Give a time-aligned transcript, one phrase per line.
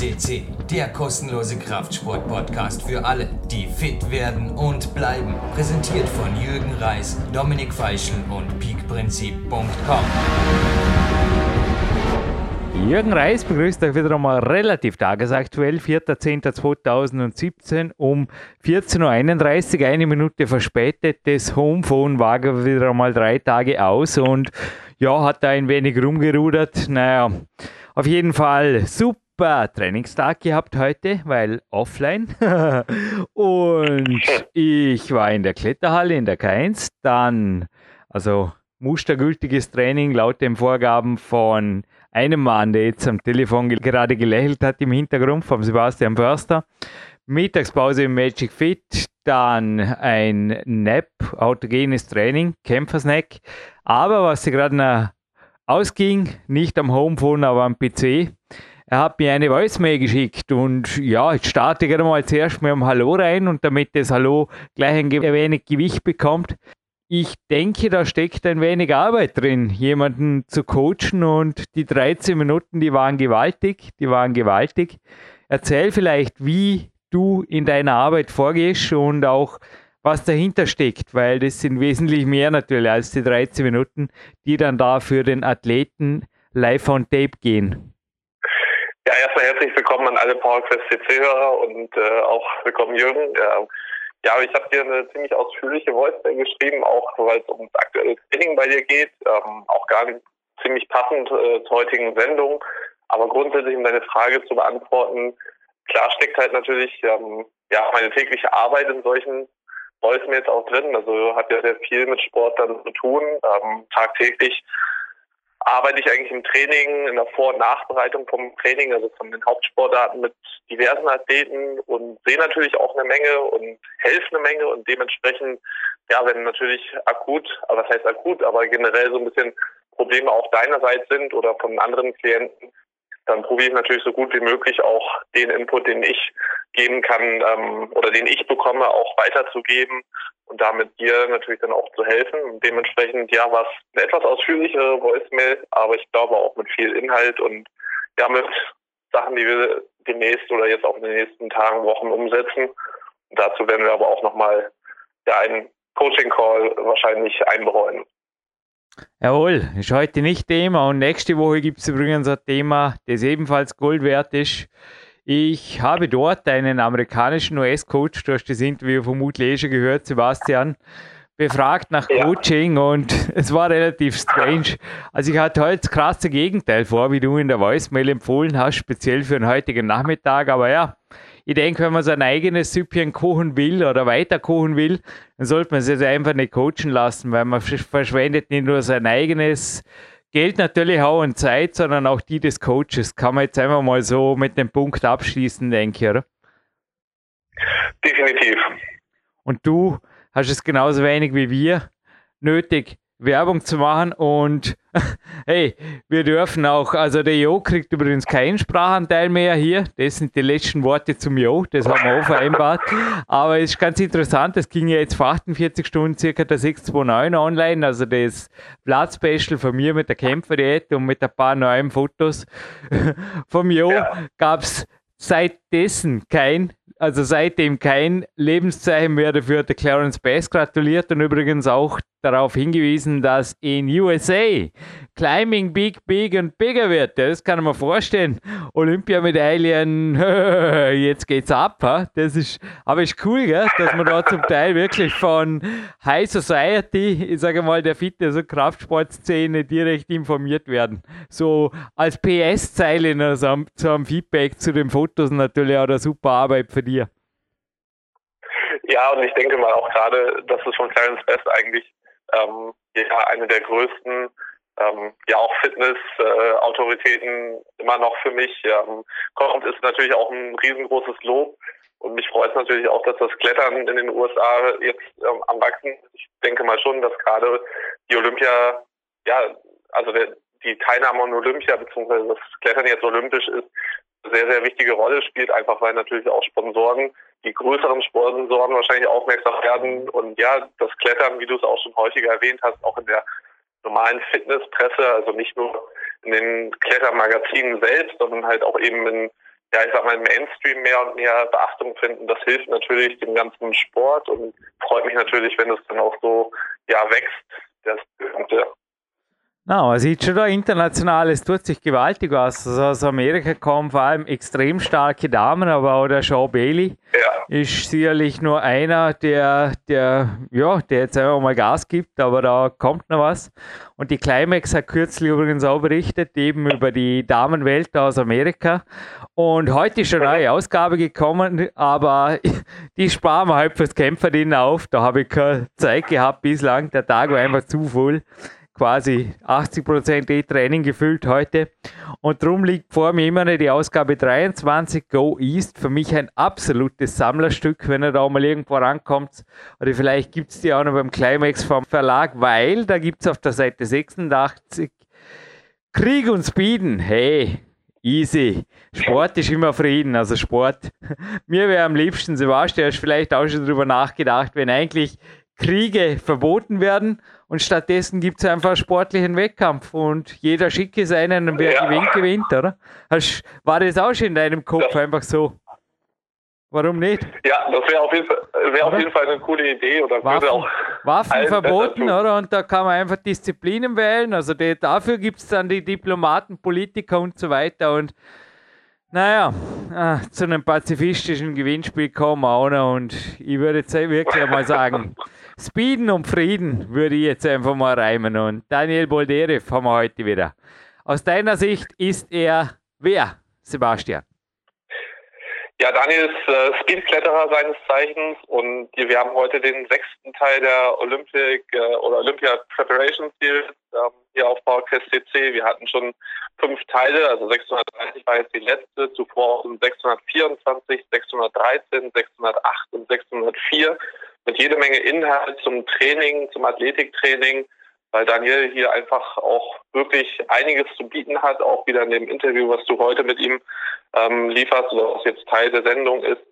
[0.00, 5.34] FCC, der kostenlose Kraftsport-Podcast für alle, die fit werden und bleiben.
[5.54, 9.68] Präsentiert von Jürgen Reis, Dominik Feischl und peakprinzip.com.
[12.88, 18.28] Jürgen Reis begrüßt euch wieder einmal relativ tagesaktuell, 4.10.2017 um
[18.64, 21.18] 14.31 Uhr, eine Minute verspätet.
[21.24, 24.50] Das Homephone war wieder einmal drei Tage aus und
[24.96, 26.88] ja, hat da ein wenig rumgerudert.
[26.88, 27.30] Naja,
[27.94, 32.28] auf jeden Fall super Trainingstag gehabt heute, weil offline.
[33.32, 34.20] und
[34.52, 36.88] ich war in der Kletterhalle in der K1.
[37.02, 37.66] Dann,
[38.08, 44.62] also mustergültiges Training laut den Vorgaben von einem Mann, der jetzt am Telefon gerade gelächelt
[44.62, 46.64] hat im Hintergrund, vom Sebastian Förster.
[47.26, 53.38] Mittagspause im Magic Fit, dann ein Nap, autogenes Training, Kämpfersnack.
[53.84, 55.08] Aber was sie gerade noch
[55.66, 58.34] ausging, nicht am Homephone, aber am PC,
[58.90, 62.84] er hat mir eine Voicemail geschickt und ja, ich starte gerade mal zuerst mit einem
[62.84, 66.56] Hallo rein und damit das Hallo gleich ein wenig Gewicht bekommt,
[67.08, 72.80] ich denke, da steckt ein wenig Arbeit drin, jemanden zu coachen und die 13 Minuten,
[72.80, 74.98] die waren gewaltig, die waren gewaltig.
[75.48, 79.58] Erzähl vielleicht, wie du in deiner Arbeit vorgehst und auch
[80.02, 84.08] was dahinter steckt, weil das sind wesentlich mehr natürlich als die 13 Minuten,
[84.46, 87.89] die dann da für den Athleten live on tape gehen.
[89.08, 93.32] Ja, erstmal herzlich willkommen an alle PowerQuest CC-Hörer und äh, auch willkommen Jürgen.
[93.34, 93.66] Ja,
[94.26, 98.16] ja, ich habe dir eine ziemlich ausführliche Voicemail geschrieben, auch weil es um das aktuelle
[98.30, 100.20] Training bei dir geht, ähm, auch gar nicht
[100.62, 102.62] ziemlich passend äh, zur heutigen Sendung.
[103.08, 105.34] Aber grundsätzlich, um deine Frage zu beantworten,
[105.88, 109.48] klar steckt halt natürlich ähm, ja meine tägliche Arbeit in solchen
[110.02, 110.94] Voicemails auch drin.
[110.94, 114.62] Also hat ja sehr viel mit Sport dann zu tun, ähm, tagtäglich
[115.60, 119.44] arbeite ich eigentlich im Training, in der Vor- und Nachbereitung vom Training, also von den
[119.44, 120.34] Hauptsportarten mit
[120.70, 125.60] diversen Athleten und sehe natürlich auch eine Menge und helfe eine Menge und dementsprechend,
[126.10, 129.54] ja, wenn natürlich akut, aber was heißt akut, aber generell so ein bisschen
[129.96, 132.72] Probleme auch deinerseits sind oder von anderen Klienten,
[133.30, 136.32] dann probiere ich natürlich so gut wie möglich auch den Input, den ich
[136.72, 140.02] geben kann ähm, oder den ich bekomme, auch weiterzugeben
[140.46, 142.42] und damit dir natürlich dann auch zu helfen.
[142.42, 146.96] Und dementsprechend, ja, war es eine etwas ausführlichere Voicemail, aber ich glaube auch mit viel
[146.96, 147.68] Inhalt und
[148.18, 148.46] ja, mit
[149.12, 152.68] Sachen, die wir demnächst oder jetzt auch in den nächsten Tagen, Wochen umsetzen.
[153.28, 154.72] Und dazu werden wir aber auch nochmal
[155.26, 158.04] ja, einen Coaching-Call wahrscheinlich einbereuen.
[159.20, 163.76] Jawohl, ist heute nicht Thema und nächste Woche gibt es übrigens ein Thema, das ebenfalls
[163.76, 164.68] Gold wert ist.
[165.24, 170.76] Ich habe dort einen amerikanischen US-Coach, du hast das Interview vermutlich eh schon gehört, Sebastian,
[171.40, 172.82] befragt nach Coaching ja.
[172.82, 174.76] und es war relativ strange.
[175.10, 178.76] Also ich hatte heute das krasse Gegenteil vor, wie du in der Voicemail empfohlen hast,
[178.76, 180.50] speziell für den heutigen Nachmittag.
[180.50, 180.96] Aber ja,
[181.46, 185.00] ich denke, wenn man sein eigenes Süppchen kochen will oder weiter kochen will,
[185.40, 189.82] dann sollte man sich einfach nicht coachen lassen, weil man verschwendet nicht nur sein eigenes
[190.32, 193.16] Geld natürlich auch und Zeit, sondern auch die des Coaches.
[193.16, 196.26] Kann man jetzt einfach mal so mit dem Punkt abschließen, denke ich, oder?
[198.04, 198.54] Definitiv.
[199.42, 199.98] Und du
[200.34, 201.90] hast es genauso wenig wie wir
[202.40, 204.76] nötig, Werbung zu machen und
[205.46, 205.74] hey,
[206.08, 210.42] wir dürfen auch, also der Jo kriegt übrigens keinen Sprachanteil mehr hier, das sind die
[210.42, 212.80] letzten Worte zum Jo, das haben wir auch vereinbart,
[213.26, 217.38] aber es ist ganz interessant, es ging ja jetzt vor 48 Stunden circa der 629
[217.38, 218.48] online, also das
[218.84, 222.46] Blatt-Special von mir mit der Kämpferdiät und mit ein paar neuen Fotos
[223.46, 224.12] vom Jo ja.
[224.38, 224.86] gab es
[225.16, 229.62] seit dessen kein, also seitdem kein Lebenszeichen mehr dafür.
[229.62, 234.68] Der Clarence Bass gratuliert und übrigens auch darauf hingewiesen, dass in USA
[235.14, 237.18] Climbing big, big und bigger wird.
[237.18, 238.38] Das kann man vorstellen.
[238.72, 240.14] Olympiamedaillen,
[241.02, 241.78] jetzt geht's ab.
[242.14, 243.68] Das ist, aber ist cool, gell?
[243.76, 245.60] dass man da zum Teil wirklich von
[246.04, 251.02] High Society, ich sage mal, der Fitness- und Kraftsportszene direkt informiert werden.
[251.28, 256.72] So als PS-Zeile also zu einem Feedback zu den Fotos natürlich auch eine super Arbeit
[256.72, 257.10] für dir.
[258.84, 261.92] Ja, und ich denke mal auch gerade, dass es von Clarence Best eigentlich
[262.32, 264.28] ähm, ja eine der größten
[264.78, 269.04] ähm, ja auch Fitness-Autoritäten äh, immer noch für mich ähm,
[269.34, 271.56] kommt, ist natürlich auch ein riesengroßes Lob.
[271.98, 275.60] Und mich freut es natürlich auch, dass das Klettern in den USA jetzt ähm, am
[275.60, 275.98] wachsen.
[276.14, 277.62] Ich denke mal schon, dass gerade
[278.10, 278.82] die Olympia,
[279.26, 279.54] ja,
[279.92, 280.34] also der,
[280.64, 283.68] die Teilnahme an Olympia beziehungsweise das Klettern jetzt olympisch ist,
[284.32, 287.10] sehr, sehr wichtige Rolle spielt, einfach weil natürlich auch Sponsoren,
[287.44, 290.08] die größeren Sponsoren wahrscheinlich aufmerksam werden.
[290.10, 293.24] Und ja, das Klettern, wie du es auch schon häufiger erwähnt hast, auch in der
[293.82, 295.88] normalen Fitnesspresse, also nicht nur
[296.22, 299.30] in den Klettermagazinen selbst, sondern halt auch eben in
[299.72, 302.26] ja, ich sag mal, im Mainstream mehr und mehr Beachtung finden.
[302.26, 306.50] Das hilft natürlich dem ganzen Sport und freut mich natürlich, wenn es dann auch so,
[306.88, 307.44] ja, wächst,
[307.84, 308.66] das gesamte
[309.66, 312.66] No, man sieht schon da international, es tut sich gewaltig was.
[312.66, 317.56] Also aus Amerika kommen vor allem extrem starke Damen, aber auch der Sean Bailey ja.
[317.56, 322.72] ist sicherlich nur einer, der, der, ja, der jetzt einfach mal Gas gibt, aber da
[322.76, 323.52] kommt noch was.
[323.96, 328.82] Und die Climax hat kürzlich übrigens auch berichtet, eben über die Damenwelt aus Amerika.
[329.34, 332.40] Und heute ist schon eine neue Ausgabe gekommen, aber
[332.96, 334.86] die sparen wir halt fürs Kämpferdienen auf.
[334.86, 336.90] Da habe ich keine Zeit gehabt bislang.
[336.90, 338.22] Der Tag war einfach zu voll
[338.80, 341.68] quasi 80% E-Training gefüllt heute.
[342.22, 345.78] Und darum liegt vor mir immer die Ausgabe 23 Go East.
[345.78, 349.44] Für mich ein absolutes Sammlerstück, wenn er da mal irgendwo rankommt.
[349.80, 353.26] Oder vielleicht gibt es die auch noch beim Climax vom Verlag, weil da gibt es
[353.26, 354.90] auf der Seite 86
[355.92, 357.00] Krieg und Speeden.
[357.00, 357.58] Hey,
[358.00, 358.64] Easy.
[358.94, 360.90] Sport ist immer Frieden, also Sport.
[361.46, 365.18] Mir wäre am liebsten, Sebastian, hast vielleicht auch schon drüber nachgedacht, wenn eigentlich
[365.58, 371.58] Kriege verboten werden und stattdessen gibt es einfach sportlichen Wettkampf und jeder schicke seinen und
[371.58, 371.84] wer ja.
[371.84, 372.78] gewinnt, gewinnt, oder?
[373.64, 375.00] War das auch schon in deinem Kopf ja.
[375.00, 375.54] einfach so?
[376.70, 377.26] Warum nicht?
[377.44, 380.00] Ja, das wäre auf, wär auf, jeden Fall eine coole Idee.
[380.00, 380.68] Oder Waffen, auch
[381.02, 382.38] Waffen verboten, oder?
[382.38, 384.32] Und da kann man einfach Disziplinen wählen.
[384.32, 387.94] Also die, dafür gibt es dann die Diplomaten, Politiker und so weiter.
[387.94, 388.14] Und
[389.10, 389.52] naja,
[389.92, 392.94] äh, zu einem pazifistischen Gewinnspiel kommen wir auch noch.
[392.94, 395.16] Und ich würde jetzt wirklich mal sagen,
[395.60, 398.36] Speeden und Frieden würde ich jetzt einfach mal reimen.
[398.36, 400.54] Und Daniel Bolderev haben wir heute wieder.
[401.04, 404.24] Aus deiner Sicht ist er wer, Sebastian?
[405.80, 410.98] Ja, Daniel ist äh, Speedkletterer seines Zeichens und wir haben heute den sechsten Teil der
[410.98, 413.64] Olympic äh, oder Olympia Preparation Series
[413.94, 415.54] ähm, hier auf PowerQuest CC.
[415.54, 416.12] Wir hatten schon
[416.58, 422.62] fünf Teile, also 630 war jetzt die letzte, zuvor sind 624, 613, 608
[422.92, 423.98] und 604
[424.46, 427.66] mit jede Menge Inhalt zum Training, zum Athletiktraining,
[428.12, 432.68] weil Daniel hier einfach auch wirklich einiges zu bieten hat, auch wieder in dem Interview,
[432.68, 433.60] was du heute mit ihm
[434.14, 436.42] ähm, lieferst, oder was jetzt Teil der Sendung ist.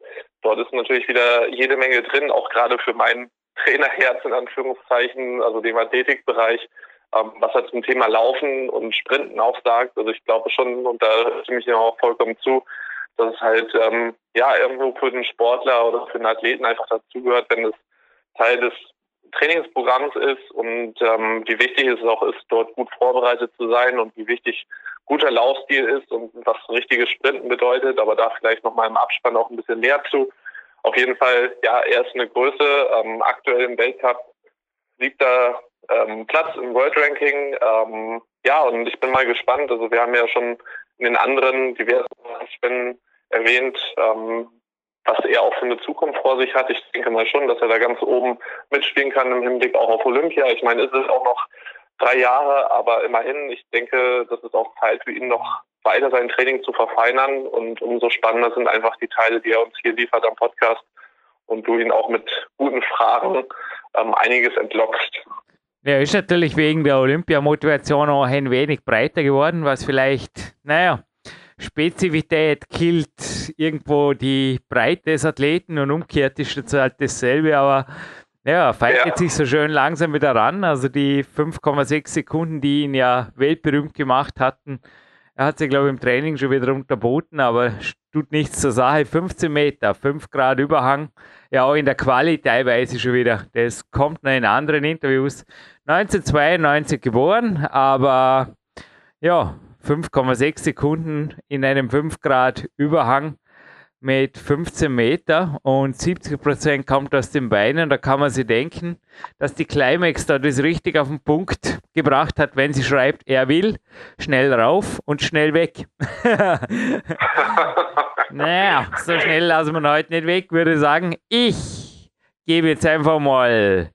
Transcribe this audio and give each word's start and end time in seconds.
Dort 0.43 0.61
ist 0.61 0.73
natürlich 0.73 1.09
wieder 1.09 1.49
jede 1.49 1.77
Menge 1.77 2.03
drin, 2.03 2.31
auch 2.31 2.49
gerade 2.51 2.79
für 2.79 2.95
mein 2.95 3.31
Trainerherz 3.65 4.25
in 4.25 4.33
Anführungszeichen, 4.33 5.43
also 5.43 5.61
dem 5.61 5.77
Athletikbereich, 5.77 6.69
ähm, 7.17 7.33
was 7.41 7.55
er 7.55 7.67
zum 7.67 7.83
Thema 7.83 8.07
Laufen 8.07 8.71
und 8.71 8.95
Sprinten 8.95 9.41
auch 9.41 9.59
sagt. 9.65 9.97
Also 9.97 10.11
ich 10.11 10.25
glaube 10.25 10.51
schon, 10.51 10.87
und 10.87 11.03
da 11.03 11.43
stimme 11.43 11.59
ich 11.59 11.67
ihm 11.67 11.75
auch 11.75 11.99
vollkommen 11.99 12.39
zu, 12.39 12.65
dass 13.19 13.35
es 13.35 13.41
halt 13.41 13.73
ähm, 13.75 14.15
ja 14.35 14.57
irgendwo 14.57 14.95
für 14.99 15.11
den 15.11 15.25
Sportler 15.25 15.87
oder 15.87 16.07
für 16.07 16.19
den 16.19 16.27
Athleten 16.27 16.65
einfach 16.65 16.87
dazugehört, 16.89 17.47
wenn 17.51 17.67
es 17.67 17.75
Teil 18.37 18.59
des 18.59 18.73
Trainingsprogramms 19.33 20.15
ist 20.17 20.51
und 20.53 20.95
ähm, 21.01 21.45
wie 21.47 21.59
wichtig 21.59 21.87
es 21.87 22.03
auch 22.03 22.23
ist, 22.23 22.41
dort 22.49 22.75
gut 22.75 22.89
vorbereitet 22.97 23.53
zu 23.57 23.69
sein 23.71 23.99
und 23.99 24.17
wie 24.17 24.27
wichtig 24.27 24.67
guter 25.05 25.31
Laufstil 25.31 25.85
ist 25.85 26.11
und 26.11 26.31
was 26.47 26.57
richtiges 26.69 27.09
Sprinten 27.11 27.49
bedeutet, 27.49 27.99
aber 27.99 28.17
da 28.17 28.31
vielleicht 28.39 28.65
noch 28.65 28.75
mal 28.75 28.87
im 28.87 28.97
Abspann 28.97 29.37
auch 29.37 29.51
ein 29.51 29.57
bisschen 29.57 29.81
mehr 29.81 30.03
zu. 30.11 30.31
Auf 30.83 30.97
jeden 30.97 31.17
Fall, 31.17 31.57
ja, 31.63 31.81
er 31.81 32.07
ist 32.07 32.15
eine 32.15 32.29
Größe. 32.29 32.89
Ähm, 33.03 33.23
aktuell 33.23 33.63
im 33.63 33.79
Weltcup 33.79 34.19
da 35.19 35.61
ähm, 35.91 36.27
Platz 36.27 36.57
im 36.57 36.75
World 36.75 36.97
Ranking. 36.97 37.57
Ähm, 37.61 38.23
ja, 38.45 38.63
und 38.63 38.87
ich 38.87 38.99
bin 39.01 39.11
mal 39.11 39.27
gespannt. 39.27 39.71
Also 39.71 39.91
wir 39.91 40.01
haben 40.01 40.15
ja 40.15 40.27
schon 40.29 40.59
in 40.99 41.05
den 41.05 41.17
anderen 41.17 41.75
diversen 41.75 42.09
Spenden 42.55 43.01
erwähnt, 43.31 43.79
ähm, 43.97 44.49
was 45.05 45.19
er 45.25 45.43
auch 45.43 45.55
für 45.55 45.65
eine 45.65 45.81
Zukunft 45.81 46.21
vor 46.21 46.39
sich 46.39 46.55
hat. 46.55 46.69
Ich 46.71 46.83
denke 46.95 47.11
mal 47.11 47.27
schon, 47.27 47.49
dass 47.49 47.61
er 47.61 47.69
da 47.69 47.79
ganz 47.79 48.01
oben 48.03 48.39
mitspielen 48.71 49.11
kann 49.11 49.33
im 49.33 49.43
Hinblick 49.43 49.75
auch 49.75 49.89
auf 49.89 50.05
Olympia. 50.05 50.47
Ich 50.47 50.63
meine, 50.63 50.83
ist 50.83 50.95
es 50.95 51.09
auch 51.09 51.25
noch 51.25 51.47
drei 51.99 52.19
Jahre, 52.19 52.71
aber 52.71 53.05
immerhin, 53.05 53.51
ich 53.51 53.65
denke, 53.73 54.27
das 54.29 54.41
ist 54.43 54.55
auch 54.55 54.75
Zeit 54.81 55.03
für 55.05 55.13
ihn 55.13 55.29
noch 55.29 55.63
weiter 55.85 56.11
sein 56.11 56.29
Training 56.29 56.63
zu 56.63 56.73
verfeinern 56.73 57.47
und 57.47 57.81
umso 57.81 58.11
spannender 58.11 58.53
sind 58.55 58.69
einfach 58.69 58.97
die 58.97 59.09
Teile, 59.09 59.41
die 59.41 59.53
er 59.53 59.65
uns 59.65 59.75
hier 59.83 59.95
liefert 59.95 60.25
am 60.27 60.35
Podcast 60.37 60.83
und 61.47 61.67
du 61.67 61.79
ihn 61.79 61.91
auch 61.91 62.09
mit 62.09 62.29
guten 62.57 62.83
Fragen 62.83 63.45
ähm, 63.95 64.15
einiges 64.15 64.55
entlockst. 64.57 65.25
Er 65.85 66.01
ist 66.01 66.13
natürlich 66.13 66.57
wegen 66.57 66.85
der 66.85 66.99
Olympiamotivation 66.99 68.11
auch 68.11 68.25
ein 68.25 68.51
wenig 68.51 68.85
breiter 68.85 69.23
geworden, 69.23 69.65
was 69.65 69.85
vielleicht, 69.85 70.55
naja, 70.63 71.05
Spezifität 71.59 72.69
killt 72.69 73.53
irgendwo 73.57 74.13
die 74.15 74.61
Breite 74.69 75.11
des 75.11 75.25
Athleten 75.25 75.79
und 75.79 75.91
umgekehrt 75.91 76.39
ist 76.39 76.55
jetzt 76.55 76.73
halt 76.73 76.95
dasselbe, 76.99 77.59
aber 77.59 77.87
ja, 78.45 78.73
feiert 78.73 79.07
ja. 79.07 79.17
sich 79.17 79.35
so 79.35 79.45
schön 79.45 79.71
langsam 79.71 80.15
wieder 80.15 80.35
ran. 80.35 80.65
Also 80.65 80.89
die 80.89 81.25
5,6 81.25 82.09
Sekunden, 82.09 82.61
die 82.61 82.85
ihn 82.85 82.95
ja 82.95 83.29
weltberühmt 83.35 83.93
gemacht 83.95 84.41
hatten, 84.41 84.81
er 85.35 85.47
hat 85.47 85.59
sich, 85.59 85.71
glaube 85.71 85.87
ich, 85.87 85.91
im 85.91 86.01
Training 86.01 86.37
schon 86.37 86.51
wieder 86.51 86.75
unterboten, 86.75 87.39
aber 87.39 87.73
tut 88.13 88.33
nichts 88.33 88.61
zur 88.61 88.73
Sache. 88.73 89.05
15 89.05 89.53
Meter, 89.53 89.95
5 89.95 90.31
Grad 90.31 90.59
Überhang. 90.59 91.11
Ja, 91.53 91.63
auch 91.63 91.75
in 91.75 91.85
der 91.85 91.95
Quali 91.95 92.39
teilweise 92.39 92.99
schon 92.99 93.13
wieder. 93.13 93.47
Das 93.53 93.89
kommt 93.93 94.25
noch 94.25 94.33
in 94.33 94.45
anderen 94.45 94.83
Interviews. 94.83 95.45
1992 95.87 97.01
geboren, 97.01 97.65
aber 97.67 98.57
ja, 99.21 99.55
5,6 99.89 100.59
Sekunden 100.59 101.35
in 101.49 101.65
einem 101.65 101.89
5 101.89 102.21
Grad 102.21 102.69
Überhang 102.77 103.39
mit 104.01 104.37
15 104.37 104.95
Meter 104.95 105.59
und 105.63 105.97
70 105.97 106.39
Prozent 106.39 106.87
kommt 106.87 107.15
aus 107.15 107.31
den 107.31 107.49
Beinen. 107.49 107.89
Da 107.89 107.97
kann 107.97 108.21
man 108.21 108.29
sich 108.29 108.47
denken, 108.47 108.99
dass 109.39 109.55
die 109.55 109.65
Climax 109.65 110.27
da 110.27 110.39
das 110.39 110.63
richtig 110.63 110.99
auf 110.99 111.09
den 111.09 111.21
Punkt 111.21 111.79
gebracht 111.95 112.39
hat, 112.39 112.55
wenn 112.55 112.75
sie 112.75 112.85
schreibt, 112.85 113.23
er 113.27 113.49
will 113.49 113.79
schnell 114.19 114.53
rauf 114.53 115.01
und 115.07 115.23
schnell 115.23 115.55
weg. 115.55 115.87
naja, 118.31 118.89
so 118.99 119.19
schnell 119.19 119.45
lassen 119.45 119.73
wir 119.73 119.81
ihn 119.81 119.89
heute 119.89 120.13
nicht 120.13 120.27
weg, 120.27 120.53
würde 120.53 120.79
sagen. 120.79 121.17
Ich 121.31 122.11
gebe 122.47 122.69
jetzt 122.69 122.85
einfach 122.85 123.19
mal 123.19 123.91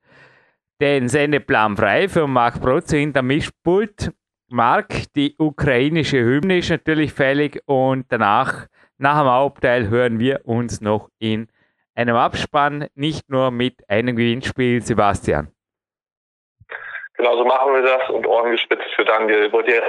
den 0.82 1.08
Sendeplan 1.08 1.78
frei 1.78 2.10
für 2.10 2.26
Marc 2.28 2.60
Protze 2.60 2.98
hinter 2.98 3.22
Mischpult. 3.22 4.12
Marc, 4.54 5.12
die 5.16 5.34
ukrainische 5.40 6.20
Hymne 6.20 6.60
ist 6.60 6.70
natürlich 6.70 7.12
fällig 7.12 7.64
und 7.66 8.06
danach 8.10 8.68
nach 9.00 9.22
dem 9.22 9.32
Hauptteil 9.32 9.90
hören 9.90 10.20
wir 10.20 10.42
uns 10.46 10.80
noch 10.80 11.10
in 11.18 11.48
einem 11.96 12.16
Abspann, 12.16 12.88
nicht 12.94 13.32
nur 13.32 13.50
mit 13.50 13.90
einem 13.90 14.16
Gewinnspiel, 14.16 14.80
Sebastian. 14.84 15.52
Genau 17.16 17.36
so 17.36 17.46
machen 17.46 17.74
wir 17.74 17.82
das 17.82 18.08
und 18.12 18.28
Ohren 18.28 18.52
gespitzt 18.52 18.94
für 18.96 19.04
Daniel 19.04 19.50
Baudier. 19.50 19.82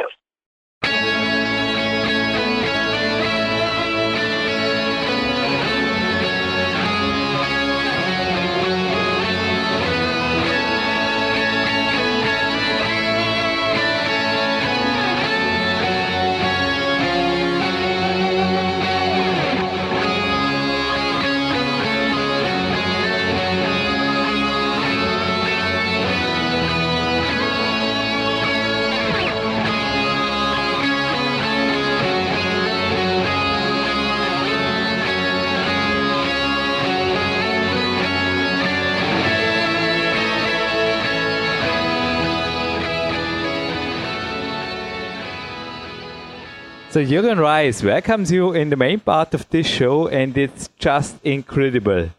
So 46.95 47.01
Jürgen 47.01 47.41
Reis 47.41 47.83
welcomes 47.83 48.31
you 48.31 48.53
in 48.53 48.71
the 48.71 48.77
main 48.77 49.01
part 49.01 49.35
of 49.35 49.51
this 49.51 49.67
show, 49.67 50.07
and 50.07 50.39
it's 50.39 50.69
just 50.79 51.17
incredible. 51.25 52.11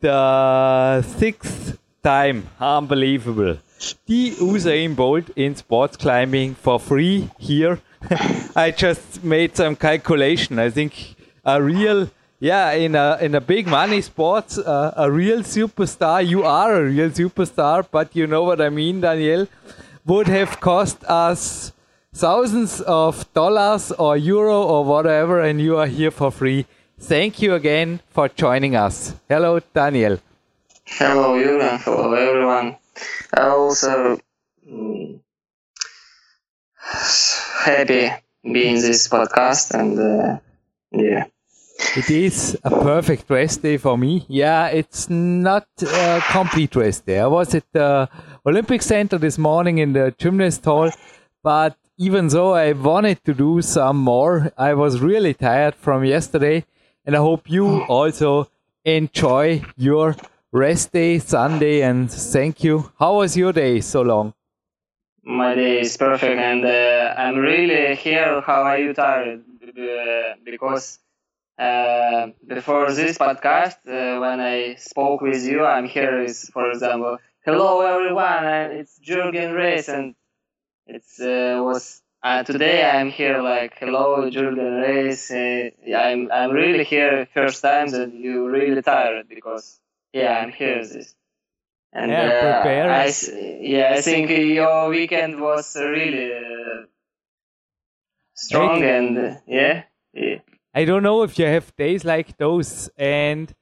The 0.00 1.00
sixth 1.00 1.78
time, 2.02 2.46
unbelievable. 2.60 3.56
The 4.04 4.32
Usain 4.32 4.94
Bolt 4.94 5.30
in 5.36 5.56
sports 5.56 5.96
climbing 5.96 6.54
for 6.54 6.78
free 6.78 7.30
here. 7.38 7.80
I 8.54 8.74
just 8.76 9.24
made 9.24 9.56
some 9.56 9.74
calculation. 9.74 10.58
I 10.58 10.68
think 10.68 11.14
a 11.42 11.62
real, 11.62 12.10
yeah, 12.40 12.72
in 12.72 12.94
a 12.96 13.16
in 13.22 13.34
a 13.34 13.40
big 13.40 13.68
money 13.68 14.02
sports, 14.02 14.58
uh, 14.58 14.92
a 14.98 15.10
real 15.10 15.38
superstar. 15.38 16.20
You 16.26 16.44
are 16.44 16.76
a 16.76 16.84
real 16.84 17.08
superstar, 17.08 17.86
but 17.90 18.14
you 18.14 18.26
know 18.26 18.42
what 18.42 18.60
I 18.60 18.68
mean, 18.68 19.00
Daniel. 19.00 19.48
Would 20.04 20.28
have 20.28 20.60
cost 20.60 21.04
us 21.04 21.72
thousands 22.14 22.80
of 22.82 23.32
dollars 23.32 23.92
or 23.92 24.16
euro 24.16 24.62
or 24.62 24.84
whatever, 24.84 25.40
and 25.40 25.60
you 25.60 25.76
are 25.76 25.86
here 25.86 26.10
for 26.10 26.30
free. 26.30 26.66
Thank 26.98 27.40
you 27.40 27.54
again 27.54 28.00
for 28.10 28.28
joining 28.28 28.76
us. 28.76 29.14
Hello, 29.28 29.60
Daniel. 29.74 30.18
Hello, 30.84 31.42
Julian. 31.42 31.78
Hello, 31.78 32.12
everyone. 32.12 32.76
I 33.34 33.42
also 33.48 34.18
um, 34.70 35.20
happy 37.64 38.10
being 38.42 38.76
this 38.80 39.08
podcast 39.08 39.72
and 39.72 39.98
uh, 39.98 40.38
yeah. 40.92 41.24
It 41.96 42.10
is 42.10 42.58
a 42.62 42.70
perfect 42.70 43.30
rest 43.30 43.62
day 43.62 43.78
for 43.78 43.96
me. 43.96 44.26
Yeah, 44.28 44.66
it's 44.66 45.08
not 45.08 45.66
a 45.80 46.20
complete 46.30 46.76
rest 46.76 47.06
day. 47.06 47.20
I 47.20 47.26
was 47.26 47.54
at 47.54 47.64
the 47.72 48.08
Olympic 48.44 48.82
Center 48.82 49.16
this 49.16 49.38
morning 49.38 49.78
in 49.78 49.94
the 49.94 50.14
gymnast 50.18 50.62
hall, 50.64 50.90
but 51.42 51.76
even 52.00 52.28
though 52.28 52.54
I 52.54 52.72
wanted 52.72 53.22
to 53.26 53.34
do 53.34 53.60
some 53.60 53.98
more, 53.98 54.50
I 54.56 54.72
was 54.72 55.00
really 55.00 55.34
tired 55.34 55.74
from 55.74 56.02
yesterday, 56.02 56.64
and 57.04 57.14
I 57.14 57.18
hope 57.18 57.50
you 57.50 57.82
also 57.88 58.48
enjoy 58.86 59.62
your 59.76 60.16
rest 60.50 60.92
day 60.92 61.18
Sunday. 61.18 61.82
And 61.82 62.10
thank 62.10 62.64
you. 62.64 62.90
How 62.98 63.16
was 63.16 63.36
your 63.36 63.52
day 63.52 63.82
so 63.82 64.00
long? 64.00 64.32
My 65.22 65.54
day 65.54 65.80
is 65.80 65.94
perfect, 65.98 66.40
and 66.40 66.64
uh, 66.64 67.14
I'm 67.18 67.36
really 67.36 67.94
here. 67.96 68.40
How 68.40 68.62
are 68.62 68.78
you 68.78 68.94
tired? 68.94 69.44
Uh, 69.62 70.36
because 70.42 70.98
uh, 71.58 72.28
before 72.46 72.90
this 72.92 73.18
podcast, 73.18 73.76
uh, 73.86 74.18
when 74.20 74.40
I 74.40 74.76
spoke 74.76 75.20
with 75.20 75.44
you, 75.44 75.66
I'm 75.66 75.84
here 75.84 76.22
is, 76.22 76.48
for 76.50 76.70
example, 76.70 77.18
hello 77.44 77.82
everyone, 77.82 78.44
it's 78.72 78.98
Jürgen 79.06 79.54
Reis, 79.54 79.88
and 79.88 80.14
it's 80.94 81.20
uh, 81.20 81.60
was 81.62 82.02
uh, 82.22 82.42
today 82.42 82.84
I'm 82.84 83.10
here 83.10 83.40
like 83.40 83.74
hello 83.78 84.28
Jürgen 84.30 84.82
Reis. 84.82 85.30
Uh, 85.30 85.70
I'm 85.96 86.30
I'm 86.32 86.50
really 86.50 86.84
here 86.84 87.28
first 87.32 87.62
time 87.62 87.88
that 87.90 88.12
you 88.12 88.48
really 88.48 88.82
tired 88.82 89.28
because 89.28 89.80
yeah 90.12 90.38
I'm 90.38 90.50
here 90.50 90.84
this. 90.84 91.14
And 91.92 92.10
yeah, 92.10 92.62
uh, 92.64 92.88
I, 92.88 93.12
yeah, 93.60 93.94
I 93.96 94.00
think 94.00 94.30
your 94.30 94.88
weekend 94.90 95.40
was 95.40 95.74
really 95.76 96.32
uh, 96.32 96.86
strong 98.34 98.82
and 98.82 99.18
uh, 99.18 99.34
yeah, 99.46 99.82
yeah. 100.12 100.38
I 100.72 100.84
don't 100.84 101.02
know 101.02 101.22
if 101.22 101.36
you 101.38 101.46
have 101.46 101.74
days 101.76 102.04
like 102.04 102.36
those 102.36 102.90
and 102.96 103.52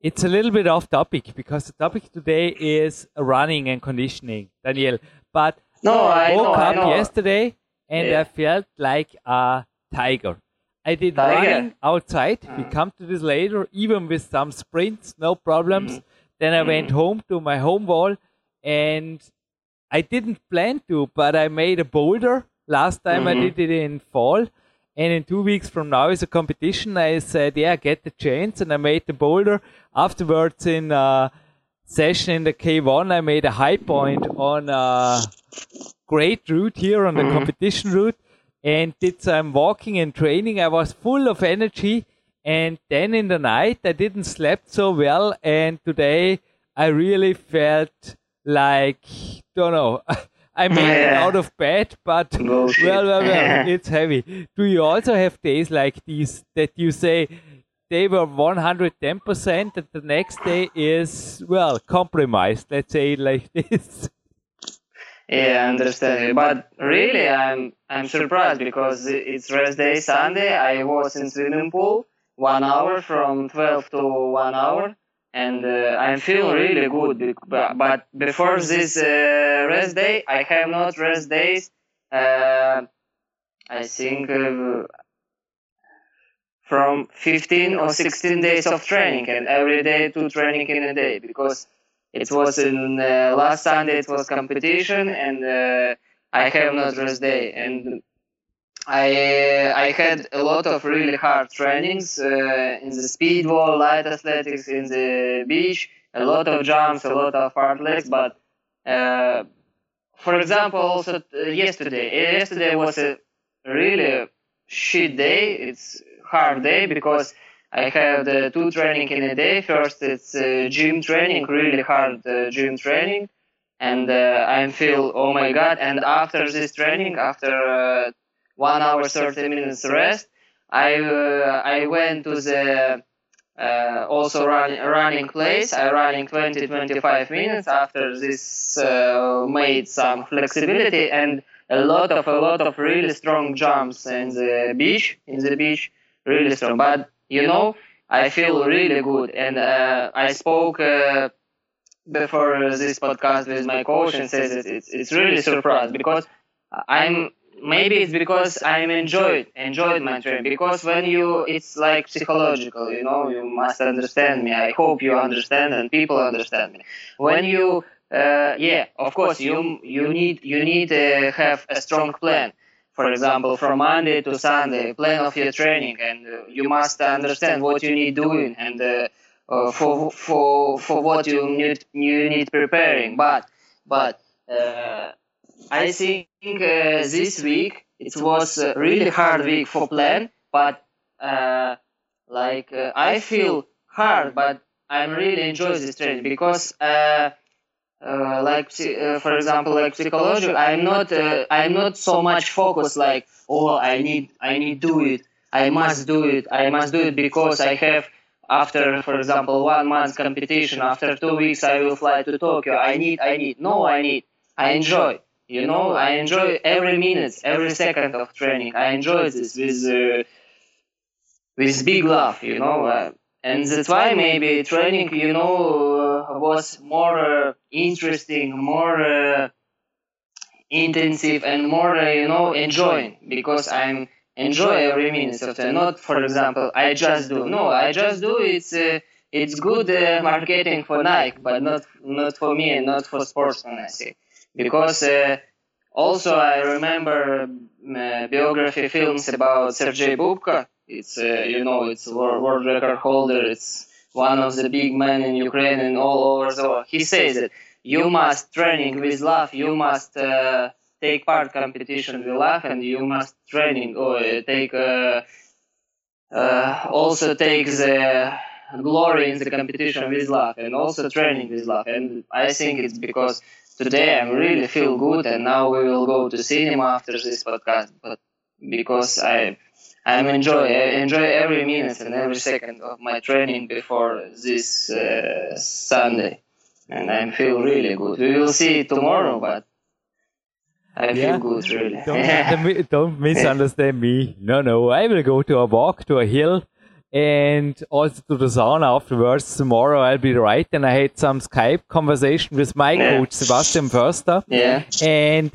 it's 0.00 0.24
a 0.24 0.28
little 0.28 0.50
bit 0.50 0.66
off 0.66 0.88
topic 0.90 1.34
because 1.36 1.66
the 1.66 1.72
topic 1.74 2.10
today 2.10 2.48
is 2.48 3.06
running 3.16 3.68
and 3.68 3.80
conditioning, 3.80 4.50
Daniel. 4.64 4.98
But 5.32 5.60
no, 5.82 6.06
I 6.06 6.34
woke 6.34 6.42
know, 6.44 6.52
up 6.54 6.58
I 6.58 6.74
know. 6.74 6.88
yesterday 6.96 7.56
and 7.88 8.08
Yeah. 8.08 8.20
I 8.20 8.24
felt 8.24 8.66
like 8.78 9.10
a 9.24 9.64
tiger. 9.92 10.38
I 10.84 10.94
did 10.96 11.14
Tiger? 11.16 11.34
running 11.50 11.74
outside. 11.82 12.38
We 12.56 12.64
Mm. 12.64 12.70
come 12.72 12.90
to 12.98 13.04
this 13.06 13.22
later, 13.22 13.68
even 13.72 14.08
with 14.08 14.22
some 14.22 14.50
sprints, 14.52 15.14
no 15.18 15.34
problems. 15.34 15.98
Mhm. 15.98 16.02
Then 16.40 16.54
I 16.54 16.62
went 16.62 16.88
Mhm. 16.88 16.92
home 17.00 17.22
to 17.28 17.40
my 17.40 17.58
home 17.58 17.86
wall 17.86 18.16
and 18.64 19.20
I 19.90 20.00
didn't 20.00 20.38
plan 20.50 20.80
to, 20.88 21.10
but 21.14 21.36
I 21.36 21.48
made 21.48 21.78
a 21.78 21.84
boulder. 21.84 22.46
Last 22.66 23.04
time 23.04 23.26
I 23.28 23.34
Mhm. 23.34 23.40
did 23.54 23.58
it 23.58 23.70
in 23.70 23.98
fall. 24.00 24.46
And 24.96 25.12
in 25.12 25.24
two 25.24 25.42
weeks 25.42 25.68
from 25.70 25.88
now 25.88 26.08
is 26.08 26.22
a 26.22 26.26
competition. 26.26 26.96
I 26.96 27.18
said, 27.18 27.56
yeah, 27.56 27.76
get 27.76 28.02
the 28.02 28.10
chance. 28.10 28.60
And 28.60 28.72
I 28.72 28.76
made 28.76 29.04
the 29.06 29.12
boulder. 29.14 29.60
Afterwards, 29.94 30.66
in 30.66 30.92
a 30.92 31.30
session 31.92 32.34
in 32.34 32.44
the 32.44 32.52
K1, 32.52 33.12
I 33.12 33.20
made 33.20 33.44
a 33.44 33.50
high 33.50 33.76
point 33.76 34.24
on 34.36 34.68
a 34.68 35.20
great 36.06 36.48
route 36.48 36.76
here 36.76 37.06
on 37.06 37.14
the 37.14 37.22
Mhm. 37.22 37.32
competition 37.32 37.92
route 37.92 38.18
and 38.64 38.94
did 39.00 39.20
some 39.22 39.52
walking 39.52 39.98
and 39.98 40.14
training. 40.14 40.60
I 40.60 40.68
was 40.68 40.92
full 40.92 41.28
of 41.28 41.42
energy. 41.42 42.04
And 42.44 42.78
then 42.90 43.14
in 43.14 43.28
the 43.28 43.38
night, 43.38 43.78
I 43.84 43.92
didn't 43.92 44.24
sleep 44.24 44.60
so 44.66 44.90
well. 44.90 45.34
And 45.42 45.78
today, 45.84 46.40
I 46.76 46.86
really 46.86 47.34
felt 47.34 48.16
like, 48.44 48.98
don't 49.54 49.72
know, 49.72 50.02
I 50.54 50.68
made 50.68 50.90
it 50.90 51.12
out 51.14 51.36
of 51.36 51.56
bed, 51.56 51.94
but 52.04 52.28
well, 52.38 52.66
well, 52.82 53.06
well, 53.06 53.68
it's 53.74 53.88
heavy. 53.88 54.48
Do 54.56 54.64
you 54.64 54.82
also 54.82 55.14
have 55.14 55.40
days 55.42 55.70
like 55.70 55.96
these 56.04 56.44
that 56.56 56.72
you 56.76 56.90
say 56.92 57.28
they 57.92 58.08
were 58.08 58.26
110% 58.26 59.76
and 59.76 59.86
the 59.92 60.00
next 60.00 60.42
day 60.42 60.70
is, 60.74 61.44
well, 61.46 61.78
compromised? 61.78 62.68
Let's 62.70 62.90
say 62.90 63.16
like 63.16 63.52
this. 63.54 64.08
Yeah, 65.28 65.66
I 65.66 65.68
understand. 65.68 66.34
But 66.34 66.70
really, 66.78 67.28
I'm 67.28 67.72
I'm 67.90 68.08
surprised 68.08 68.60
because 68.60 69.06
it's 69.06 69.50
rest 69.50 69.76
day 69.76 70.00
Sunday. 70.00 70.50
I 70.54 70.84
was 70.84 71.16
in 71.16 71.30
swimming 71.30 71.70
pool 71.70 72.06
one 72.36 72.64
hour 72.64 73.02
from 73.02 73.50
twelve 73.50 73.88
to 73.90 74.02
one 74.42 74.54
hour, 74.54 74.96
and 75.34 75.64
uh, 75.64 75.96
I 76.00 76.16
feel 76.16 76.52
really 76.52 76.88
good. 76.88 77.34
But, 77.46 77.76
but 77.76 78.08
before 78.16 78.58
this 78.60 78.96
uh, 78.96 79.66
rest 79.68 79.94
day, 79.96 80.24
I 80.26 80.42
have 80.42 80.68
not 80.70 80.98
rest 80.98 81.28
days. 81.28 81.70
Uh, 82.10 82.82
I 83.70 83.82
think 83.84 84.28
uh, 84.28 84.82
from 86.72 87.06
15 87.12 87.74
or 87.74 87.90
16 87.90 88.40
days 88.40 88.66
of 88.66 88.82
training, 88.82 89.28
and 89.28 89.46
every 89.46 89.82
day 89.82 90.10
two 90.10 90.30
training 90.30 90.68
in 90.68 90.82
a 90.84 90.94
day 90.94 91.18
because 91.18 91.66
it 92.14 92.30
was 92.32 92.58
in 92.58 92.98
uh, 92.98 93.34
last 93.36 93.64
Sunday. 93.64 93.98
It 93.98 94.08
was 94.08 94.26
competition, 94.26 95.10
and 95.10 95.44
uh, 95.44 95.94
I 96.32 96.48
have 96.48 96.72
not 96.72 96.96
rest 96.96 97.20
day, 97.20 97.52
and 97.52 98.02
I 98.86 99.70
I 99.84 99.86
had 100.02 100.18
a 100.32 100.42
lot 100.42 100.66
of 100.66 100.78
really 100.86 101.16
hard 101.26 101.50
trainings 101.50 102.18
uh, 102.18 102.84
in 102.84 102.88
the 102.98 103.06
speed 103.16 103.44
wall, 103.52 103.78
light 103.78 104.06
athletics, 104.06 104.66
in 104.66 104.84
the 104.94 105.44
beach, 105.46 105.90
a 106.14 106.24
lot 106.24 106.48
of 106.48 106.64
jumps, 106.64 107.04
a 107.04 107.14
lot 107.22 107.34
of 107.34 107.52
hard 107.52 107.80
legs. 107.88 108.08
But 108.08 108.30
uh, 108.86 109.44
for 110.24 110.40
example, 110.40 110.80
also 110.80 111.12
uh, 111.16 111.38
yesterday, 111.64 112.06
yesterday 112.38 112.74
was 112.76 112.96
a 112.96 113.18
really 113.66 114.26
shit 114.66 115.18
day. 115.18 115.44
It's 115.68 116.02
hard 116.32 116.62
day 116.62 116.86
because 116.86 117.34
I 117.72 117.84
have 117.98 118.24
the 118.24 118.50
two 118.54 118.70
training 118.70 119.08
in 119.16 119.22
a 119.32 119.34
day. 119.34 119.62
First, 119.62 120.02
it's 120.02 120.34
uh, 120.34 120.68
gym 120.76 121.02
training, 121.02 121.44
really 121.58 121.82
hard 121.82 122.26
uh, 122.26 122.50
gym 122.50 122.76
training, 122.76 123.28
and 123.80 124.10
uh, 124.10 124.44
I 124.48 124.70
feel 124.72 125.12
oh 125.14 125.32
my 125.32 125.52
god. 125.52 125.78
And 125.80 125.98
after 126.22 126.50
this 126.50 126.72
training, 126.80 127.14
after 127.18 127.52
uh, 127.52 128.10
one 128.56 128.82
hour 128.82 129.04
thirty 129.08 129.48
minutes 129.48 129.84
rest, 130.00 130.26
I 130.70 130.88
uh, 131.00 131.62
I 131.76 131.86
went 131.86 132.24
to 132.24 132.34
the 132.40 133.02
uh, 133.58 134.06
also 134.08 134.46
run, 134.46 134.70
running 134.98 135.28
place. 135.28 135.72
I 135.72 135.90
running 135.92 136.26
20 136.26 136.66
25 136.66 137.30
minutes. 137.30 137.68
After 137.68 138.18
this, 138.18 138.78
made 139.48 139.88
some 139.88 140.24
flexibility 140.26 141.10
and 141.10 141.42
a 141.70 141.80
lot 141.84 142.10
of 142.12 142.26
a 142.26 142.38
lot 142.40 142.60
of 142.60 142.78
really 142.78 143.12
strong 143.14 143.54
jumps 143.54 144.06
in 144.06 144.28
the 144.30 144.74
beach 144.76 145.18
in 145.26 145.38
the 145.40 145.56
beach 145.56 145.90
really 146.26 146.54
strong. 146.56 146.76
But 146.76 147.10
you 147.28 147.46
know 147.46 147.76
i 148.08 148.28
feel 148.28 148.64
really 148.66 149.02
good. 149.02 149.30
And 149.30 149.58
uh, 149.58 150.10
i 150.14 150.32
spoke 150.32 150.80
uh, 150.80 151.30
before 152.10 152.70
this 152.76 152.98
podcast 152.98 153.46
with 153.46 153.64
my 153.66 153.84
coach 153.84 154.14
and 154.14 154.28
says 154.28 154.52
it, 154.52 154.66
it's, 154.66 154.88
it's 154.92 155.12
really 155.12 155.40
surprised 155.40 155.92
because 155.92 156.26
i'm 156.88 157.30
maybe 157.62 157.96
it's 157.96 158.12
because 158.12 158.62
i'm 158.62 158.90
enjoyed 158.90 159.46
enjoyed 159.54 160.02
my 160.02 160.20
training. 160.20 160.50
Because 160.50 160.82
when 160.84 161.04
you 161.04 161.44
it's 161.44 161.76
like 161.76 162.08
psychological 162.08 162.90
you 162.92 163.04
know 163.04 163.28
you 163.28 163.44
must 163.44 163.80
understand 163.80 164.42
me. 164.44 164.52
I 164.52 164.72
hope 164.72 165.02
you 165.02 165.16
understand 165.18 165.74
and 165.74 165.90
people 165.90 166.18
understand 166.18 166.72
me. 166.72 166.84
When 167.18 167.44
you 167.44 167.84
uh, 168.12 168.54
yeah 168.58 168.86
of 168.98 169.14
course 169.14 169.40
you 169.40 169.78
you 169.82 170.08
need 170.08 170.40
you 170.42 170.64
need 170.64 170.88
to 170.88 171.30
have 171.32 171.66
a 171.68 171.80
strong 171.80 172.12
plan 172.12 172.52
for 172.92 173.10
example 173.10 173.56
from 173.56 173.78
monday 173.78 174.20
to 174.22 174.38
sunday 174.38 174.92
plan 174.92 175.24
of 175.24 175.36
your 175.36 175.52
training 175.52 175.96
and 176.00 176.26
uh, 176.26 176.46
you 176.48 176.64
must 176.64 177.00
understand 177.00 177.62
what 177.62 177.82
you 177.82 177.94
need 177.94 178.14
doing 178.14 178.54
and 178.58 178.80
uh, 178.80 179.08
uh, 179.48 179.70
for 179.72 180.10
for 180.10 180.78
for 180.78 181.02
what 181.02 181.26
you 181.26 181.48
need 181.50 181.84
you 181.92 182.28
need 182.30 182.50
preparing. 182.50 183.16
But 183.16 183.48
but 183.86 184.20
uh, 184.48 185.12
i 185.70 185.92
think 185.92 186.28
uh, 186.44 187.02
this 187.16 187.42
week 187.42 187.86
it 187.98 188.16
was 188.16 188.58
a 188.58 188.74
really 188.76 189.08
hard 189.10 189.44
week 189.44 189.66
for 189.68 189.88
plan, 189.88 190.30
but 190.52 190.84
uh, 191.20 191.76
like 192.28 192.72
I 192.72 193.20
feel 193.20 193.66
hard, 193.86 194.34
but 194.34 194.62
I'm 194.88 195.12
really 195.12 195.42
enjoy 195.48 195.78
this 195.78 195.96
training 195.96 196.22
because 196.24 196.74
uh, 198.04 198.42
like 198.42 198.68
uh, 198.80 199.18
for 199.20 199.36
example 199.36 199.74
like 199.74 199.94
psychology 199.94 200.52
i'm 200.54 200.84
not 200.84 201.12
uh, 201.12 201.44
i'm 201.50 201.72
not 201.72 201.96
so 201.96 202.22
much 202.22 202.50
focused 202.50 202.96
like 202.96 203.26
oh 203.48 203.76
i 203.78 204.02
need 204.02 204.30
i 204.40 204.58
need 204.58 204.80
do 204.80 205.00
it 205.04 205.22
i 205.52 205.70
must 205.70 206.06
do 206.06 206.24
it 206.24 206.46
i 206.50 206.70
must 206.70 206.92
do 206.92 207.00
it 207.08 207.16
because 207.16 207.60
i 207.60 207.74
have 207.74 208.08
after 208.48 209.02
for 209.02 209.16
example 209.18 209.64
one 209.64 209.86
month 209.86 210.16
competition 210.16 210.80
after 210.80 211.16
two 211.16 211.36
weeks 211.36 211.62
i 211.64 211.80
will 211.80 211.96
fly 211.96 212.22
to 212.22 212.38
tokyo 212.38 212.76
i 212.76 212.96
need 212.96 213.20
i 213.20 213.36
need 213.36 213.60
no 213.60 213.86
i 213.86 214.02
need 214.02 214.24
i 214.58 214.72
enjoy 214.72 215.18
you 215.48 215.66
know 215.66 215.92
i 215.92 216.10
enjoy 216.22 216.58
every 216.64 216.98
minute 216.98 217.34
every 217.44 217.70
second 217.70 218.14
of 218.14 218.32
training 218.34 218.74
i 218.74 218.92
enjoy 218.92 219.30
this 219.30 219.56
with 219.56 219.84
uh, 219.86 220.24
with 221.56 221.84
big 221.84 222.04
love 222.04 222.42
you 222.42 222.58
know 222.58 222.86
uh, 222.86 223.10
and 223.44 223.66
that's 223.66 223.88
why 223.88 224.14
maybe 224.14 224.62
training 224.62 225.14
you 225.14 225.32
know 225.32 226.01
was 226.30 226.80
more 226.80 227.18
uh, 227.18 227.52
interesting 227.70 228.56
more 228.56 229.00
uh, 229.00 229.48
intensive 230.70 231.44
and 231.44 231.68
more 231.68 231.96
uh, 231.96 232.10
you 232.10 232.28
know 232.28 232.52
enjoying. 232.52 233.16
Because 233.28 233.68
i'm 233.68 234.08
enjoy 234.36 234.74
every 234.90 235.10
minute 235.10 235.42
of 235.42 235.58
it 235.58 235.72
not 235.72 236.00
for 236.00 236.22
example 236.24 236.70
i 236.74 236.94
just 236.94 237.28
do. 237.28 237.46
No 237.48 237.68
i 237.68 237.92
just 237.92 238.20
do 238.22 238.38
it's 238.40 238.72
uh, 238.72 239.00
it's 239.30 239.58
good 239.60 239.90
uh, 239.90 240.20
marketing 240.22 240.84
for 240.84 241.02
nike 241.02 241.38
but 241.40 241.62
not 241.62 241.82
not 242.02 242.36
for 242.36 242.54
me 242.54 242.70
and 242.70 242.86
not 242.86 243.06
for 243.06 243.24
sportsmen 243.24 243.78
i 243.78 243.88
say. 243.88 244.16
Because 244.56 245.02
also 245.92 246.34
i 246.34 246.58
remember 246.74 247.48
biography 248.30 248.88
films 248.88 249.28
about 249.28 249.74
sergei 249.74 250.16
bubka. 250.16 250.66
It's 250.88 251.18
uh, 251.18 251.44
you 251.46 251.64
know 251.64 251.84
it's 251.84 252.06
world 252.08 252.66
record 252.66 252.98
holder. 252.98 253.44
It's 253.44 253.86
one 254.12 254.38
of 254.38 254.54
the 254.56 254.68
big 254.68 254.94
men 254.94 255.22
in 255.22 255.34
Ukraine 255.34 255.80
and 255.80 255.96
all 255.96 256.20
over 256.32 256.54
the 256.54 256.68
world. 256.68 256.86
He 256.88 257.04
says 257.04 257.36
that 257.36 257.50
you 257.82 258.10
must 258.10 258.52
training 258.52 259.00
with 259.00 259.20
love. 259.20 259.54
You 259.54 259.74
must 259.74 260.16
uh, 260.16 260.70
take 261.00 261.26
part 261.26 261.52
competition 261.52 262.24
with 262.24 262.36
love, 262.36 262.64
and 262.64 262.82
you 262.82 263.04
must 263.04 263.34
training 263.48 263.96
or 263.96 264.18
uh, 264.18 264.42
take 264.42 264.74
uh, 264.74 265.22
uh, 266.32 266.86
also 266.90 267.34
take 267.34 267.66
the 267.66 268.32
glory 268.82 269.30
in 269.30 269.38
the 269.38 269.50
competition 269.50 270.10
with 270.10 270.28
love, 270.28 270.56
and 270.58 270.74
also 270.74 271.08
training 271.08 271.50
with 271.50 271.64
love. 271.66 271.86
And 271.86 272.24
I 272.32 272.52
think 272.52 272.80
it's 272.80 272.98
because 272.98 273.42
today 273.76 274.18
I 274.18 274.28
really 274.30 274.66
feel 274.66 274.96
good, 274.96 275.26
and 275.26 275.44
now 275.44 275.70
we 275.70 275.84
will 275.84 276.06
go 276.06 276.28
to 276.28 276.42
cinema 276.42 276.84
after 276.84 277.12
this 277.12 277.44
podcast, 277.44 277.92
but 278.02 278.18
because 278.60 279.18
I 279.18 279.58
I'm 280.04 280.26
enjoy 280.26 280.64
I 280.66 281.00
enjoy 281.02 281.22
every 281.22 281.64
minute 281.64 282.00
and 282.00 282.14
every 282.14 282.36
second 282.36 282.80
of 282.82 282.98
my 283.00 283.20
training 283.20 283.68
before 283.68 284.22
this 284.42 284.90
uh, 284.90 285.56
Sunday, 285.56 286.42
and 286.88 287.10
I 287.10 287.30
feel 287.30 287.60
really 287.60 287.94
good. 287.94 288.18
We 288.18 288.38
will 288.38 288.52
see 288.52 288.84
tomorrow, 288.84 289.38
but 289.38 289.64
I 290.96 291.10
yeah. 291.10 291.14
feel 291.14 291.38
good 291.38 291.70
really. 291.70 292.02
Don't, 292.04 292.90
don't 292.90 293.20
misunderstand 293.28 294.00
me. 294.00 294.36
No, 294.40 294.60
no, 294.60 294.90
I 294.90 295.06
will 295.06 295.22
go 295.22 295.42
to 295.42 295.58
a 295.58 295.66
walk 295.66 296.04
to 296.06 296.18
a 296.18 296.26
hill 296.26 296.64
and 297.12 297.82
also 297.90 298.22
to 298.28 298.36
the 298.36 298.46
sauna 298.46 298.96
afterwards. 298.96 299.56
Tomorrow 299.56 300.00
I'll 300.00 300.18
be 300.18 300.34
right. 300.34 300.66
And 300.72 300.86
I 300.86 300.92
had 300.92 301.18
some 301.18 301.40
Skype 301.40 301.86
conversation 301.88 302.56
with 302.56 302.74
my 302.74 302.92
yeah. 302.92 303.18
coach 303.18 303.32
Sebastian 303.32 303.88
Förster. 303.88 304.42
Yeah. 304.48 304.84
And 305.02 305.50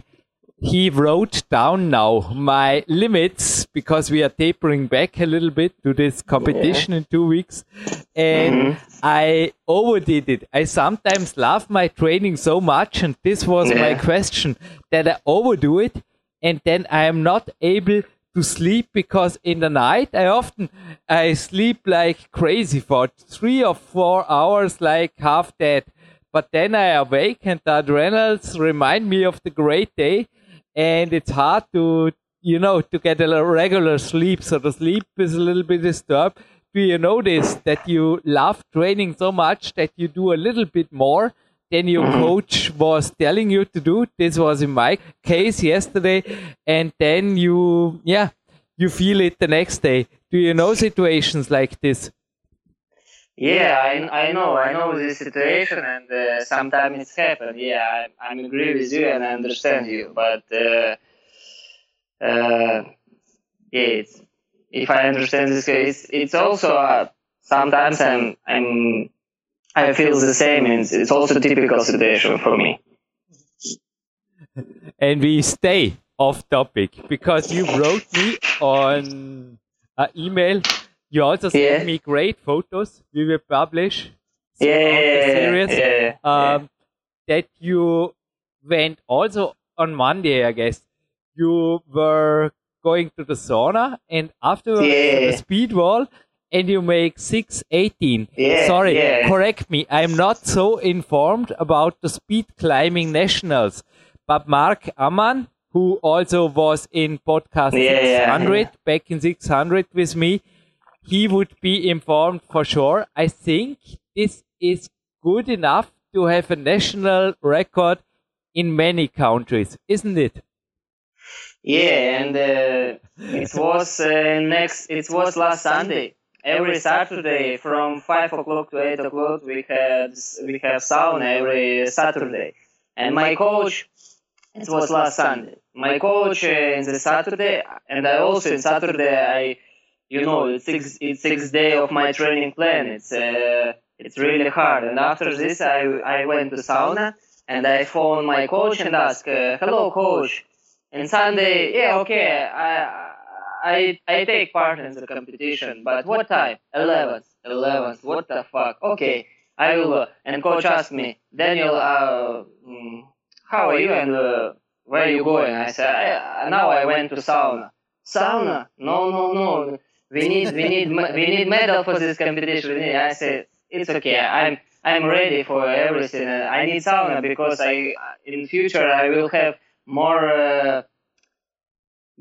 he 0.59 0.89
wrote 0.89 1.43
down 1.51 1.89
now 1.89 2.31
my 2.33 2.83
limits 2.87 3.67
because 3.67 4.09
we 4.09 4.23
are 4.23 4.29
tapering 4.29 4.87
back 4.87 5.19
a 5.19 5.25
little 5.25 5.51
bit 5.51 5.71
to 5.83 5.93
this 5.93 6.23
competition 6.23 6.93
yeah. 6.93 6.97
in 6.97 7.05
two 7.05 7.25
weeks 7.25 7.63
and 8.15 8.55
mm-hmm. 8.55 8.99
i 9.03 9.53
overdid 9.67 10.27
it 10.27 10.49
i 10.51 10.63
sometimes 10.63 11.37
love 11.37 11.69
my 11.69 11.87
training 11.87 12.35
so 12.35 12.59
much 12.59 13.03
and 13.03 13.15
this 13.23 13.45
was 13.45 13.69
yeah. 13.69 13.79
my 13.79 13.93
question 13.93 14.57
that 14.89 15.07
i 15.07 15.15
overdo 15.27 15.77
it 15.79 16.03
and 16.41 16.59
then 16.65 16.87
i 16.89 17.03
am 17.03 17.21
not 17.21 17.49
able 17.61 18.01
to 18.33 18.41
sleep 18.41 18.89
because 18.93 19.37
in 19.43 19.59
the 19.59 19.69
night 19.69 20.09
i 20.13 20.25
often 20.25 20.69
i 21.07 21.33
sleep 21.33 21.81
like 21.85 22.31
crazy 22.31 22.79
for 22.79 23.07
three 23.07 23.63
or 23.63 23.75
four 23.75 24.25
hours 24.29 24.81
like 24.81 25.13
half 25.19 25.55
dead 25.59 25.83
but 26.33 26.49
then 26.51 26.73
i 26.73 26.87
awake 26.87 27.39
and 27.43 27.61
the 27.63 27.77
adrenals 27.77 28.57
remind 28.57 29.07
me 29.07 29.23
of 29.23 29.39
the 29.43 29.51
great 29.51 29.95
day 29.95 30.27
and 30.77 31.11
it's 31.11 31.31
hard 31.31 31.63
to 31.73 32.11
you 32.41 32.59
know 32.59 32.79
to 32.81 32.99
get 32.99 33.19
a 33.19 33.43
regular 33.43 33.97
sleep. 33.97 34.43
So 34.43 34.59
the 34.59 34.71
sleep 34.71 35.05
is 35.17 35.33
a 35.33 35.39
little 35.39 35.63
bit 35.63 35.81
disturbed. 35.81 36.39
Do 36.73 36.81
you 36.81 36.97
notice 36.99 37.55
that 37.65 37.89
you 37.89 38.21
love 38.23 38.63
training 38.71 39.15
so 39.17 39.31
much 39.31 39.73
that 39.73 39.91
you 39.95 40.07
do 40.07 40.31
a 40.33 40.37
little 40.47 40.65
bit 40.65 40.93
more 40.93 41.33
than 41.71 41.87
your 41.87 42.05
mm-hmm. 42.05 42.21
coach 42.21 42.71
was 42.71 43.11
telling 43.19 43.49
you 43.49 43.65
to 43.65 43.81
do? 43.81 44.05
This 44.17 44.37
was 44.37 44.61
in 44.61 44.69
my 44.71 44.99
case 45.23 45.63
yesterday. 45.63 46.23
And 46.67 46.93
then 46.99 47.35
you 47.37 47.99
yeah 48.03 48.29
you 48.77 48.89
feel 48.89 49.21
it 49.21 49.39
the 49.39 49.47
next 49.47 49.79
day. 49.79 50.07
Do 50.29 50.37
you 50.37 50.53
know 50.53 50.73
situations 50.75 51.49
like 51.49 51.79
this 51.81 52.11
yeah, 53.37 53.79
I, 53.81 54.29
I 54.29 54.31
know, 54.31 54.57
I 54.57 54.73
know 54.73 54.97
this 54.97 55.19
situation, 55.19 55.77
and 55.85 56.11
uh, 56.11 56.43
sometimes 56.43 56.99
it's 56.99 57.15
happened. 57.15 57.59
Yeah, 57.59 58.07
I, 58.19 58.31
I 58.31 58.33
agree 58.33 58.73
with 58.73 58.91
you 58.91 59.07
and 59.07 59.23
I 59.23 59.33
understand 59.33 59.85
you, 59.85 60.11
but 60.13 60.43
uh, 60.51 60.95
uh, 62.19 62.83
yeah, 63.71 64.01
if 64.71 64.89
I 64.89 65.07
understand 65.07 65.51
this, 65.51 65.67
it's 65.67 66.07
it's 66.09 66.33
also 66.33 66.75
uh, 66.75 67.09
sometimes 67.41 68.01
I'm 68.01 68.35
I'm 68.47 69.09
I 69.75 69.93
feel 69.93 70.19
the 70.19 70.33
same, 70.33 70.65
and 70.65 70.81
it's, 70.81 70.91
it's 70.91 71.11
also 71.11 71.37
a 71.37 71.39
typical 71.39 71.79
situation 71.81 72.39
for 72.39 72.57
me. 72.57 72.79
And 74.97 75.21
we 75.21 75.43
stay 75.43 75.97
off 76.17 76.49
topic 76.49 77.07
because 77.07 77.51
you 77.51 77.65
wrote 77.77 78.05
me 78.13 78.37
on 78.59 79.59
an 79.97 80.09
email 80.15 80.61
you 81.09 81.23
also 81.23 81.49
sent 81.49 81.79
yeah. 81.79 81.83
me 81.83 81.97
great 81.97 82.39
photos. 82.39 83.03
We 83.13 83.25
will 83.25 83.39
publish 83.39 84.11
yeah, 84.59 84.77
yeah, 84.77 85.25
series. 85.25 85.69
Yeah, 85.69 86.15
um, 86.23 86.69
that 87.27 87.47
you 87.59 88.15
went 88.63 88.99
also 89.07 89.55
on 89.77 89.95
Monday, 89.95 90.43
I 90.43 90.51
guess. 90.51 90.81
You 91.35 91.81
were 91.87 92.51
going 92.83 93.11
to 93.17 93.23
the 93.23 93.35
sauna 93.35 93.97
and 94.09 94.31
afterwards 94.41 94.87
the 94.87 95.37
speed 95.37 95.73
wall 95.73 96.07
and 96.51 96.69
you 96.69 96.81
make 96.81 97.19
618. 97.19 98.29
Yeah, 98.35 98.67
Sorry, 98.67 98.95
yeah. 98.95 99.27
correct 99.27 99.69
me. 99.69 99.85
I'm 99.89 100.15
not 100.15 100.37
so 100.37 100.77
informed 100.77 101.51
about 101.59 102.01
the 102.01 102.09
speed 102.09 102.45
climbing 102.57 103.11
nationals. 103.11 103.83
But 104.25 104.47
Mark 104.47 104.89
Ammann, 104.97 105.47
who 105.71 105.99
also 106.01 106.45
was 106.45 106.87
in 106.91 107.19
podcast 107.19 107.73
yeah, 107.73 108.25
600, 108.25 108.57
yeah, 108.57 108.69
back 108.85 109.11
in 109.11 109.21
600 109.21 109.87
with 109.93 110.15
me, 110.15 110.41
he 111.07 111.27
would 111.27 111.55
be 111.61 111.89
informed 111.89 112.41
for 112.51 112.65
sure. 112.65 113.07
I 113.15 113.27
think 113.27 113.79
this 114.15 114.43
is 114.59 114.89
good 115.23 115.47
enough 115.47 115.91
to 116.13 116.25
have 116.25 116.51
a 116.51 116.55
national 116.55 117.33
record 117.41 117.99
in 118.53 118.75
many 118.75 119.07
countries, 119.07 119.77
isn't 119.87 120.17
it? 120.17 120.43
Yeah, 121.63 122.19
and 122.19 122.35
uh, 122.35 122.97
it 123.17 123.51
was 123.53 123.99
uh, 123.99 124.39
next. 124.41 124.87
It 124.89 125.07
was 125.09 125.35
last 125.37 125.63
Sunday. 125.63 126.15
Every 126.43 126.79
Saturday 126.79 127.57
from 127.57 127.99
five 127.99 128.31
o'clock 128.31 128.71
to 128.71 128.77
eight 128.81 128.99
o'clock, 128.99 129.41
we 129.43 129.65
had 129.67 130.13
we 130.45 130.59
have 130.63 130.81
sauna 130.81 131.39
every 131.39 131.87
Saturday. 131.87 132.53
And 132.95 133.13
my 133.13 133.35
coach, 133.35 133.89
it 134.55 134.69
was 134.69 134.89
last 134.89 135.17
Sunday. 135.17 135.57
My 135.75 135.99
coach 135.99 136.43
uh, 136.43 136.47
in 136.47 136.85
the 136.85 136.99
Saturday, 136.99 137.63
and 137.89 138.07
I 138.07 138.19
also 138.19 138.51
in 138.53 138.61
Saturday 138.61 139.15
I 139.15 139.57
you 140.09 140.21
know 140.25 140.45
it's 140.47 140.65
six 140.65 140.97
it's 141.01 141.21
six 141.21 141.51
day 141.51 141.77
of 141.77 141.91
my 141.91 142.11
training 142.11 142.51
plan 142.53 142.87
it's 142.87 143.11
uh, 143.11 143.73
it's 143.99 144.17
really 144.17 144.49
hard 144.49 144.83
and 144.83 144.99
after 144.99 145.35
this 145.35 145.59
i 145.61 145.81
i 146.15 146.25
went 146.25 146.49
to 146.51 146.57
sauna 146.57 147.13
and 147.47 147.67
i 147.67 147.83
phoned 147.83 148.25
my 148.25 148.47
coach 148.47 148.79
and 148.79 148.95
asked 148.95 149.27
uh, 149.27 149.57
hello 149.57 149.91
coach 149.91 150.45
and 150.91 151.09
sunday 151.09 151.73
yeah 151.77 151.97
okay 151.97 152.47
i 152.53 153.03
I, 153.63 153.99
I 154.07 154.23
take 154.23 154.53
part 154.53 154.79
in 154.79 154.93
the 154.93 155.07
competition, 155.07 155.81
but 155.83 156.05
what 156.05 156.27
time? 156.27 156.57
11th. 156.75 157.25
11th. 157.45 158.03
What 158.03 158.27
the 158.27 158.45
fuck? 158.49 158.77
Okay, 158.81 159.27
I 159.57 159.75
will. 159.77 160.05
And 160.23 160.41
coach 160.43 160.63
asked 160.63 160.91
me, 160.91 161.19
Daniel, 161.35 161.75
uh, 161.75 162.43
mm, 162.65 163.01
how 163.49 163.71
are 163.71 163.79
you 163.79 163.91
and 163.91 164.15
uh, 164.15 164.53
where 164.85 165.03
are 165.05 165.09
you 165.09 165.23
going? 165.23 165.53
I 165.53 165.71
said, 165.71 165.89
I, 165.89 166.49
now 166.49 166.69
I 166.69 166.85
went 166.85 167.09
to 167.09 167.15
sauna. 167.15 167.71
Sauna? 168.05 168.67
No, 168.77 169.09
no, 169.09 169.33
no 169.33 169.77
we 170.11 170.27
need 170.29 170.53
we 170.53 170.67
need 170.69 170.89
we 170.89 171.25
need 171.27 171.47
medal 171.47 171.83
for 171.83 171.99
this 171.99 172.17
competition. 172.17 172.81
I 172.81 173.13
said 173.13 173.47
it's 173.69 173.89
okay. 173.89 174.19
I'm 174.19 174.57
I'm 174.83 175.05
ready 175.05 175.43
for 175.43 175.67
everything. 175.67 176.27
I 176.27 176.65
need 176.65 176.81
sauna 176.83 177.21
because 177.21 177.59
I 177.59 177.93
in 178.25 178.47
future 178.47 178.87
I 178.87 179.09
will 179.09 179.29
have 179.29 179.55
more 179.85 180.29
uh, 180.29 180.81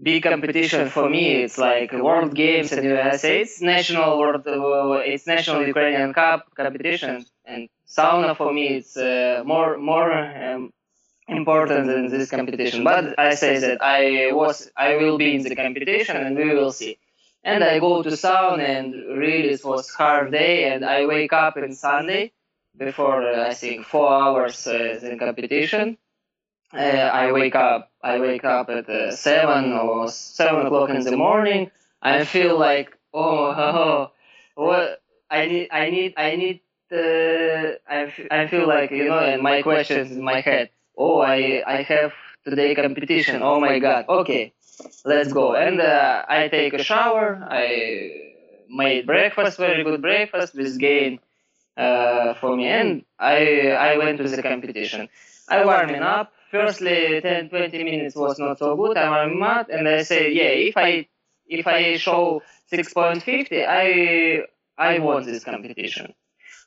big 0.03 0.23
competition 0.23 0.89
for 0.91 1.09
me. 1.09 1.43
It's 1.45 1.59
like 1.59 1.93
World 1.93 2.35
Games 2.35 2.73
in 2.73 2.85
USA. 2.85 3.41
It's 3.41 3.61
national 3.61 4.19
world. 4.19 4.47
Uh, 4.47 5.03
it's 5.13 5.27
national 5.27 5.67
Ukrainian 5.67 6.13
Cup 6.13 6.41
competition, 6.57 7.25
and 7.45 7.69
sauna 7.87 8.37
for 8.37 8.53
me 8.53 8.67
it's 8.79 8.97
uh, 8.97 9.43
more 9.45 9.79
more 9.79 10.13
um, 10.13 10.73
important 11.29 11.87
than 11.87 12.09
this 12.09 12.31
competition. 12.31 12.85
But 12.85 13.19
I 13.19 13.35
say 13.35 13.59
that 13.59 13.79
I 13.83 14.33
was 14.33 14.71
I 14.77 14.97
will 14.97 15.19
be 15.19 15.35
in 15.37 15.43
the 15.43 15.55
competition, 15.57 16.17
and 16.17 16.37
we 16.37 16.55
will 16.55 16.73
see. 16.73 16.99
And 17.47 17.65
I 17.65 17.79
go 17.79 18.03
to 18.03 18.11
sauna, 18.11 18.69
and 18.79 18.95
really 19.19 19.51
it 19.57 19.65
was 19.65 19.89
hard 19.91 20.33
day, 20.33 20.71
and 20.71 20.85
I 20.85 21.07
wake 21.07 21.33
up 21.33 21.57
on 21.57 21.73
Sunday 21.73 22.33
before 22.77 23.23
uh, 23.23 23.49
I 23.49 23.55
think 23.55 23.87
four 23.87 24.13
hours 24.13 24.67
uh, 24.67 24.99
the 25.01 25.17
competition 25.17 25.97
uh, 26.73 26.77
I 26.79 27.33
wake 27.33 27.55
up. 27.55 27.91
I 28.03 28.19
wake 28.19 28.45
up 28.45 28.69
at 28.71 28.89
uh, 28.89 29.13
seven 29.17 29.73
or 29.73 30.09
seven 30.09 30.67
o'clock 30.67 30.91
in 30.91 31.05
the 31.05 31.17
morning. 31.17 31.71
I 32.03 32.25
feel 32.25 32.59
like 32.59 32.97
oh, 33.15 33.47
oh 33.57 34.13
what 34.57 35.03
I 35.31 35.47
need. 35.47 35.69
I 35.73 35.91
need. 35.91 36.15
I 36.17 36.37
need. 36.37 36.61
Uh, 36.93 37.79
I, 37.89 38.07
f- 38.13 38.29
I 38.31 38.47
feel 38.49 38.69
like 38.69 38.91
you 38.91 39.07
know, 39.07 39.19
and 39.19 39.43
my 39.43 39.63
questions 39.63 40.13
in 40.13 40.23
my 40.23 40.41
head. 40.41 40.71
Oh, 40.99 41.21
I 41.21 41.63
I 41.67 41.83
have 41.83 42.13
today 42.45 42.75
competition. 42.75 43.43
Oh 43.43 43.61
my 43.61 43.79
God. 43.79 44.07
Okay, 44.09 44.53
let's 45.05 45.33
go. 45.33 45.55
And 45.55 45.81
uh, 45.81 46.25
I 46.29 46.49
take 46.49 46.75
a 46.75 46.83
shower. 46.83 47.47
I 47.49 48.33
made 48.69 49.07
breakfast, 49.07 49.59
very 49.59 49.85
good 49.85 50.03
breakfast 50.03 50.55
with 50.55 50.79
gain 50.79 51.21
uh, 51.77 52.35
for 52.35 52.57
me, 52.57 52.67
and 52.69 53.05
I 53.19 53.71
I 53.71 53.97
went 53.99 54.19
to 54.19 54.29
the 54.29 54.43
competition. 54.43 55.09
I 55.49 55.65
warming 55.65 56.03
up 56.03 56.33
firstly 56.51 57.21
10 57.21 57.49
20 57.49 57.85
minutes 57.85 58.15
was 58.17 58.39
not 58.39 58.59
so 58.59 58.77
good 58.77 58.97
i'm 58.97 59.39
mad 59.39 59.69
and 59.69 59.89
i 59.89 60.03
said 60.03 60.33
yeah 60.33 60.53
if 60.71 60.77
i 60.77 61.07
if 61.47 61.67
i 61.67 61.97
show 61.97 62.43
6.50 62.73 63.65
i 63.67 64.43
i 64.79 64.99
won 64.99 65.25
this 65.25 65.45
competition 65.45 66.15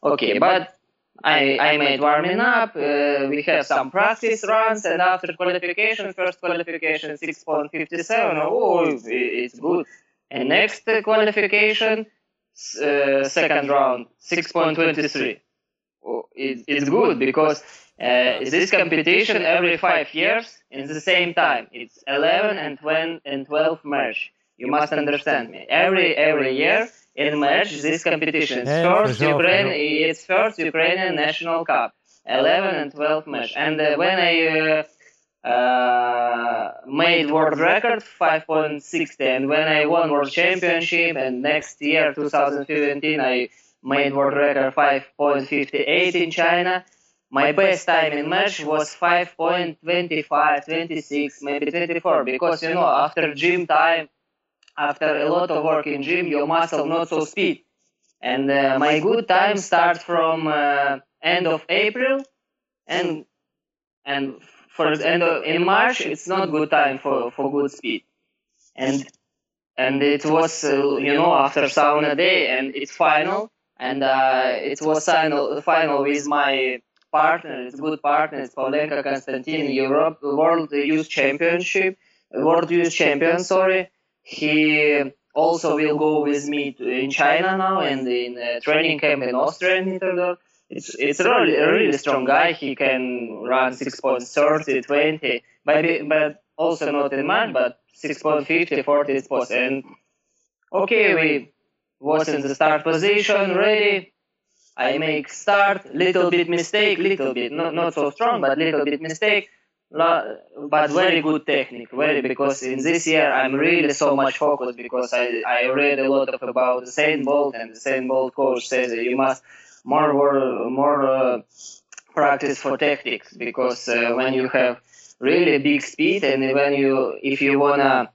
okay 0.03 0.37
but 0.39 0.78
i 1.23 1.57
i 1.59 1.77
made 1.77 1.99
warming 1.99 2.39
up 2.39 2.75
uh, 2.75 3.27
we 3.29 3.41
have 3.41 3.65
some 3.65 3.91
practice 3.91 4.43
runs 4.47 4.85
and 4.85 5.01
after 5.01 5.33
qualification 5.33 6.13
first 6.13 6.39
qualification 6.39 7.11
6.57 7.11 8.39
oh 8.43 8.99
it's 9.05 9.59
good 9.59 9.85
and 10.31 10.49
next 10.49 10.83
qualification 11.03 12.05
uh, 12.81 13.23
second 13.27 13.69
round 13.69 14.07
6.23 14.21 15.39
oh, 16.05 16.23
it, 16.35 16.63
it's 16.67 16.89
good 16.89 17.19
because 17.19 17.63
uh, 17.99 18.39
this 18.39 18.71
competition 18.71 19.41
every 19.41 19.75
five 19.77 20.13
years 20.13 20.57
in 20.71 20.87
the 20.87 21.01
same 21.01 21.33
time. 21.33 21.67
It's 21.73 22.01
11 22.07 22.57
and 22.57 22.79
20 22.79 23.21
and 23.25 23.45
12 23.45 23.83
merge. 23.83 24.31
You 24.57 24.67
must 24.67 24.93
understand 24.93 25.49
me. 25.51 25.65
Every 25.69 26.15
every 26.15 26.55
year 26.57 26.87
in 27.25 27.39
merge 27.39 27.81
this 27.81 28.03
competition. 28.03 28.65
First 28.65 29.19
Ukraine. 29.35 29.69
It's 30.07 30.23
first 30.33 30.57
Ukrainian 30.71 31.13
national 31.15 31.65
cup. 31.65 31.89
11 32.25 32.75
and 32.81 32.91
12 32.91 33.27
merge. 33.27 33.53
And 33.55 33.75
uh, 33.81 33.95
when 34.01 34.17
I 34.29 34.33
uh, 35.45 35.47
uh, 35.47 36.71
made 36.85 37.27
world 37.31 37.59
record 37.59 38.03
5.60 38.21 39.35
and 39.35 39.49
when 39.49 39.67
I 39.67 39.85
won 39.85 40.11
world 40.11 40.31
championship 40.31 41.15
and 41.17 41.41
next 41.41 41.81
year 41.81 42.13
2015 42.13 43.19
I 43.19 43.49
made 43.83 44.13
world 44.13 44.35
record 44.35 44.73
5.58 44.75 46.15
in 46.15 46.31
China 46.31 46.85
my 47.31 47.51
best 47.51 47.85
time 47.85 48.13
in 48.13 48.27
match 48.27 48.63
was 48.65 48.95
5.25, 48.95 50.65
26, 50.65 51.41
maybe 51.43 51.69
24, 51.69 52.23
because 52.23 52.63
you 52.63 52.73
know 52.73 52.85
after 52.85 53.33
gym 53.35 53.67
time, 53.67 54.09
after 54.79 55.17
a 55.17 55.29
lot 55.29 55.51
of 55.51 55.63
work 55.63 55.85
in 55.87 56.01
gym, 56.03 56.27
your 56.27 56.47
muscle 56.47 56.85
not 56.85 57.09
so 57.09 57.25
speed. 57.25 57.63
And 58.21 58.49
uh, 58.49 58.77
my 58.79 58.99
good 58.99 59.27
time 59.27 59.57
starts 59.57 60.03
from 60.03 60.47
uh, 60.47 60.99
end 61.21 61.47
of 61.47 61.65
April, 61.69 62.23
and 62.87 63.25
and 64.05 64.41
for 64.69 64.87
end 64.91 65.23
of, 65.23 65.43
in 65.43 65.65
March 65.65 66.01
it's 66.01 66.27
not 66.27 66.51
good 66.51 66.69
time 66.69 66.99
for, 66.99 67.31
for 67.31 67.51
good 67.51 67.71
speed. 67.71 68.03
And 68.75 69.05
and 69.77 70.01
it 70.01 70.25
was 70.25 70.63
uh, 70.63 70.97
you 70.97 71.13
know 71.13 71.33
after 71.33 71.63
sauna 71.63 72.15
day 72.15 72.47
and 72.47 72.75
it's 72.75 72.91
final 72.91 73.51
and 73.77 74.03
uh, 74.03 74.51
it 74.73 74.81
was 74.81 75.05
final 75.05 75.61
final 75.61 76.03
with 76.03 76.25
my 76.27 76.81
partner, 77.11 77.65
it's 77.65 77.79
good 77.79 78.01
partner, 78.01 78.39
it's 78.39 78.53
Pavlenko 78.53 79.03
Konstantin, 79.03 79.71
Europe 79.71 80.19
World 80.21 80.71
Youth 80.71 81.09
Championship, 81.09 81.97
World 82.31 82.69
Youth 82.69 82.93
Champion, 82.93 83.39
sorry. 83.43 83.89
He 84.29 85.11
also 85.33 85.75
will 85.75 85.97
go 85.97 86.21
with 86.21 86.47
me 86.47 86.73
to, 86.73 86.87
in 86.87 87.09
China 87.09 87.57
now 87.57 87.81
and 87.81 88.07
in 88.07 88.37
a 88.37 88.59
training 88.61 88.99
camp 88.99 89.23
in 89.23 89.33
Austria 89.33 89.77
in 89.77 89.85
Mitterdorf. 89.89 90.37
It's, 90.69 90.93
it's 90.93 91.19
a 91.19 91.27
really, 91.27 91.55
a 91.55 91.71
really 91.71 91.97
strong 91.97 92.25
guy. 92.25 92.51
He 92.51 92.75
can 92.75 93.41
run 93.41 93.71
6.30, 93.73 94.85
20, 94.85 95.43
but, 95.65 95.85
but 96.07 96.43
also 96.55 96.91
not 96.91 97.11
in 97.11 97.25
man, 97.25 97.53
but 97.53 97.79
6.50, 98.03 98.85
40 98.85 99.13
is 99.13 99.27
possible. 99.27 99.59
And 99.59 99.83
okay, 100.71 101.15
we 101.15 101.51
was 101.99 102.29
in 102.29 102.41
the 102.41 102.53
start 102.53 102.83
position, 102.83 103.55
ready. 103.55 104.13
I 104.77 104.99
make 104.99 105.29
start, 105.29 105.95
little 105.95 106.29
bit 106.29 106.47
mistake, 106.47 106.99
little 106.99 107.33
bit, 107.33 107.51
not, 107.51 107.73
not 107.73 107.95
so 107.95 108.11
strong, 108.11 108.41
but 108.41 108.59
little 108.59 108.85
bit 108.85 109.01
mistake, 109.01 109.49
but 109.91 110.91
very 110.91 111.21
good 111.21 111.45
technique, 111.45 111.89
very, 111.91 112.21
because 112.21 112.61
in 112.63 112.81
this 112.83 113.07
year 113.07 113.31
I'm 113.31 113.55
really 113.55 113.93
so 113.93 114.15
much 114.15 114.37
focused 114.37 114.77
because 114.77 115.13
I, 115.13 115.41
I 115.47 115.65
read 115.67 115.99
a 115.99 116.09
lot 116.09 116.29
of 116.29 116.41
about 116.43 116.83
Usain 116.83 117.25
Bolt 117.25 117.55
and 117.55 117.71
the 117.71 117.79
Usain 117.79 118.07
Bolt 118.07 118.35
coach 118.35 118.67
says 118.67 118.91
you 118.93 119.17
must 119.17 119.43
more, 119.83 120.13
more, 120.13 120.69
more 120.69 121.07
uh, 121.07 121.41
practice 122.13 122.59
for 122.59 122.77
tactics 122.77 123.33
because 123.33 123.87
uh, 123.87 124.13
when 124.15 124.33
you 124.33 124.47
have 124.49 124.79
really 125.19 125.57
big 125.57 125.81
speed 125.81 126.23
and 126.23 126.41
when 126.53 126.73
you, 126.73 127.17
if 127.23 127.41
you 127.41 127.57
wanna 127.57 128.11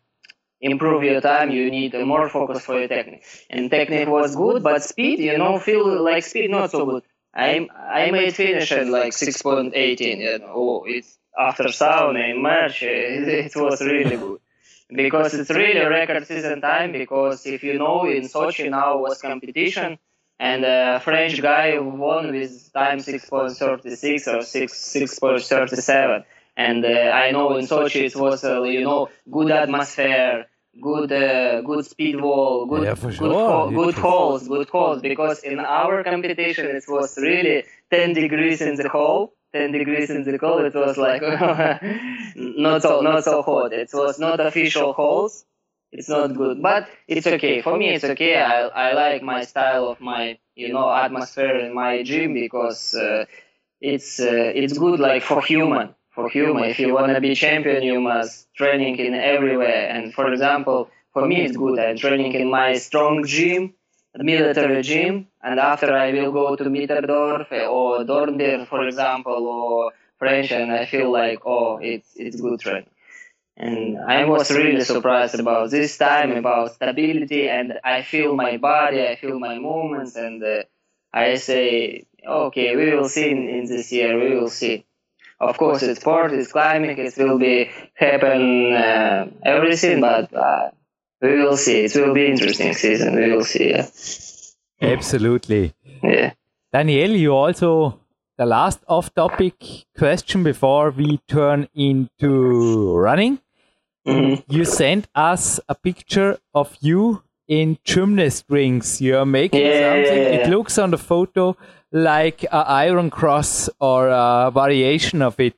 improve 0.60 1.02
your 1.04 1.20
time, 1.20 1.50
you 1.50 1.70
need 1.70 1.94
more 1.94 2.28
focus 2.28 2.64
for 2.64 2.78
your 2.78 2.88
technique. 2.88 3.24
And 3.50 3.70
technique 3.70 4.08
was 4.08 4.37
good, 4.37 4.62
but 4.62 4.82
speed, 4.82 5.18
you 5.18 5.37
know, 5.37 5.58
feel 5.58 6.02
like 6.02 6.24
speed 6.24 6.50
not 6.50 6.70
so 6.70 6.87
good. 6.87 7.02
I 7.34 7.68
I 7.76 8.10
made 8.12 8.34
finish 8.34 8.70
at 8.72 8.87
like 8.87 9.12
6.18. 9.12 10.18
You 10.18 10.38
know, 10.38 10.52
oh, 10.54 10.84
it's 10.87 11.18
after 11.38 11.64
sauna 11.64 12.31
in 12.31 12.42
March, 12.42 12.83
it, 12.83 13.29
it 13.29 13.57
was 13.57 13.81
really 13.81 14.16
good 14.16 14.40
because 14.88 15.35
it's 15.35 15.51
really 15.51 15.81
record 15.81 16.27
season 16.27 16.61
time. 16.61 16.92
Because 16.92 17.47
if 17.47 17.62
you 17.62 17.79
know, 17.79 18.05
in 18.07 18.23
Sochi 18.25 18.70
now 18.70 18.99
was 18.99 19.20
competition, 19.20 19.99
and 20.38 20.64
a 20.64 21.01
French 21.01 21.40
guy 21.40 21.79
won 21.79 22.33
with 22.33 22.73
time 22.73 22.99
6.36 22.99 24.35
or 24.35 24.42
6 24.42 24.73
6.37. 24.73 26.25
And 26.57 26.85
uh, 26.85 26.88
I 26.88 27.31
know 27.31 27.57
in 27.57 27.66
Sochi 27.66 28.05
it 28.05 28.16
was, 28.16 28.44
uh, 28.44 28.62
you 28.62 28.83
know, 28.83 29.09
good 29.31 29.51
atmosphere, 29.51 30.47
good 30.81 31.12
uh, 31.12 31.61
good 31.62 31.85
speed 31.85 32.20
wall, 32.20 32.66
good 32.66 32.85
yeah, 32.85 32.94
good, 32.94 33.14
sure. 33.14 33.70
good 33.73 33.94
holes, 33.94 34.47
good 34.49 34.68
holes. 34.68 35.03
Because 35.03 35.40
in 35.40 35.59
our 35.61 36.05
competition, 36.05 36.66
it 36.66 36.85
was 36.88 37.16
really 37.16 37.64
10 37.90 38.12
degrees 38.12 38.61
in 38.61 38.77
the 38.77 38.88
hole. 38.88 39.35
10 39.55 39.73
degrees 39.73 40.11
in 40.11 40.25
the 40.25 40.38
cold, 40.38 40.64
it 40.64 40.75
was 40.75 40.97
like 40.99 41.23
not 42.37 42.83
so 42.83 43.01
not 43.01 43.25
so 43.25 43.43
hot. 43.43 43.73
It 43.73 43.90
was 43.93 44.19
not 44.19 44.40
official 44.40 44.93
holes. 44.93 45.45
It's 45.93 46.09
not 46.09 46.35
good, 46.37 46.61
but 46.61 46.88
it's 47.07 47.27
okay. 47.27 47.62
For 47.62 47.77
me, 47.79 47.90
it's 47.95 48.05
okay. 48.05 48.37
I, 48.37 48.62
I 48.87 48.93
like 48.95 49.23
my 49.23 49.45
style 49.45 49.88
of 49.88 50.01
my 50.01 50.38
you 50.57 50.73
know 50.73 50.93
atmosphere 50.93 51.57
in 51.64 51.73
my 51.75 52.03
gym 52.03 52.35
because 52.35 52.95
uh, 52.95 53.25
it's 53.81 54.19
uh, 54.21 54.61
it's 54.61 54.77
good 54.77 54.99
like 54.99 55.23
for 55.23 55.40
human 55.40 55.95
for 56.14 56.29
human. 56.29 56.64
If 56.64 56.79
you 56.79 56.95
want 56.95 57.14
to 57.14 57.21
be 57.21 57.35
champion, 57.35 57.83
you 57.83 58.01
must 58.01 58.53
training 58.55 58.97
in 58.99 59.14
everywhere. 59.14 59.88
And 59.90 60.14
for 60.14 60.33
example, 60.33 60.90
for 61.12 61.27
me, 61.27 61.45
it's 61.45 61.57
good. 61.57 61.79
I'm 61.79 61.97
training 61.97 62.33
in 62.35 62.51
my 62.51 62.75
strong 62.75 63.25
gym, 63.27 63.75
military 64.22 64.83
gym, 64.83 65.27
and 65.42 65.59
after 65.59 65.92
I 65.92 66.12
will 66.12 66.33
go 66.33 66.57
to 66.57 66.64
Mitterdorf 66.64 67.50
or 67.68 68.05
Dornbirn, 68.05 68.66
for 68.68 68.87
example, 68.87 69.46
or 69.46 69.92
French, 70.18 70.53
and 70.53 70.70
I 70.72 70.87
feel 70.87 71.11
like, 71.11 71.40
oh, 71.44 71.79
it's 71.79 72.11
it's 72.16 72.40
good 72.40 72.61
training. 72.61 72.90
And 73.57 73.98
I 73.98 74.24
was 74.24 74.50
really 74.50 74.83
surprised 74.85 75.38
about 75.38 75.70
this 75.70 75.96
time, 75.96 76.33
about 76.33 76.74
stability, 76.74 77.48
and 77.48 77.79
I 77.85 78.03
feel 78.03 78.35
my 78.35 78.57
body, 78.57 79.07
I 79.07 79.16
feel 79.16 79.38
my 79.38 79.59
movements, 79.59 80.16
and 80.16 80.42
uh, 80.42 80.62
I 81.12 81.37
say, 81.37 82.07
okay, 82.27 82.74
we 82.77 82.94
will 82.94 83.09
see 83.09 83.31
in, 83.31 83.48
in 83.48 83.66
this 83.66 83.92
year, 83.92 84.18
we 84.18 84.35
will 84.37 84.48
see. 84.50 84.85
Of 85.40 85.59
course, 85.59 85.83
it's 85.83 86.00
sport, 86.00 86.33
it's 86.33 86.50
climbing, 86.53 86.98
it 86.98 87.14
will 87.16 87.38
be 87.38 87.70
happen 87.94 88.72
uh, 88.72 89.27
everything, 89.44 90.00
but 90.00 90.33
uh, 90.35 90.70
we 91.20 91.38
will 91.42 91.57
see. 91.57 91.85
It 91.85 91.94
will 91.94 92.12
be 92.14 92.27
interesting 92.27 92.74
season. 92.74 93.14
We 93.16 93.33
will 93.33 93.44
see. 93.44 93.70
Yeah. 93.70 93.87
Absolutely. 94.81 95.74
Yeah. 96.03 96.33
Daniel, 96.72 97.11
you 97.12 97.33
also 97.35 98.00
the 98.37 98.44
last 98.46 98.81
off-topic 98.88 99.55
question 99.96 100.42
before 100.42 100.90
we 100.90 101.18
turn 101.29 101.68
into 101.74 102.96
running. 102.96 103.38
Mm-hmm. 104.07 104.53
You 104.53 104.64
sent 104.64 105.07
us 105.14 105.61
a 105.68 105.74
picture 105.74 106.38
of 106.53 106.77
you 106.81 107.22
in 107.48 107.79
gymnast 107.85 108.44
rings. 108.48 109.00
You're 109.00 109.24
making 109.24 109.61
Yeah, 109.61 110.05
something. 110.05 110.22
yeah, 110.22 110.40
It 110.40 110.50
looks 110.50 110.79
on 110.79 110.90
the 110.90 110.98
photo 110.98 111.57
like 111.92 112.42
a 112.44 112.57
iron 112.57 113.09
cross 113.09 113.70
or 113.79 114.09
a 114.09 114.50
variation 114.53 115.22
of 115.22 115.38
it. 115.38 115.55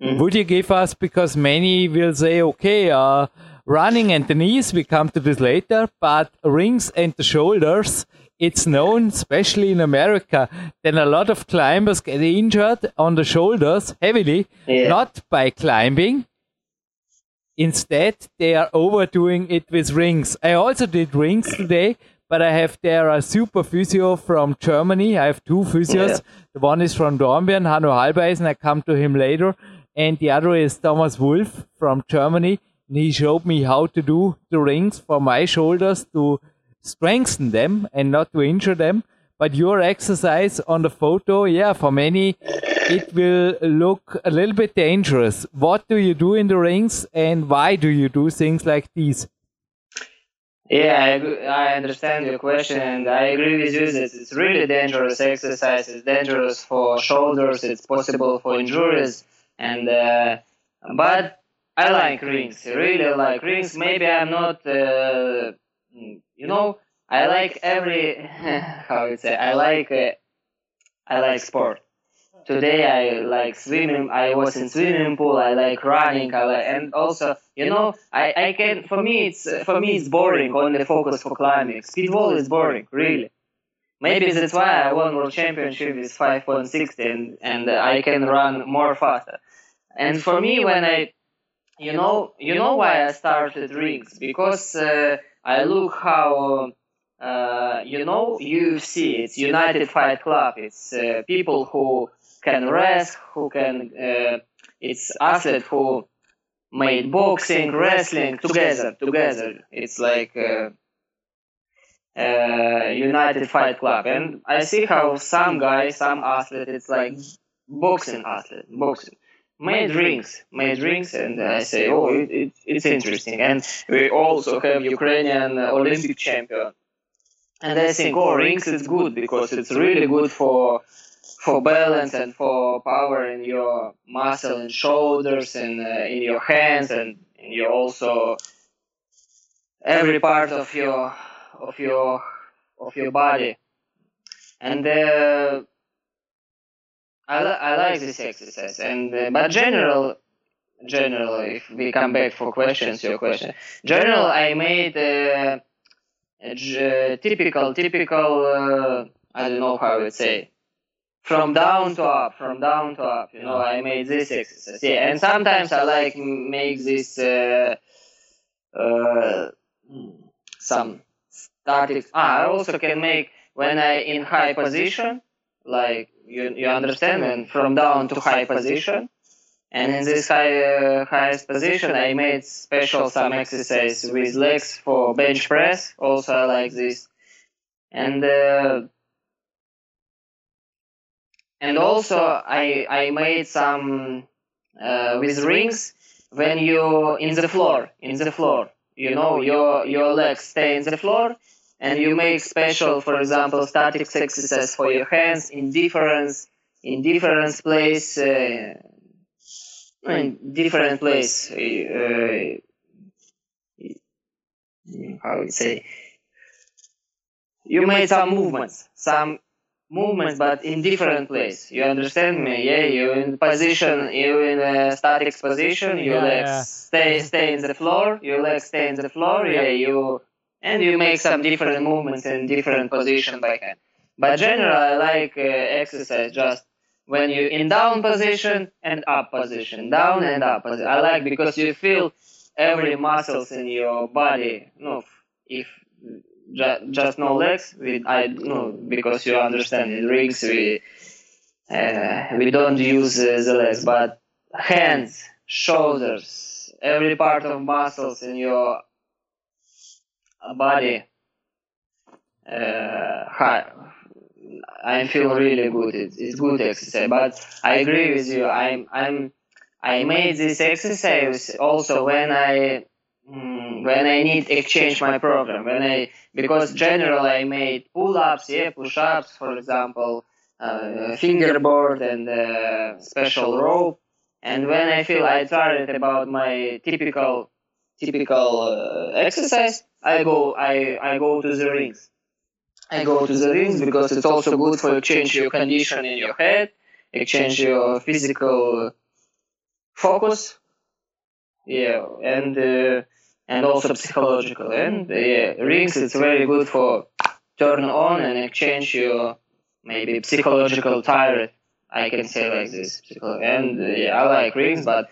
Mm-hmm. 0.00 0.18
Would 0.20 0.34
you 0.36 0.44
give 0.44 0.70
us 0.70 0.94
because 0.94 1.36
many 1.36 1.88
will 1.88 2.14
say, 2.14 2.40
okay, 2.42 2.90
uh, 2.90 3.26
running 3.70 4.12
and 4.12 4.26
the 4.26 4.34
knees, 4.34 4.72
we 4.72 4.82
come 4.82 5.08
to 5.10 5.20
this 5.20 5.38
later, 5.38 5.88
but 6.00 6.34
rings 6.42 6.90
and 6.90 7.14
the 7.16 7.22
shoulders, 7.22 8.04
it's 8.38 8.66
known, 8.66 9.08
especially 9.08 9.70
in 9.70 9.80
America, 9.80 10.48
then 10.82 10.98
a 10.98 11.06
lot 11.06 11.30
of 11.30 11.46
climbers 11.46 12.00
get 12.00 12.20
injured 12.20 12.92
on 12.98 13.14
the 13.14 13.24
shoulders 13.24 13.94
heavily, 14.02 14.46
Yeah. 14.66 14.88
not 14.88 15.22
by 15.30 15.50
climbing. 15.50 16.26
Instead, 17.56 18.16
they 18.38 18.54
are 18.54 18.70
overdoing 18.72 19.48
it 19.50 19.64
with 19.70 19.92
rings. 19.92 20.36
I 20.42 20.54
also 20.54 20.86
did 20.86 21.14
rings 21.14 21.54
today, 21.54 21.96
but 22.28 22.40
I 22.42 22.52
have 22.52 22.78
there 22.82 23.08
a 23.10 23.22
super 23.22 23.62
physio 23.62 24.16
from 24.16 24.56
Germany. 24.58 25.18
I 25.18 25.26
have 25.26 25.44
two 25.44 25.62
physios. 25.72 26.08
Yeah. 26.08 26.18
The 26.54 26.60
one 26.60 26.80
is 26.80 26.94
from 26.94 27.18
Dornbirn, 27.18 27.66
Hanno 27.66 27.90
Halbeisen. 27.92 28.46
I 28.46 28.54
come 28.54 28.82
to 28.82 28.94
him 28.94 29.14
later. 29.14 29.54
And 29.94 30.18
the 30.18 30.30
other 30.30 30.54
is 30.54 30.78
Thomas 30.78 31.18
Wolf 31.18 31.66
from 31.78 32.02
Germany. 32.08 32.58
And 32.90 32.98
he 32.98 33.12
showed 33.12 33.46
me 33.46 33.62
how 33.62 33.86
to 33.86 34.02
do 34.02 34.36
the 34.50 34.58
rings 34.58 34.98
for 34.98 35.20
my 35.20 35.44
shoulders 35.44 36.04
to 36.12 36.40
strengthen 36.82 37.52
them 37.52 37.88
and 37.92 38.10
not 38.10 38.32
to 38.32 38.42
injure 38.42 38.74
them. 38.74 39.04
But 39.38 39.54
your 39.54 39.80
exercise 39.80 40.58
on 40.58 40.82
the 40.82 40.90
photo, 40.90 41.44
yeah, 41.44 41.72
for 41.72 41.92
many, 41.92 42.36
it 42.42 43.14
will 43.14 43.54
look 43.62 44.16
a 44.24 44.30
little 44.32 44.56
bit 44.56 44.74
dangerous. 44.74 45.46
What 45.52 45.86
do 45.86 45.96
you 45.96 46.14
do 46.14 46.34
in 46.34 46.48
the 46.48 46.58
rings 46.58 47.06
and 47.14 47.48
why 47.48 47.76
do 47.76 47.86
you 47.86 48.08
do 48.08 48.28
things 48.28 48.66
like 48.66 48.92
these? 48.92 49.28
Yeah, 50.68 50.98
I, 51.02 51.46
I 51.46 51.74
understand 51.74 52.26
your 52.26 52.38
question, 52.38 52.80
and 52.80 53.08
I 53.08 53.26
agree 53.34 53.62
with 53.62 53.72
you 53.72 53.90
that 53.90 54.02
it's 54.02 54.32
really 54.32 54.66
dangerous 54.66 55.20
exercise. 55.20 55.88
It's 55.88 56.04
dangerous 56.04 56.62
for 56.64 57.00
shoulders. 57.00 57.62
It's 57.62 57.86
possible 57.86 58.40
for 58.40 58.58
injuries, 58.58 59.24
and 59.58 59.88
uh, 59.88 60.38
but 60.96 61.39
I 61.80 61.88
like 61.90 62.20
rings. 62.20 62.66
Really 62.66 63.10
like 63.14 63.42
rings. 63.42 63.74
Maybe 63.74 64.06
I'm 64.06 64.30
not, 64.30 64.66
uh, 64.66 65.52
you 65.92 66.46
know, 66.52 66.78
I 67.08 67.26
like 67.26 67.58
every 67.62 68.04
how 68.88 69.06
you 69.06 69.16
say. 69.16 69.34
I 69.34 69.54
like 69.54 69.90
uh, 69.90 70.12
I 71.06 71.20
like 71.20 71.40
sport. 71.40 71.80
Today 72.46 72.80
I 72.98 73.20
like 73.20 73.54
swimming. 73.56 74.10
I 74.10 74.34
was 74.34 74.56
in 74.56 74.68
swimming 74.68 75.16
pool. 75.16 75.38
I 75.38 75.54
like 75.54 75.82
running. 75.82 76.34
I 76.34 76.44
like, 76.44 76.64
and 76.66 76.92
also, 76.92 77.36
you 77.56 77.70
know, 77.70 77.94
I, 78.12 78.26
I 78.36 78.52
can. 78.52 78.86
For 78.86 79.02
me, 79.02 79.28
it's 79.28 79.48
for 79.64 79.80
me 79.80 79.96
it's 79.96 80.08
boring. 80.08 80.54
Only 80.54 80.84
focus 80.84 81.22
for 81.22 81.34
climbing. 81.34 81.82
Speed 81.82 82.10
wall 82.10 82.32
is 82.36 82.48
boring, 82.48 82.88
really. 82.92 83.30
Maybe 84.02 84.32
that's 84.32 84.52
why 84.52 84.82
I 84.82 84.92
won 84.92 85.16
world 85.16 85.32
championship 85.32 85.96
with 85.96 86.12
5.60 86.16 87.10
and, 87.10 87.38
and 87.42 87.70
I 87.70 88.00
can 88.00 88.22
run 88.24 88.66
more 88.66 88.94
faster. 88.94 89.38
And 89.94 90.22
for 90.22 90.40
me, 90.40 90.64
when 90.64 90.86
I, 90.86 91.12
you 91.80 91.92
know, 91.92 92.34
you 92.38 92.54
know 92.54 92.76
why 92.76 93.06
I 93.06 93.12
started 93.12 93.72
rings 93.72 94.18
because 94.18 94.74
uh, 94.74 95.16
I 95.44 95.64
look 95.64 95.94
how. 95.94 96.72
Uh, 97.20 97.82
you 97.84 98.02
know, 98.06 98.38
UFC, 98.40 99.18
it's 99.18 99.36
United 99.36 99.90
Fight 99.90 100.22
Club. 100.22 100.54
It's 100.56 100.90
uh, 100.94 101.20
people 101.26 101.66
who 101.66 102.08
can 102.42 102.70
rest, 102.70 103.18
who 103.34 103.50
can, 103.50 103.90
uh, 103.94 104.38
it's 104.80 105.12
athletes 105.20 105.66
who 105.66 106.08
made 106.72 107.12
boxing, 107.12 107.72
wrestling 107.72 108.38
together, 108.38 108.96
together. 108.98 109.60
It's 109.70 109.98
like 109.98 110.36
uh, 110.36 110.70
uh, 112.18 112.88
United 112.90 113.50
Fight 113.50 113.78
Club. 113.78 114.06
And 114.06 114.42
I 114.46 114.64
see 114.64 114.86
how 114.86 115.16
some 115.16 115.58
guy, 115.58 115.90
some 115.90 116.24
athlete, 116.24 116.68
it's 116.68 116.88
like 116.88 117.18
boxing 117.68 118.22
athlete, 118.26 118.66
boxing. 118.70 119.16
Made 119.62 119.90
drinks, 119.92 120.42
my 120.50 120.74
drinks, 120.74 121.12
and 121.12 121.38
I 121.42 121.62
say, 121.64 121.88
oh, 121.88 122.08
it, 122.08 122.30
it, 122.30 122.52
it's 122.64 122.86
interesting. 122.86 123.42
And 123.42 123.62
we 123.90 124.08
also 124.08 124.58
have 124.58 124.82
Ukrainian 124.82 125.58
uh, 125.58 125.72
Olympic 125.72 126.16
champion. 126.16 126.72
And 127.62 127.78
I 127.78 127.92
think, 127.92 128.16
oh, 128.16 128.34
rings 128.34 128.66
is 128.66 128.86
good 128.86 129.14
because 129.14 129.52
it's 129.52 129.70
really 129.70 130.06
good 130.06 130.30
for 130.30 130.80
for 131.44 131.62
balance 131.62 132.14
and 132.14 132.34
for 132.34 132.82
power 132.82 133.26
in 133.26 133.44
your 133.44 133.94
muscle 134.06 134.60
and 134.60 134.70
shoulders 134.70 135.56
and 135.56 135.80
uh, 135.80 136.04
in 136.04 136.22
your 136.22 136.40
hands 136.40 136.90
and 136.90 137.18
in 137.38 137.52
your 137.52 137.70
also 137.70 138.36
every 139.82 140.20
part 140.20 140.52
of 140.52 140.74
your 140.74 141.14
of 141.58 141.78
your 141.78 142.22
of 142.78 142.96
your 142.96 143.10
body. 143.10 143.56
And 144.60 144.86
uh, 144.86 145.62
I, 147.30 147.38
I 147.70 147.76
like 147.76 148.00
this 148.00 148.20
exercise. 148.20 148.80
And 148.80 149.14
uh, 149.14 149.30
but 149.30 149.48
general 149.50 150.16
general 150.86 151.40
if 151.40 151.70
we 151.70 151.92
come 151.92 152.12
back 152.12 152.32
for 152.32 152.52
questions 152.52 153.02
your 153.04 153.18
question 153.18 153.54
general 153.84 154.26
I 154.26 154.54
made. 154.54 154.96
Uh, 154.96 155.60
a 156.42 156.54
j- 156.54 157.18
typical, 157.22 157.74
typical, 157.74 158.46
uh, 158.46 159.04
I 159.34 159.48
don't 159.48 159.60
know 159.60 159.76
how 159.76 159.94
I 159.94 159.98
would 159.98 160.14
say, 160.14 160.50
from 161.22 161.54
down 161.54 161.94
to 161.96 162.04
up, 162.04 162.38
from 162.38 162.60
down 162.60 162.96
to 162.96 163.02
up. 163.02 163.30
You 163.34 163.42
know, 163.42 163.58
I 163.58 163.82
made 163.82 164.08
this 164.08 164.30
exercise. 164.32 164.82
Yeah, 164.82 165.08
and 165.10 165.20
sometimes 165.20 165.72
I 165.72 165.82
like 165.84 166.16
make 166.16 166.84
this 166.84 167.18
uh, 167.18 167.76
uh, 168.74 169.50
some 170.58 171.02
static. 171.30 172.06
Ah, 172.14 172.38
I 172.40 172.44
also 172.46 172.78
can 172.78 173.00
make 173.00 173.30
when 173.54 173.78
I 173.78 174.00
in 174.02 174.22
high 174.22 174.54
position, 174.54 175.22
like 175.64 176.10
you 176.30 176.54
you 176.56 176.68
understand, 176.68 177.24
and 177.24 177.48
from 177.48 177.74
down 177.74 178.08
to 178.08 178.20
high 178.20 178.44
position. 178.44 179.08
And 179.72 179.94
in 179.94 180.04
this 180.04 180.26
high, 180.26 180.62
uh, 180.64 181.04
highest 181.04 181.46
position, 181.46 181.92
I 181.94 182.14
made 182.14 182.44
special 182.44 183.08
some 183.08 183.32
exercise 183.32 184.04
with 184.04 184.34
legs 184.34 184.76
for 184.76 185.14
bench 185.14 185.48
press. 185.48 185.94
Also, 185.96 186.34
I 186.34 186.44
like 186.46 186.72
this. 186.72 187.06
And 187.92 188.24
uh, 188.24 188.82
and 191.60 191.78
also 191.78 192.18
I 192.18 192.86
I 192.88 193.10
made 193.10 193.46
some 193.46 194.24
uh, 194.80 195.18
with 195.20 195.38
rings 195.44 195.94
when 196.30 196.58
you 196.58 197.16
in 197.16 197.34
the 197.34 197.48
floor 197.48 197.90
in 198.00 198.16
the 198.16 198.32
floor. 198.32 198.70
You 198.96 199.14
know 199.14 199.40
your 199.40 199.86
your 199.86 200.12
legs 200.14 200.40
stay 200.40 200.76
in 200.76 200.82
the 200.82 200.96
floor, 200.96 201.36
and 201.80 201.98
you 201.98 202.14
make 202.14 202.40
special, 202.40 203.00
for 203.00 203.20
example, 203.20 203.66
static 203.66 204.02
exercise 204.14 204.74
for 204.74 204.90
your 204.92 205.06
hands 205.06 205.50
in 205.50 205.72
different 205.72 206.36
in 206.82 207.02
different 207.02 207.62
place. 207.62 208.18
Uh, 208.18 208.74
in 210.06 210.54
different 210.54 211.00
place. 211.00 211.50
Uh, 211.50 212.56
how 215.22 215.38
would 215.38 215.52
say? 215.52 215.84
You 217.64 217.86
made 217.86 218.08
some 218.08 218.30
movements, 218.30 218.88
some 218.94 219.38
movements, 219.90 220.38
but 220.38 220.64
in 220.64 220.82
different 220.82 221.28
place. 221.28 221.70
You 221.70 221.84
understand 221.84 222.42
me? 222.42 222.64
Yeah, 222.64 222.84
you 222.86 223.12
in 223.12 223.38
position, 223.38 224.12
you 224.12 224.40
in 224.40 224.58
a 224.60 224.96
static 224.96 225.38
position. 225.40 225.98
Your 225.98 226.16
Yeah, 226.16 226.24
legs 226.24 226.48
yeah. 226.48 226.62
stay 226.62 227.20
stay 227.20 227.52
in 227.54 227.62
the 227.62 227.74
floor. 227.74 228.18
Your 228.22 228.42
legs 228.42 228.64
stay 228.64 228.88
in 228.88 228.96
the 228.96 229.08
floor. 229.08 229.46
Yeah, 229.46 229.68
you 229.68 230.22
and 230.62 230.82
you 230.82 230.98
make 230.98 231.20
some 231.20 231.42
different 231.42 231.82
movements 231.84 232.26
in 232.26 232.46
different 232.46 232.90
position 232.90 233.40
by 233.40 233.58
hand. 233.60 233.78
But 234.18 234.36
generally, 234.36 234.76
I 234.76 234.96
like 234.96 235.34
uh, 235.36 235.40
exercise 235.42 236.32
just 236.32 236.64
when 237.06 237.30
you 237.30 237.48
in 237.48 237.68
down 237.68 238.02
position 238.02 238.70
and 238.82 239.04
up 239.06 239.30
position, 239.30 239.90
down 239.90 240.24
and 240.24 240.42
up. 240.44 240.62
position. 240.64 240.86
I 240.86 241.00
like 241.00 241.24
because 241.24 241.56
you 241.56 241.74
feel 241.74 242.12
every 242.56 242.96
muscles 242.96 243.50
in 243.52 243.66
your 243.68 244.08
body. 244.08 244.70
No, 244.78 245.02
if 245.46 245.68
ju- 246.52 246.88
just 246.90 247.18
no 247.18 247.36
legs, 247.36 247.74
we, 247.78 248.02
I 248.06 248.26
no 248.28 248.72
because 248.72 249.26
you 249.26 249.36
understand 249.38 249.92
in 249.92 250.06
rings 250.06 250.42
we 250.42 250.82
uh, 251.70 252.28
we 252.38 252.50
don't 252.50 252.78
use 252.78 253.18
uh, 253.18 253.42
the 253.44 253.54
legs, 253.54 253.84
but 253.84 254.20
hands, 254.54 255.24
shoulders, 255.46 256.72
every 256.82 257.16
part 257.16 257.44
of 257.44 257.60
muscles 257.62 258.22
in 258.22 258.36
your 258.36 258.80
body. 260.54 261.04
Uh, 262.50 263.24
I 264.82 265.06
feel 265.06 265.34
really 265.34 265.70
good. 265.70 265.94
It's, 265.94 266.16
it's 266.16 266.40
good 266.40 266.60
exercise, 266.60 267.08
but 267.08 267.46
I 267.62 267.76
agree 267.76 268.14
with 268.14 268.26
you. 268.28 268.46
I'm 268.46 268.86
I'm 268.92 269.32
I 269.82 270.04
made 270.04 270.36
this 270.36 270.60
exercise 270.60 271.50
also 271.58 272.04
when 272.06 272.30
I 272.32 272.86
mm, 273.30 273.84
when 273.84 274.06
I 274.06 274.22
need 274.22 274.50
exchange 274.50 275.00
my 275.00 275.18
program 275.18 275.64
when 275.64 275.82
I 275.82 276.10
because 276.34 276.72
generally 276.72 277.30
I 277.30 277.44
made 277.44 277.88
pull-ups, 277.94 278.48
yeah, 278.48 278.70
push-ups, 278.70 279.36
for 279.36 279.56
example, 279.56 280.24
uh, 280.58 281.16
fingerboard 281.16 282.02
and 282.02 282.28
uh, 282.28 283.00
special 283.00 283.60
rope. 283.60 284.00
And 284.42 284.66
when 284.66 284.88
I 284.88 285.04
feel 285.04 285.24
I 285.24 285.40
it 285.40 285.94
about 285.94 286.28
my 286.28 286.80
typical 286.84 287.50
typical 288.00 288.62
uh, 288.62 289.18
exercise, 289.18 289.82
I 290.02 290.24
go 290.24 290.54
I, 290.54 290.98
I 291.00 291.18
go 291.18 291.40
to 291.42 291.56
the 291.56 291.70
rings. 291.70 292.08
I 292.90 293.04
go 293.04 293.26
to 293.26 293.32
the 293.32 293.50
rings 293.50 293.80
because 293.80 294.10
it's 294.10 294.26
also 294.26 294.56
good 294.56 294.80
for 294.80 294.96
exchange 294.96 295.34
your 295.34 295.50
condition 295.50 296.04
in 296.04 296.18
your 296.18 296.34
head, 296.34 296.70
exchange 297.12 297.60
your 297.60 298.00
physical 298.00 298.92
focus, 299.94 300.58
yeah, 301.66 302.04
and 302.22 302.58
uh, 302.58 303.02
and 303.46 303.66
also 303.66 303.94
psychological. 303.94 304.72
And 304.72 305.10
uh, 305.10 305.14
yeah, 305.14 305.52
rings 305.62 305.96
it's 305.96 306.14
very 306.14 306.46
good 306.46 306.68
for 306.68 307.06
turn 307.58 307.84
on 307.84 308.22
and 308.22 308.38
exchange 308.38 308.94
your 308.94 309.36
maybe 309.84 310.20
psychological 310.24 311.02
tired. 311.02 311.50
I 311.92 312.08
can 312.10 312.26
say 312.28 312.48
like 312.48 312.70
this. 312.70 313.02
And 313.20 313.80
uh, 313.80 313.86
yeah, 313.86 314.20
I 314.20 314.28
like 314.28 314.54
rings, 314.54 314.84
but 314.84 315.04
uh, 315.04 315.08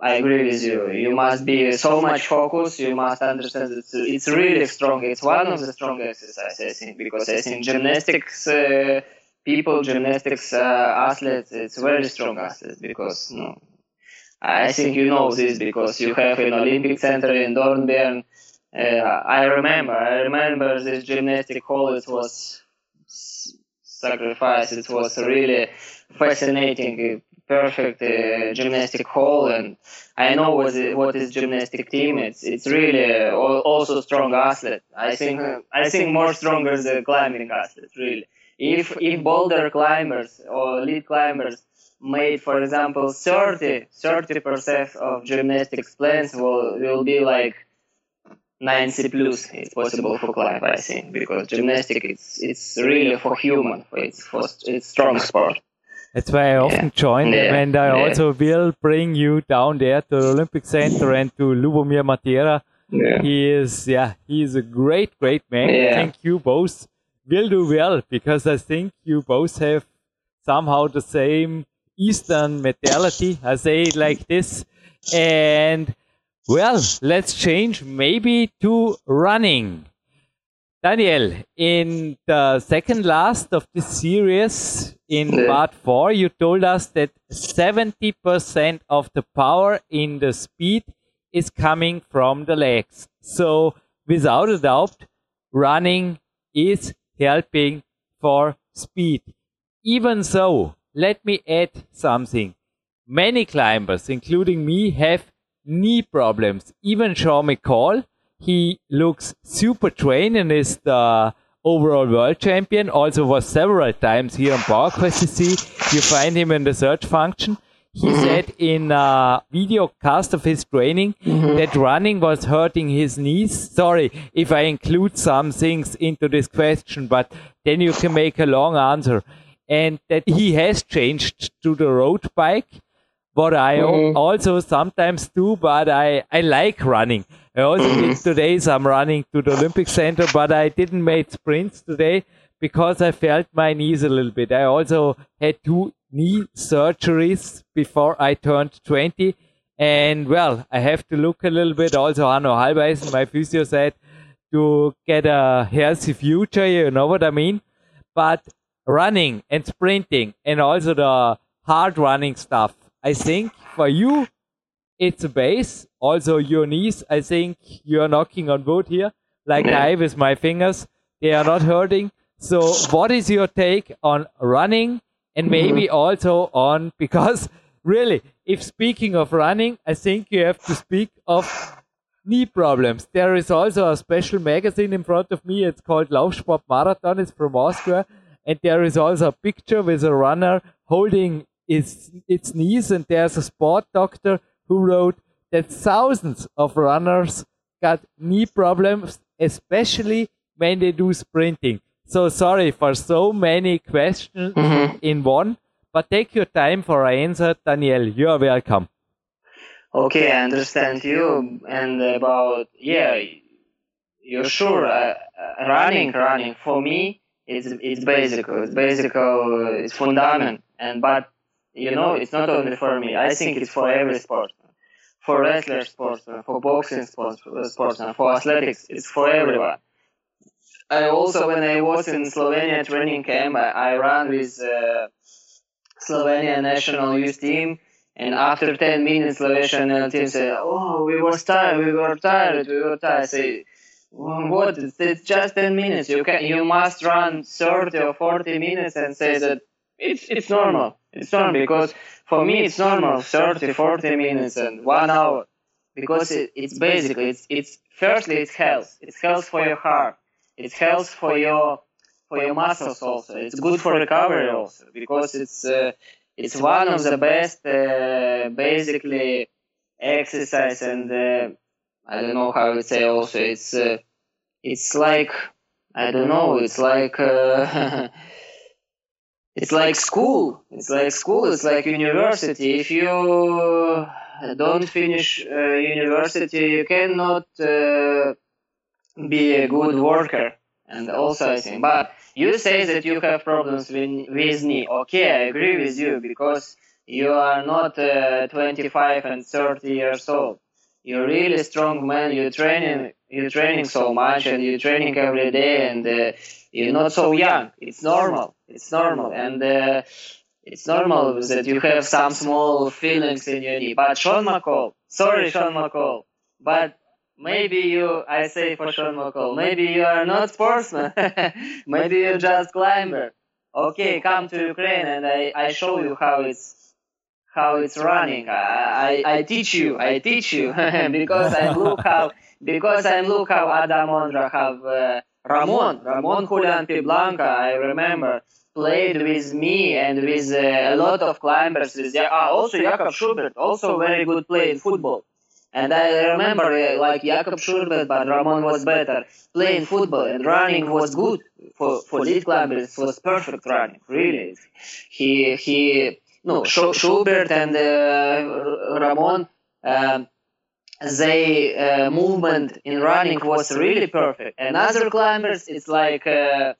I 0.00 0.14
agree 0.14 0.44
with 0.44 0.62
you. 0.62 0.90
You 0.90 1.14
must 1.14 1.44
be 1.44 1.72
so 1.72 2.00
much 2.00 2.26
focused. 2.26 2.78
You 2.78 2.94
must 2.94 3.22
understand 3.22 3.72
it's, 3.72 3.94
it's 3.94 4.28
really 4.28 4.66
strong. 4.66 5.04
It's 5.04 5.22
one 5.22 5.46
of 5.46 5.60
the 5.60 5.72
strongest 5.72 6.22
exercises, 6.22 6.60
I 6.60 6.72
think, 6.72 6.98
because 6.98 7.28
I 7.28 7.40
think 7.40 7.64
gymnastics 7.64 8.46
uh, 8.46 9.00
people, 9.44 9.82
gymnastics 9.82 10.52
uh, 10.52 11.06
athletes, 11.08 11.52
it's 11.52 11.78
very 11.78 12.04
strong 12.04 12.38
athletes 12.38 12.80
because 12.80 13.30
no, 13.30 13.60
I 14.42 14.72
think 14.72 14.96
you 14.96 15.06
know 15.06 15.34
this 15.34 15.58
because 15.58 16.00
you 16.00 16.14
have 16.14 16.38
an 16.38 16.52
Olympic 16.52 16.98
Center 16.98 17.32
in 17.34 17.54
Dornbirn. 17.54 18.24
Uh, 18.76 18.80
I 19.38 19.44
remember, 19.44 19.92
I 19.92 20.22
remember 20.22 20.82
this 20.82 21.04
gymnastic 21.04 21.64
hall. 21.64 21.94
It 21.94 22.06
was 22.08 22.63
sacrifice. 24.06 24.72
It 24.72 24.88
was 24.88 25.16
really 25.18 25.62
fascinating, 26.22 27.22
perfect 27.48 28.00
uh, 28.02 28.52
gymnastic 28.58 29.06
hall, 29.06 29.42
and 29.56 29.76
I 30.16 30.34
know 30.38 30.50
what 30.58 30.74
is, 30.74 30.94
what 31.00 31.14
is 31.16 31.30
gymnastic 31.36 31.90
team. 31.90 32.18
It's 32.18 32.42
it's 32.54 32.66
really 32.66 33.06
uh, 33.14 33.70
also 33.70 34.00
strong 34.08 34.30
athlete. 34.34 34.82
I 34.96 35.16
think 35.20 35.40
I 35.72 35.88
think 35.92 36.12
more 36.12 36.32
stronger 36.40 36.74
than 36.86 37.04
climbing 37.04 37.50
athlete. 37.62 37.92
Really, 37.96 38.26
if 38.58 38.96
if 39.00 39.22
boulder 39.22 39.70
climbers 39.70 40.40
or 40.58 40.80
lead 40.88 41.06
climbers 41.06 41.56
made, 42.00 42.42
for 42.42 42.62
example, 42.62 43.12
30 43.12 44.40
percent 44.40 44.96
of 44.96 45.24
gymnastics 45.24 45.94
plans 45.94 46.34
will 46.34 46.78
will 46.78 47.04
be 47.04 47.20
like 47.20 47.56
90 48.60 49.08
plus. 49.10 49.48
It's 49.52 49.74
possible 49.74 50.18
for 50.18 50.32
climb, 50.32 50.64
I 50.64 50.76
think, 50.76 51.12
because 51.12 51.46
gymnastics 51.48 52.04
it's 52.04 52.42
it's 52.42 52.76
really 52.76 53.16
for 53.16 53.36
human. 53.36 53.84
It's 53.92 54.22
for 54.26 54.42
it's 54.66 54.86
strong 54.86 55.18
sport. 55.18 55.60
That's 56.14 56.30
why 56.30 56.54
I 56.54 56.56
often 56.58 56.84
yeah. 56.86 56.90
join 56.94 57.30
them, 57.32 57.54
and 57.54 57.76
I 57.76 57.86
yeah. 57.86 58.02
also 58.04 58.32
will 58.32 58.72
bring 58.80 59.16
you 59.16 59.40
down 59.40 59.78
there 59.78 60.00
to 60.00 60.08
the 60.08 60.28
Olympic 60.28 60.64
Center 60.64 61.12
and 61.12 61.36
to 61.36 61.42
Lubomir 61.42 62.04
Matera. 62.04 62.62
He 62.90 63.50
is, 63.50 63.88
yeah, 63.88 64.14
he 64.28 64.42
is 64.42 64.54
a 64.54 64.62
great, 64.62 65.18
great 65.18 65.42
man. 65.50 65.68
I 65.68 65.94
think 65.96 66.14
you 66.22 66.38
both 66.38 66.86
will 67.26 67.48
do 67.48 67.66
well 67.66 68.02
because 68.08 68.46
I 68.46 68.56
think 68.56 68.92
you 69.02 69.22
both 69.22 69.58
have 69.58 69.84
somehow 70.44 70.86
the 70.86 71.00
same 71.00 71.66
Eastern 71.96 72.62
mentality. 72.62 73.38
I 73.42 73.56
say 73.56 73.82
it 73.82 73.96
like 73.96 74.26
this. 74.26 74.64
And 75.12 75.94
well, 76.48 76.80
let's 77.00 77.34
change 77.34 77.82
maybe 77.82 78.52
to 78.60 78.96
running. 79.06 79.86
Daniel, 80.82 81.32
in 81.56 82.18
the 82.26 82.60
second 82.60 83.06
last 83.06 83.54
of 83.54 83.66
this 83.72 83.86
series, 83.86 84.94
in 85.08 85.32
yeah. 85.32 85.46
part 85.46 85.74
four, 85.74 86.12
you 86.12 86.28
told 86.28 86.62
us 86.62 86.88
that 86.88 87.10
70% 87.32 88.80
of 88.90 89.08
the 89.14 89.24
power 89.34 89.80
in 89.88 90.18
the 90.18 90.34
speed 90.34 90.84
is 91.32 91.48
coming 91.48 92.02
from 92.10 92.44
the 92.44 92.54
legs. 92.54 93.08
So, 93.22 93.74
without 94.06 94.50
a 94.50 94.58
doubt, 94.58 95.06
running 95.52 96.18
is 96.54 96.92
helping 97.18 97.82
for 98.20 98.56
speed. 98.74 99.22
Even 99.82 100.22
so, 100.22 100.74
let 100.94 101.24
me 101.24 101.40
add 101.48 101.70
something. 101.92 102.54
Many 103.06 103.46
climbers, 103.46 104.10
including 104.10 104.66
me, 104.66 104.90
have 104.90 105.32
knee 105.64 106.02
problems. 106.02 106.72
Even 106.82 107.14
Sean 107.14 107.46
McColl, 107.46 108.04
he 108.38 108.80
looks 108.90 109.34
super 109.42 109.90
trained 109.90 110.36
and 110.36 110.52
is 110.52 110.78
the 110.78 111.34
overall 111.64 112.06
world 112.06 112.38
champion. 112.38 112.90
Also 112.90 113.24
was 113.24 113.46
several 113.46 113.92
times 113.92 114.36
here 114.36 114.52
on 114.52 114.60
PowerQuest 114.60 115.24
CC. 115.24 115.92
You 115.94 116.00
find 116.00 116.36
him 116.36 116.50
in 116.50 116.64
the 116.64 116.74
search 116.74 117.06
function. 117.06 117.58
He 117.92 118.08
mm-hmm. 118.08 118.24
said 118.24 118.52
in 118.58 118.90
a 118.90 119.42
video 119.52 119.92
cast 120.02 120.34
of 120.34 120.42
his 120.42 120.64
training 120.64 121.14
mm-hmm. 121.24 121.56
that 121.56 121.76
running 121.76 122.18
was 122.18 122.44
hurting 122.44 122.88
his 122.88 123.16
knees. 123.16 123.70
Sorry 123.70 124.10
if 124.32 124.50
I 124.50 124.62
include 124.62 125.16
some 125.16 125.52
things 125.52 125.94
into 125.94 126.28
this 126.28 126.48
question, 126.48 127.06
but 127.06 127.32
then 127.64 127.80
you 127.80 127.92
can 127.92 128.12
make 128.12 128.40
a 128.40 128.46
long 128.46 128.76
answer 128.76 129.22
and 129.68 130.00
that 130.08 130.24
he 130.26 130.54
has 130.54 130.82
changed 130.82 131.52
to 131.62 131.74
the 131.74 131.88
road 131.88 132.28
bike 132.34 132.68
what 133.34 133.54
I 133.54 133.78
mm-hmm. 133.78 134.16
also 134.16 134.60
sometimes 134.60 135.28
do, 135.28 135.56
but 135.56 135.88
I, 135.88 136.24
I 136.30 136.40
like 136.40 136.84
running. 136.84 137.24
I 137.54 137.62
also 137.62 137.88
did 137.88 138.04
mm-hmm. 138.04 138.22
today 138.22 138.58
some 138.58 138.86
running 138.86 139.24
to 139.32 139.42
the 139.42 139.52
Olympic 139.52 139.88
Center, 139.88 140.26
but 140.32 140.52
I 140.52 140.68
didn't 140.68 141.04
make 141.04 141.30
sprints 141.30 141.82
today 141.82 142.24
because 142.60 143.00
I 143.02 143.12
felt 143.12 143.46
my 143.52 143.72
knees 143.72 144.02
a 144.02 144.08
little 144.08 144.30
bit. 144.30 144.52
I 144.52 144.64
also 144.64 145.16
had 145.40 145.62
two 145.64 145.92
knee 146.10 146.46
surgeries 146.56 147.62
before 147.74 148.20
I 148.22 148.34
turned 148.34 148.80
20. 148.84 149.34
And 149.76 150.28
well, 150.28 150.66
I 150.70 150.78
have 150.78 151.06
to 151.08 151.16
look 151.16 151.42
a 151.42 151.50
little 151.50 151.74
bit. 151.74 151.94
Also, 151.96 152.30
Hanno 152.30 152.54
Halbeisen, 152.54 153.12
my 153.12 153.24
physio 153.24 153.64
said, 153.64 153.94
to 154.52 154.94
get 155.04 155.26
a 155.26 155.68
healthy 155.70 156.12
future, 156.12 156.66
you 156.66 156.90
know 156.92 157.08
what 157.08 157.24
I 157.24 157.30
mean? 157.30 157.60
But 158.14 158.44
running 158.86 159.42
and 159.50 159.66
sprinting 159.66 160.34
and 160.44 160.60
also 160.60 160.94
the 160.94 161.38
hard 161.62 161.98
running 161.98 162.36
stuff. 162.36 162.74
I 163.04 163.12
think 163.12 163.52
for 163.76 163.86
you, 163.86 164.26
it's 164.98 165.24
a 165.24 165.28
base. 165.28 165.86
Also, 166.00 166.38
your 166.38 166.66
knees, 166.66 167.04
I 167.10 167.20
think 167.20 167.58
you're 167.60 168.08
knocking 168.08 168.48
on 168.48 168.64
wood 168.64 168.88
here, 168.88 169.12
like 169.46 169.66
I 169.66 169.94
with 169.94 170.16
my 170.16 170.34
fingers. 170.34 170.86
They 171.20 171.32
are 171.32 171.44
not 171.44 171.62
hurting. 171.62 172.10
So, 172.38 172.72
what 172.90 173.10
is 173.10 173.28
your 173.30 173.46
take 173.46 173.92
on 174.02 174.26
running 174.40 175.02
and 175.36 175.50
maybe 175.50 175.82
mm-hmm. 175.82 175.94
also 175.94 176.50
on, 176.54 176.92
because 176.98 177.48
really, 177.82 178.22
if 178.46 178.62
speaking 178.62 179.14
of 179.14 179.32
running, 179.32 179.78
I 179.86 179.94
think 179.94 180.28
you 180.30 180.44
have 180.44 180.58
to 180.64 180.74
speak 180.74 181.10
of 181.26 181.46
knee 182.24 182.46
problems. 182.46 183.06
There 183.12 183.34
is 183.34 183.50
also 183.50 183.90
a 183.90 183.96
special 183.98 184.40
magazine 184.40 184.94
in 184.94 185.04
front 185.04 185.30
of 185.30 185.44
me. 185.44 185.64
It's 185.64 185.82
called 185.82 186.08
Laufsport 186.08 186.62
Marathon. 186.68 187.18
It's 187.18 187.32
from 187.32 187.54
Austria 187.54 188.06
and 188.46 188.58
there 188.62 188.82
is 188.82 188.96
also 188.96 189.28
a 189.28 189.32
picture 189.32 189.82
with 189.82 190.04
a 190.04 190.14
runner 190.14 190.60
holding 190.84 191.46
its 191.68 192.10
its 192.28 192.54
knees 192.54 192.90
and 192.90 193.04
there's 193.08 193.36
a 193.36 193.42
sport 193.42 193.84
doctor 193.92 194.40
who 194.68 194.78
wrote 194.78 195.16
that 195.50 195.66
thousands 195.66 196.46
of 196.56 196.76
runners 196.76 197.44
got 197.82 198.00
knee 198.18 198.46
problems 198.46 199.18
especially 199.38 200.28
when 200.56 200.78
they 200.78 200.92
do 200.92 201.12
sprinting 201.12 201.80
so 202.06 202.28
sorry 202.28 202.70
for 202.70 202.94
so 202.94 203.32
many 203.32 203.78
questions 203.78 204.54
mm-hmm. 204.54 204.96
in 205.02 205.22
one 205.22 205.56
but 205.92 206.10
take 206.10 206.34
your 206.34 206.44
time 206.44 206.82
for 206.82 207.06
an 207.06 207.18
answer 207.18 207.54
daniel 207.66 208.06
you 208.06 208.28
are 208.28 208.38
welcome 208.38 208.88
okay 209.94 210.30
i 210.30 210.42
understand 210.44 211.02
you 211.02 211.60
and 211.68 212.02
about 212.02 212.66
yeah 212.78 213.20
you're 214.22 214.48
sure 214.60 214.86
uh, 214.86 215.14
running 215.66 216.12
running 216.12 216.54
for 216.62 216.80
me 216.80 217.20
it's 217.46 217.66
it's 217.66 218.04
basic. 218.04 218.46
It's 218.48 218.74
basic. 218.74 219.12
It's 219.14 219.92
fundament. 219.92 220.64
And 220.78 221.02
but 221.02 221.28
you 221.74 221.90
know, 221.90 222.14
it's 222.14 222.32
not 222.32 222.50
only 222.50 222.76
for 222.76 222.98
me. 223.00 223.16
I 223.16 223.34
think 223.34 223.58
it's 223.58 223.70
for 223.70 223.90
every 223.90 224.18
sport. 224.18 224.52
For 225.20 225.40
wrestler 225.40 225.84
sports, 225.84 226.22
for 226.44 226.60
boxing 226.60 227.06
sports, 227.06 227.42
sports, 227.72 228.00
for 228.16 228.34
athletics, 228.34 228.86
it's 228.90 229.06
for 229.06 229.30
everyone. 229.30 229.78
I 230.90 231.08
also, 231.08 231.46
when 231.48 231.62
I 231.62 231.80
was 231.80 232.08
in 232.08 232.24
Slovenia 232.24 232.84
training 232.86 233.24
camp, 233.24 233.56
I, 233.56 233.70
I 233.70 233.96
ran 233.96 234.28
with 234.28 234.60
uh, 234.60 235.08
Slovenia 235.98 236.60
national 236.62 237.18
youth 237.18 237.40
team, 237.40 237.78
and 238.14 238.34
after 238.34 238.76
10 238.76 239.02
minutes, 239.04 239.40
Slovenian 239.40 240.10
team 240.10 240.26
said, 240.28 240.56
"Oh, 240.58 241.04
we 241.04 241.20
were 241.20 241.38
tired, 241.38 241.84
we 241.84 241.92
were 241.92 242.16
tired, 242.16 242.68
we 242.68 242.76
were 242.82 242.98
tired." 242.98 243.22
I 243.22 243.26
say, 243.26 243.64
what? 244.10 244.78
It's 244.78 245.22
just 245.22 245.54
10 245.54 245.74
minutes. 245.74 246.08
You 246.10 246.22
can 246.22 246.44
you 246.44 246.64
must 246.64 247.02
run 247.02 247.42
30 247.44 247.98
or 247.98 248.14
40 248.14 248.58
minutes 248.58 248.96
and 248.96 249.16
say 249.16 249.38
that 249.38 249.62
it's 250.10 250.24
it's 250.28 250.50
normal. 250.50 250.98
It's 251.12 251.32
normal 251.32 251.52
because 251.52 251.94
for 252.26 252.44
me 252.44 252.64
it's 252.64 252.78
normal 252.78 253.20
30, 253.20 253.72
40 253.72 254.16
minutes 254.16 254.56
and 254.56 254.84
one 254.84 255.10
hour 255.10 255.46
because 255.94 256.30
it, 256.30 256.52
it's 256.54 256.78
basically 256.78 257.30
it's 257.30 257.46
it's 257.48 257.78
firstly 257.98 258.36
it's 258.36 258.54
health. 258.54 258.96
It's 259.00 259.20
health 259.20 259.46
for 259.46 259.64
your 259.64 259.76
heart. 259.76 260.16
It's 260.56 260.74
health 260.74 261.08
for 261.08 261.38
your 261.38 261.80
for 262.28 262.38
your 262.38 262.54
muscles 262.54 263.02
also. 263.02 263.36
It's 263.36 263.58
good 263.58 263.80
for 263.80 263.94
recovery 263.94 264.50
also 264.50 264.84
because 264.92 265.34
it's 265.34 265.64
uh, 265.64 265.92
it's 266.36 266.56
one 266.56 266.88
of 266.88 267.02
the 267.02 267.18
best 267.18 267.64
uh, 267.66 268.48
basically 268.50 269.48
exercise 270.00 270.82
and 270.82 271.10
uh, 271.10 271.48
I 272.06 272.20
don't 272.20 272.34
know 272.34 272.52
how 272.52 272.74
to 272.74 272.82
say. 272.82 273.04
Also, 273.04 273.38
it's 273.38 273.72
uh, 273.74 273.98
it's 274.62 274.94
like 274.94 275.32
I 275.94 276.10
don't 276.10 276.28
know. 276.28 276.58
It's 276.58 276.78
like 276.78 277.18
uh, 277.20 278.08
it's 279.56 279.72
like 279.72 279.96
school. 279.96 280.62
It's 280.70 280.90
like 280.90 281.12
school. 281.12 281.52
It's 281.52 281.64
like 281.64 281.86
university. 281.86 282.80
If 282.80 282.90
you 282.90 284.06
don't 284.56 284.88
finish 284.88 285.44
uh, 285.46 285.74
university, 285.74 286.58
you 286.58 286.84
cannot 286.84 287.46
uh, 287.60 288.34
be 289.28 289.54
a 289.54 289.68
good 289.68 289.96
worker. 289.96 290.54
And 290.86 291.08
also, 291.08 291.52
I 291.52 291.60
think, 291.60 291.80
but 291.80 292.12
you 292.34 292.58
say 292.58 292.84
that 292.84 293.04
you 293.04 293.20
have 293.20 293.44
problems 293.44 293.88
with, 293.88 294.28
with 294.28 294.62
knee. 294.62 294.86
Okay, 294.86 295.30
I 295.30 295.38
agree 295.44 295.78
with 295.82 295.98
you 295.98 296.20
because 296.20 296.76
you 297.06 297.32
are 297.32 297.64
not 297.64 297.98
uh, 297.98 298.46
25 298.48 299.24
and 299.24 299.46
30 299.46 299.88
years 299.88 300.28
old. 300.28 300.58
You're 301.02 301.26
really 301.26 301.62
strong 301.62 302.06
man. 302.06 302.32
You're 302.32 302.50
training. 302.50 303.12
You're 303.34 303.50
training 303.50 303.86
so 303.86 304.14
much, 304.14 304.46
and 304.46 304.62
you're 304.62 304.78
training 304.78 305.16
every 305.18 305.50
day, 305.50 305.88
and 305.90 306.06
uh, 306.06 306.32
you're 306.72 306.92
not 306.92 307.12
so 307.12 307.32
young. 307.32 307.72
It's 307.78 308.02
normal. 308.02 308.54
It's 308.68 308.90
normal, 308.92 309.32
and 309.32 309.62
uh, 309.62 310.02
it's 310.62 310.86
normal 310.86 311.40
that 311.40 311.66
you 311.66 311.80
have 311.80 312.04
some 312.06 312.32
small 312.32 312.90
feelings 312.90 313.46
in 313.48 313.62
your 313.62 313.78
knee. 313.80 313.94
But 313.94 314.16
Sean 314.16 314.44
McColl, 314.44 314.92
sorry, 315.08 315.50
Sean 315.50 315.74
McColl, 315.74 316.22
but 316.60 316.98
maybe 317.38 317.76
you, 317.76 318.22
I 318.28 318.46
say 318.48 318.76
for 318.76 318.90
Sean 318.92 319.14
McColl, 319.14 319.56
maybe 319.56 319.84
you 319.84 320.04
are 320.04 320.24
not 320.24 320.50
sportsman. 320.50 321.12
maybe 321.86 322.16
you're 322.16 322.38
just 322.38 322.72
climber. 322.72 323.32
Okay, 323.74 324.20
come 324.20 324.48
to 324.48 324.66
Ukraine 324.68 325.06
and 325.06 325.26
I, 325.26 325.52
I 325.54 325.72
show 325.72 326.00
you 326.00 326.16
how 326.18 326.42
it's 326.42 326.94
how 327.52 327.76
it's 327.76 327.96
running. 327.96 328.48
I, 328.48 329.22
I, 329.24 329.38
I 329.38 329.42
teach 329.42 329.74
you, 329.74 329.98
I 329.98 330.18
teach 330.18 330.52
you 330.52 330.68
because 330.72 331.54
I 331.54 331.72
look 331.72 332.00
how 332.02 332.32
because 332.62 333.06
I 333.06 333.20
look 333.20 333.48
how 333.50 333.70
Adam 333.72 334.08
Ondra 334.08 334.50
have 334.50 334.84
uh, 334.84 335.20
Ramon, 335.48 336.00
Ramon 336.04 336.46
Julian 336.46 336.86
Puigblanqué, 336.86 337.40
I 337.40 337.74
remember 337.74 338.42
played 338.74 339.22
with 339.22 339.54
me 339.54 339.94
and 339.94 340.22
with 340.22 340.50
uh, 340.52 340.94
a 340.94 340.96
lot 340.96 341.22
of 341.22 341.40
climbers. 341.40 341.94
With, 341.94 342.16
ah, 342.18 342.48
also 342.50 342.78
Jakob 342.78 343.12
Schubert, 343.12 343.56
also 343.56 343.98
very 343.98 344.24
good 344.24 344.46
player 344.46 344.72
in 344.72 344.78
football. 344.78 345.24
And 345.72 345.92
I 345.92 346.28
remember 346.32 346.72
uh, 346.72 346.98
like 346.98 347.22
Jakob 347.22 347.58
Schubert, 347.58 348.06
but 348.06 348.28
Ramon 348.28 348.62
was 348.62 348.84
better 348.84 349.24
playing 349.52 349.86
football 349.86 350.24
and 350.24 350.44
running 350.46 350.88
was 350.90 351.14
good 351.14 351.40
for 351.74 352.00
for 352.02 352.20
lead 352.20 352.44
climbers. 352.44 352.96
Was 352.96 353.18
perfect 353.18 353.66
running, 353.66 354.00
really. 354.08 354.56
He 355.10 355.56
he 355.56 356.20
no 356.44 356.64
Schubert 356.64 357.50
and 357.50 357.76
uh, 357.76 358.98
Ramon. 359.00 359.48
Um, 359.82 360.28
they 361.18 361.76
uh, 361.76 362.10
movement 362.10 362.78
in 362.84 363.00
running 363.00 363.40
was 363.44 363.70
really 363.70 364.06
perfect. 364.06 364.58
And 364.58 364.76
other 364.76 365.10
climbers, 365.10 365.68
it's 365.68 365.88
like 365.88 366.26
uh, 366.26 366.74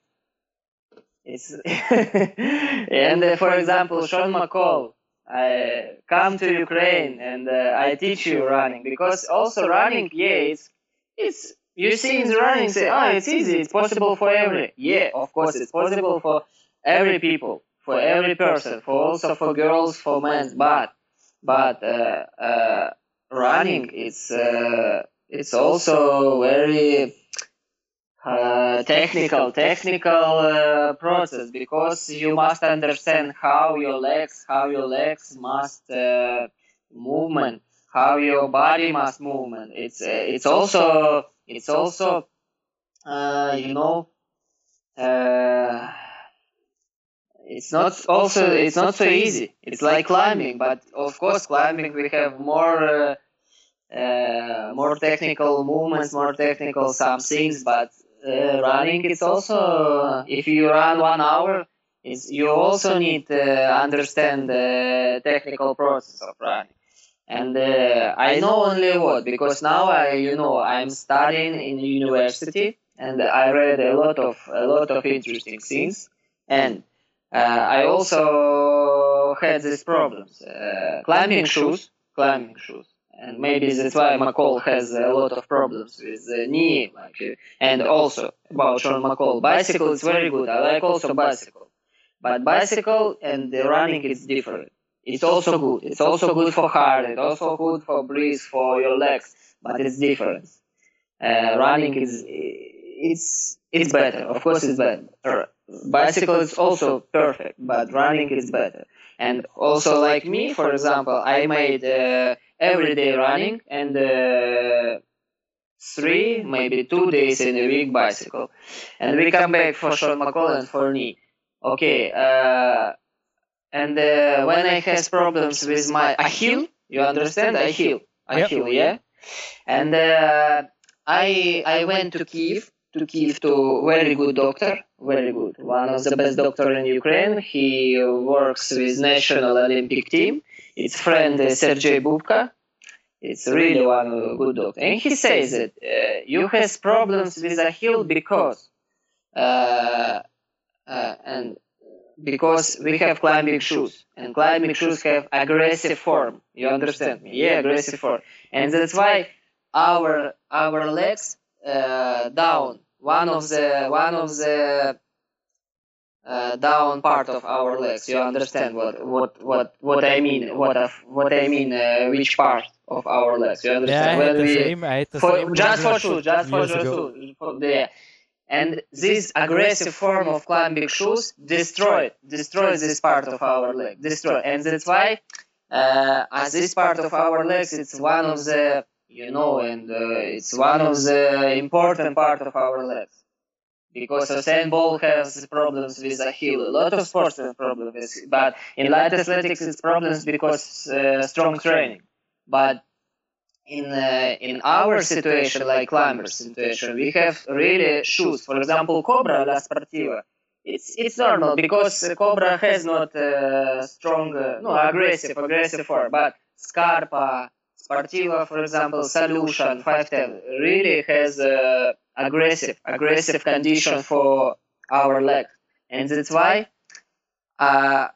it's 1.24 1.52
and 1.64 3.24
uh, 3.24 3.36
for 3.36 3.54
example, 3.54 4.06
Sean 4.06 4.32
McColl, 4.32 4.92
I 5.28 5.96
come 6.08 6.38
to 6.38 6.52
Ukraine 6.52 7.20
and 7.20 7.48
uh, 7.48 7.74
I 7.76 7.94
teach 7.94 8.26
you 8.26 8.44
running 8.46 8.82
because 8.82 9.24
also 9.24 9.66
running, 9.66 10.10
yeah, 10.12 10.52
it's 10.52 10.68
it's 11.16 11.52
you 11.74 11.96
see 11.96 12.20
in 12.22 12.28
the 12.28 12.36
running 12.36 12.68
say, 12.70 12.88
oh, 12.90 13.08
it's 13.10 13.28
easy, 13.28 13.58
it's 13.60 13.72
possible 13.72 14.16
for 14.16 14.30
every. 14.30 14.72
Yeah, 14.76 15.10
of 15.14 15.32
course, 15.32 15.56
it's 15.56 15.72
possible 15.72 16.20
for 16.20 16.42
every 16.84 17.18
people, 17.18 17.62
for 17.80 17.98
every 17.98 18.34
person, 18.36 18.80
for 18.82 18.94
also 19.08 19.34
for 19.34 19.54
girls, 19.54 19.96
for 19.96 20.20
men. 20.20 20.56
But 20.56 20.92
but 21.42 21.82
uh, 21.82 22.26
uh, 22.38 22.90
running, 23.34 23.90
it's 23.92 24.30
uh, 24.30 25.02
it's 25.28 25.54
also 25.54 26.40
very 26.42 27.14
uh, 28.24 28.82
technical 28.84 29.52
technical 29.52 30.38
uh, 30.38 30.92
process 30.94 31.50
because 31.50 32.08
you 32.08 32.34
must 32.34 32.62
understand 32.62 33.34
how 33.40 33.76
your 33.76 33.98
legs 33.98 34.44
how 34.48 34.68
your 34.68 34.86
legs 34.86 35.36
must 35.38 35.90
uh, 35.90 36.48
movement 36.92 37.62
how 37.94 38.16
your 38.16 38.48
body 38.48 38.90
must 38.90 39.20
movement. 39.20 39.72
It's 39.74 40.02
uh, 40.02 40.06
it's 40.08 40.46
also 40.46 41.26
it's 41.46 41.68
also 41.68 42.26
uh, 43.06 43.56
you 43.56 43.72
know 43.72 44.08
uh, 44.98 45.92
it's 47.46 47.72
not 47.72 48.04
also 48.06 48.50
it's 48.50 48.76
not 48.76 48.94
so 48.96 49.04
easy. 49.04 49.54
It's 49.62 49.80
like 49.80 50.06
climbing 50.06 50.58
but 50.58 50.82
of 50.94 51.18
course 51.18 51.46
climbing 51.46 51.94
we 51.94 52.08
have 52.08 52.40
more 52.40 53.16
more 54.74 54.96
technical 54.96 55.64
movements 55.64 56.12
more 56.12 56.32
technical 56.32 56.92
some 56.92 57.20
things 57.20 57.62
but 57.64 57.90
uh, 58.26 58.60
running 58.60 59.04
it's 59.04 59.22
also 59.22 60.24
if 60.26 60.48
you 60.48 60.68
run 60.68 60.98
one 60.98 61.20
hour 61.20 61.66
you 62.04 62.50
also 62.50 62.98
need 62.98 63.26
to 63.26 63.40
understand 63.82 64.48
the 64.48 65.20
technical 65.24 65.74
process 65.74 66.20
of 66.20 66.34
running. 66.38 66.72
And 67.26 67.56
uh, 67.56 68.14
i 68.18 68.38
know 68.40 68.66
only 68.66 68.98
what 68.98 69.24
because 69.24 69.62
now 69.62 69.84
i 69.84 70.12
you 70.12 70.36
know 70.36 70.58
i'm 70.58 70.90
studying 70.90 71.54
in 71.58 71.78
university 71.78 72.78
and 72.98 73.22
i 73.22 73.50
read 73.50 73.80
a 73.80 73.96
lot 73.96 74.18
of 74.18 74.36
a 74.52 74.66
lot 74.66 74.90
of 74.90 75.06
interesting 75.06 75.60
things. 75.60 76.10
And 76.46 76.82
uh, 77.32 77.62
i 77.76 77.84
also 77.86 79.34
had 79.40 79.62
these 79.62 79.84
problems 79.84 80.42
uh, 80.42 81.00
climbing 81.06 81.46
shoes 81.46 81.90
climbing 82.14 82.56
shoes 82.58 82.86
and 83.18 83.38
maybe 83.38 83.72
that's 83.72 83.94
why 83.94 84.16
McColl 84.16 84.62
has 84.62 84.92
a 84.92 85.08
lot 85.08 85.32
of 85.32 85.48
problems 85.48 86.00
with 86.02 86.26
the 86.26 86.46
knee. 86.48 86.92
Like, 86.94 87.38
and 87.60 87.82
also 87.82 88.32
about 88.50 88.80
Sean 88.80 89.02
McColl, 89.02 89.40
bicycle 89.40 89.92
is 89.92 90.02
very 90.02 90.30
good. 90.30 90.48
I 90.48 90.60
like 90.60 90.82
also 90.82 91.14
bicycle, 91.14 91.70
but 92.20 92.44
bicycle 92.44 93.16
and 93.22 93.52
the 93.52 93.64
running 93.64 94.02
is 94.02 94.26
different. 94.26 94.72
It's 95.04 95.22
also 95.22 95.58
good. 95.58 95.84
It's 95.90 96.00
also 96.00 96.34
good 96.34 96.54
for 96.54 96.68
heart. 96.68 97.04
It's 97.06 97.18
also 97.18 97.56
good 97.56 97.82
for 97.82 98.02
breathe 98.04 98.40
for 98.40 98.80
your 98.80 98.96
legs, 98.96 99.34
but 99.62 99.80
it's 99.80 99.98
different. 99.98 100.48
Uh, 101.22 101.56
running 101.58 101.94
is 101.94 102.24
it's 102.26 103.58
it's 103.72 103.92
better. 103.92 104.20
Of 104.20 104.42
course, 104.42 104.64
it's 104.64 104.78
better. 104.78 105.48
Bicycle 105.90 106.36
is 106.40 106.54
also 106.54 107.00
perfect, 107.00 107.56
but 107.58 107.92
running 107.92 108.30
is 108.30 108.50
better. 108.50 108.84
And 109.18 109.46
also, 109.54 110.00
like 110.00 110.24
me, 110.26 110.52
for 110.52 110.72
example, 110.72 111.14
I 111.14 111.46
made. 111.46 111.84
Uh, 111.84 112.36
every 112.58 112.94
day 112.94 113.14
running 113.14 113.60
and 113.68 113.96
uh, 113.96 114.98
three, 115.80 116.42
maybe 116.42 116.84
two 116.84 117.10
days 117.10 117.40
in 117.40 117.56
a 117.56 117.66
week 117.66 117.92
bicycle. 117.92 118.50
And 119.00 119.16
we 119.16 119.30
come 119.30 119.52
back 119.52 119.74
for 119.74 119.96
Sean 119.96 120.18
McColl 120.18 120.58
and 120.58 120.68
for 120.68 120.92
knee. 120.92 121.18
Okay, 121.62 122.12
uh, 122.12 122.92
and 123.72 123.98
uh, 123.98 124.44
when 124.44 124.66
I 124.66 124.80
has 124.80 125.08
problems 125.08 125.66
with 125.66 125.90
my 125.90 126.14
Achille, 126.18 126.66
you 126.88 127.00
understand? 127.00 127.56
Achille, 127.56 128.00
Achille, 128.28 128.68
yep. 128.68 129.00
yeah? 129.00 129.24
And 129.66 129.94
uh, 129.94 130.62
I 131.06 131.62
I 131.66 131.84
went 131.84 132.12
to 132.12 132.24
Kiev 132.24 132.70
to 132.92 133.06
Kiev 133.06 133.40
to 133.40 133.82
very 133.86 134.14
good 134.14 134.36
doctor, 134.36 134.78
very 135.00 135.32
good, 135.32 135.56
one 135.58 135.88
of 135.88 136.04
the 136.04 136.16
best 136.16 136.36
doctor 136.36 136.70
in 136.72 136.84
Ukraine. 136.86 137.38
He 137.38 137.98
works 138.04 138.70
with 138.70 139.00
national 139.00 139.56
Olympic 139.56 140.10
team 140.10 140.42
its 140.76 141.00
friend 141.00 141.40
uh, 141.40 141.54
Sergei 141.54 142.00
Bubka. 142.00 142.50
It's 143.20 143.46
really 143.46 143.84
one 143.84 144.36
good 144.36 144.56
doctor. 144.56 144.80
And 144.80 145.00
he 145.00 145.14
says 145.14 145.52
that 145.52 145.72
uh, 145.82 146.20
you 146.26 146.46
has 146.48 146.76
problems 146.76 147.36
with 147.42 147.58
Achille 147.58 148.04
because 148.04 148.68
uh, 149.34 150.20
uh, 150.86 151.14
and 151.24 151.56
because 152.22 152.78
we 152.82 152.98
have 152.98 153.20
climbing 153.20 153.60
shoes 153.60 154.04
and 154.16 154.34
climbing 154.34 154.74
shoes 154.74 155.02
have 155.02 155.26
aggressive 155.32 155.98
form. 155.98 156.42
You 156.54 156.68
understand 156.68 157.22
me? 157.22 157.30
Yeah, 157.34 157.58
aggressive 157.60 157.98
form. 157.98 158.20
And 158.52 158.72
that's 158.72 158.94
why 158.94 159.28
our 159.72 160.34
our 160.50 160.90
legs 160.90 161.36
uh, 161.66 162.28
down. 162.28 162.80
One 162.98 163.28
of 163.28 163.48
the 163.48 163.86
one 163.88 164.14
of 164.14 164.28
the 164.36 164.98
uh, 166.26 166.56
down 166.56 167.02
part 167.02 167.28
of 167.28 167.44
our 167.44 167.78
legs. 167.78 168.08
You 168.08 168.18
understand 168.18 168.74
what 168.74 169.04
what 169.04 169.42
what 169.42 169.74
what 169.80 170.04
I 170.04 170.20
mean? 170.20 170.56
What 170.56 170.76
of 170.76 170.92
what 171.06 171.32
I 171.32 171.48
mean? 171.48 171.72
Uh, 171.72 172.08
which 172.10 172.36
part 172.36 172.64
of 172.88 173.06
our 173.06 173.38
legs? 173.38 173.64
You 173.64 173.72
understand? 173.72 174.18
Yeah, 174.18 174.24
I 174.24 174.26
had 174.26 174.36
the 174.36 174.42
we, 174.42 174.54
same. 174.54 174.84
I 174.84 174.94
had 174.96 175.10
the 175.10 175.20
for, 175.20 175.32
same 175.32 175.54
just 175.54 175.82
for 175.82 175.98
shoes, 175.98 176.24
just 176.24 176.50
for 176.50 176.66
shoes. 176.66 177.34
Yeah. 177.60 177.88
And 178.48 178.82
this 178.92 179.32
aggressive 179.34 179.94
form 179.94 180.28
of 180.28 180.46
climbing 180.46 180.88
shoes 180.88 181.32
destroyed 181.42 182.12
destroys 182.26 182.80
this 182.80 183.00
part 183.00 183.26
of 183.28 183.42
our 183.42 183.74
leg. 183.74 184.00
Destroy, 184.00 184.38
and 184.38 184.62
that's 184.62 184.86
why, 184.86 185.20
uh, 185.70 186.24
as 186.30 186.52
this 186.52 186.74
part 186.74 186.98
of 186.98 187.12
our 187.14 187.44
legs, 187.44 187.72
it's 187.72 187.98
one 187.98 188.26
of 188.26 188.44
the 188.44 188.84
you 189.08 189.30
know, 189.30 189.60
and 189.60 189.90
uh, 189.90 190.18
it's 190.36 190.56
one 190.56 190.80
of 190.80 191.02
the 191.02 191.54
important 191.54 192.14
part 192.16 192.42
of 192.42 192.56
our 192.56 192.84
legs 192.84 193.23
because 193.94 194.28
Usain 194.30 194.70
Bolt 194.70 195.00
has 195.02 195.46
problems 195.46 195.98
with 195.98 196.20
Achilles. 196.20 196.68
A 196.68 196.70
lot 196.70 196.92
of 196.92 197.06
sports 197.06 197.36
have 197.38 197.56
problems, 197.56 198.20
but 198.28 198.56
in 198.76 198.90
light 198.90 199.14
athletics 199.14 199.62
it's 199.62 199.80
problems 199.80 200.24
because 200.24 200.86
uh, 200.88 201.22
strong 201.26 201.58
training. 201.58 202.02
But 202.46 202.84
in 203.66 203.86
uh, 203.86 204.36
in 204.40 204.60
our 204.64 205.00
situation, 205.02 205.66
like 205.66 205.88
climber 205.88 206.26
situation, 206.26 206.96
we 206.96 207.10
have 207.12 207.46
really 207.48 208.04
shoes. 208.04 208.44
For 208.44 208.58
example, 208.58 209.02
Cobra 209.02 209.44
La 209.44 209.58
Sportiva. 209.60 210.22
It's 210.64 210.94
it's 210.96 211.18
normal 211.18 211.56
because 211.56 211.94
Cobra 212.16 212.56
has 212.56 212.84
not 212.84 213.14
uh, 213.14 213.86
strong, 213.86 214.34
uh, 214.36 214.60
no 214.62 214.76
aggressive 214.76 215.36
aggressive 215.36 215.86
form, 215.86 216.10
but 216.10 216.34
Scarpa, 216.56 217.50
Sportiva, 217.84 218.48
for 218.48 218.62
example, 218.62 219.02
Solution 219.04 219.82
510 219.82 220.42
really 220.60 221.02
has 221.06 221.38
uh, 221.38 221.92
aggressive 222.16 222.80
aggressive 222.84 223.44
condition 223.44 224.02
for 224.02 224.56
our 224.90 225.20
leg, 225.20 225.46
and 225.90 226.08
that's 226.08 226.30
why, 226.30 226.66
uh, 227.58 228.08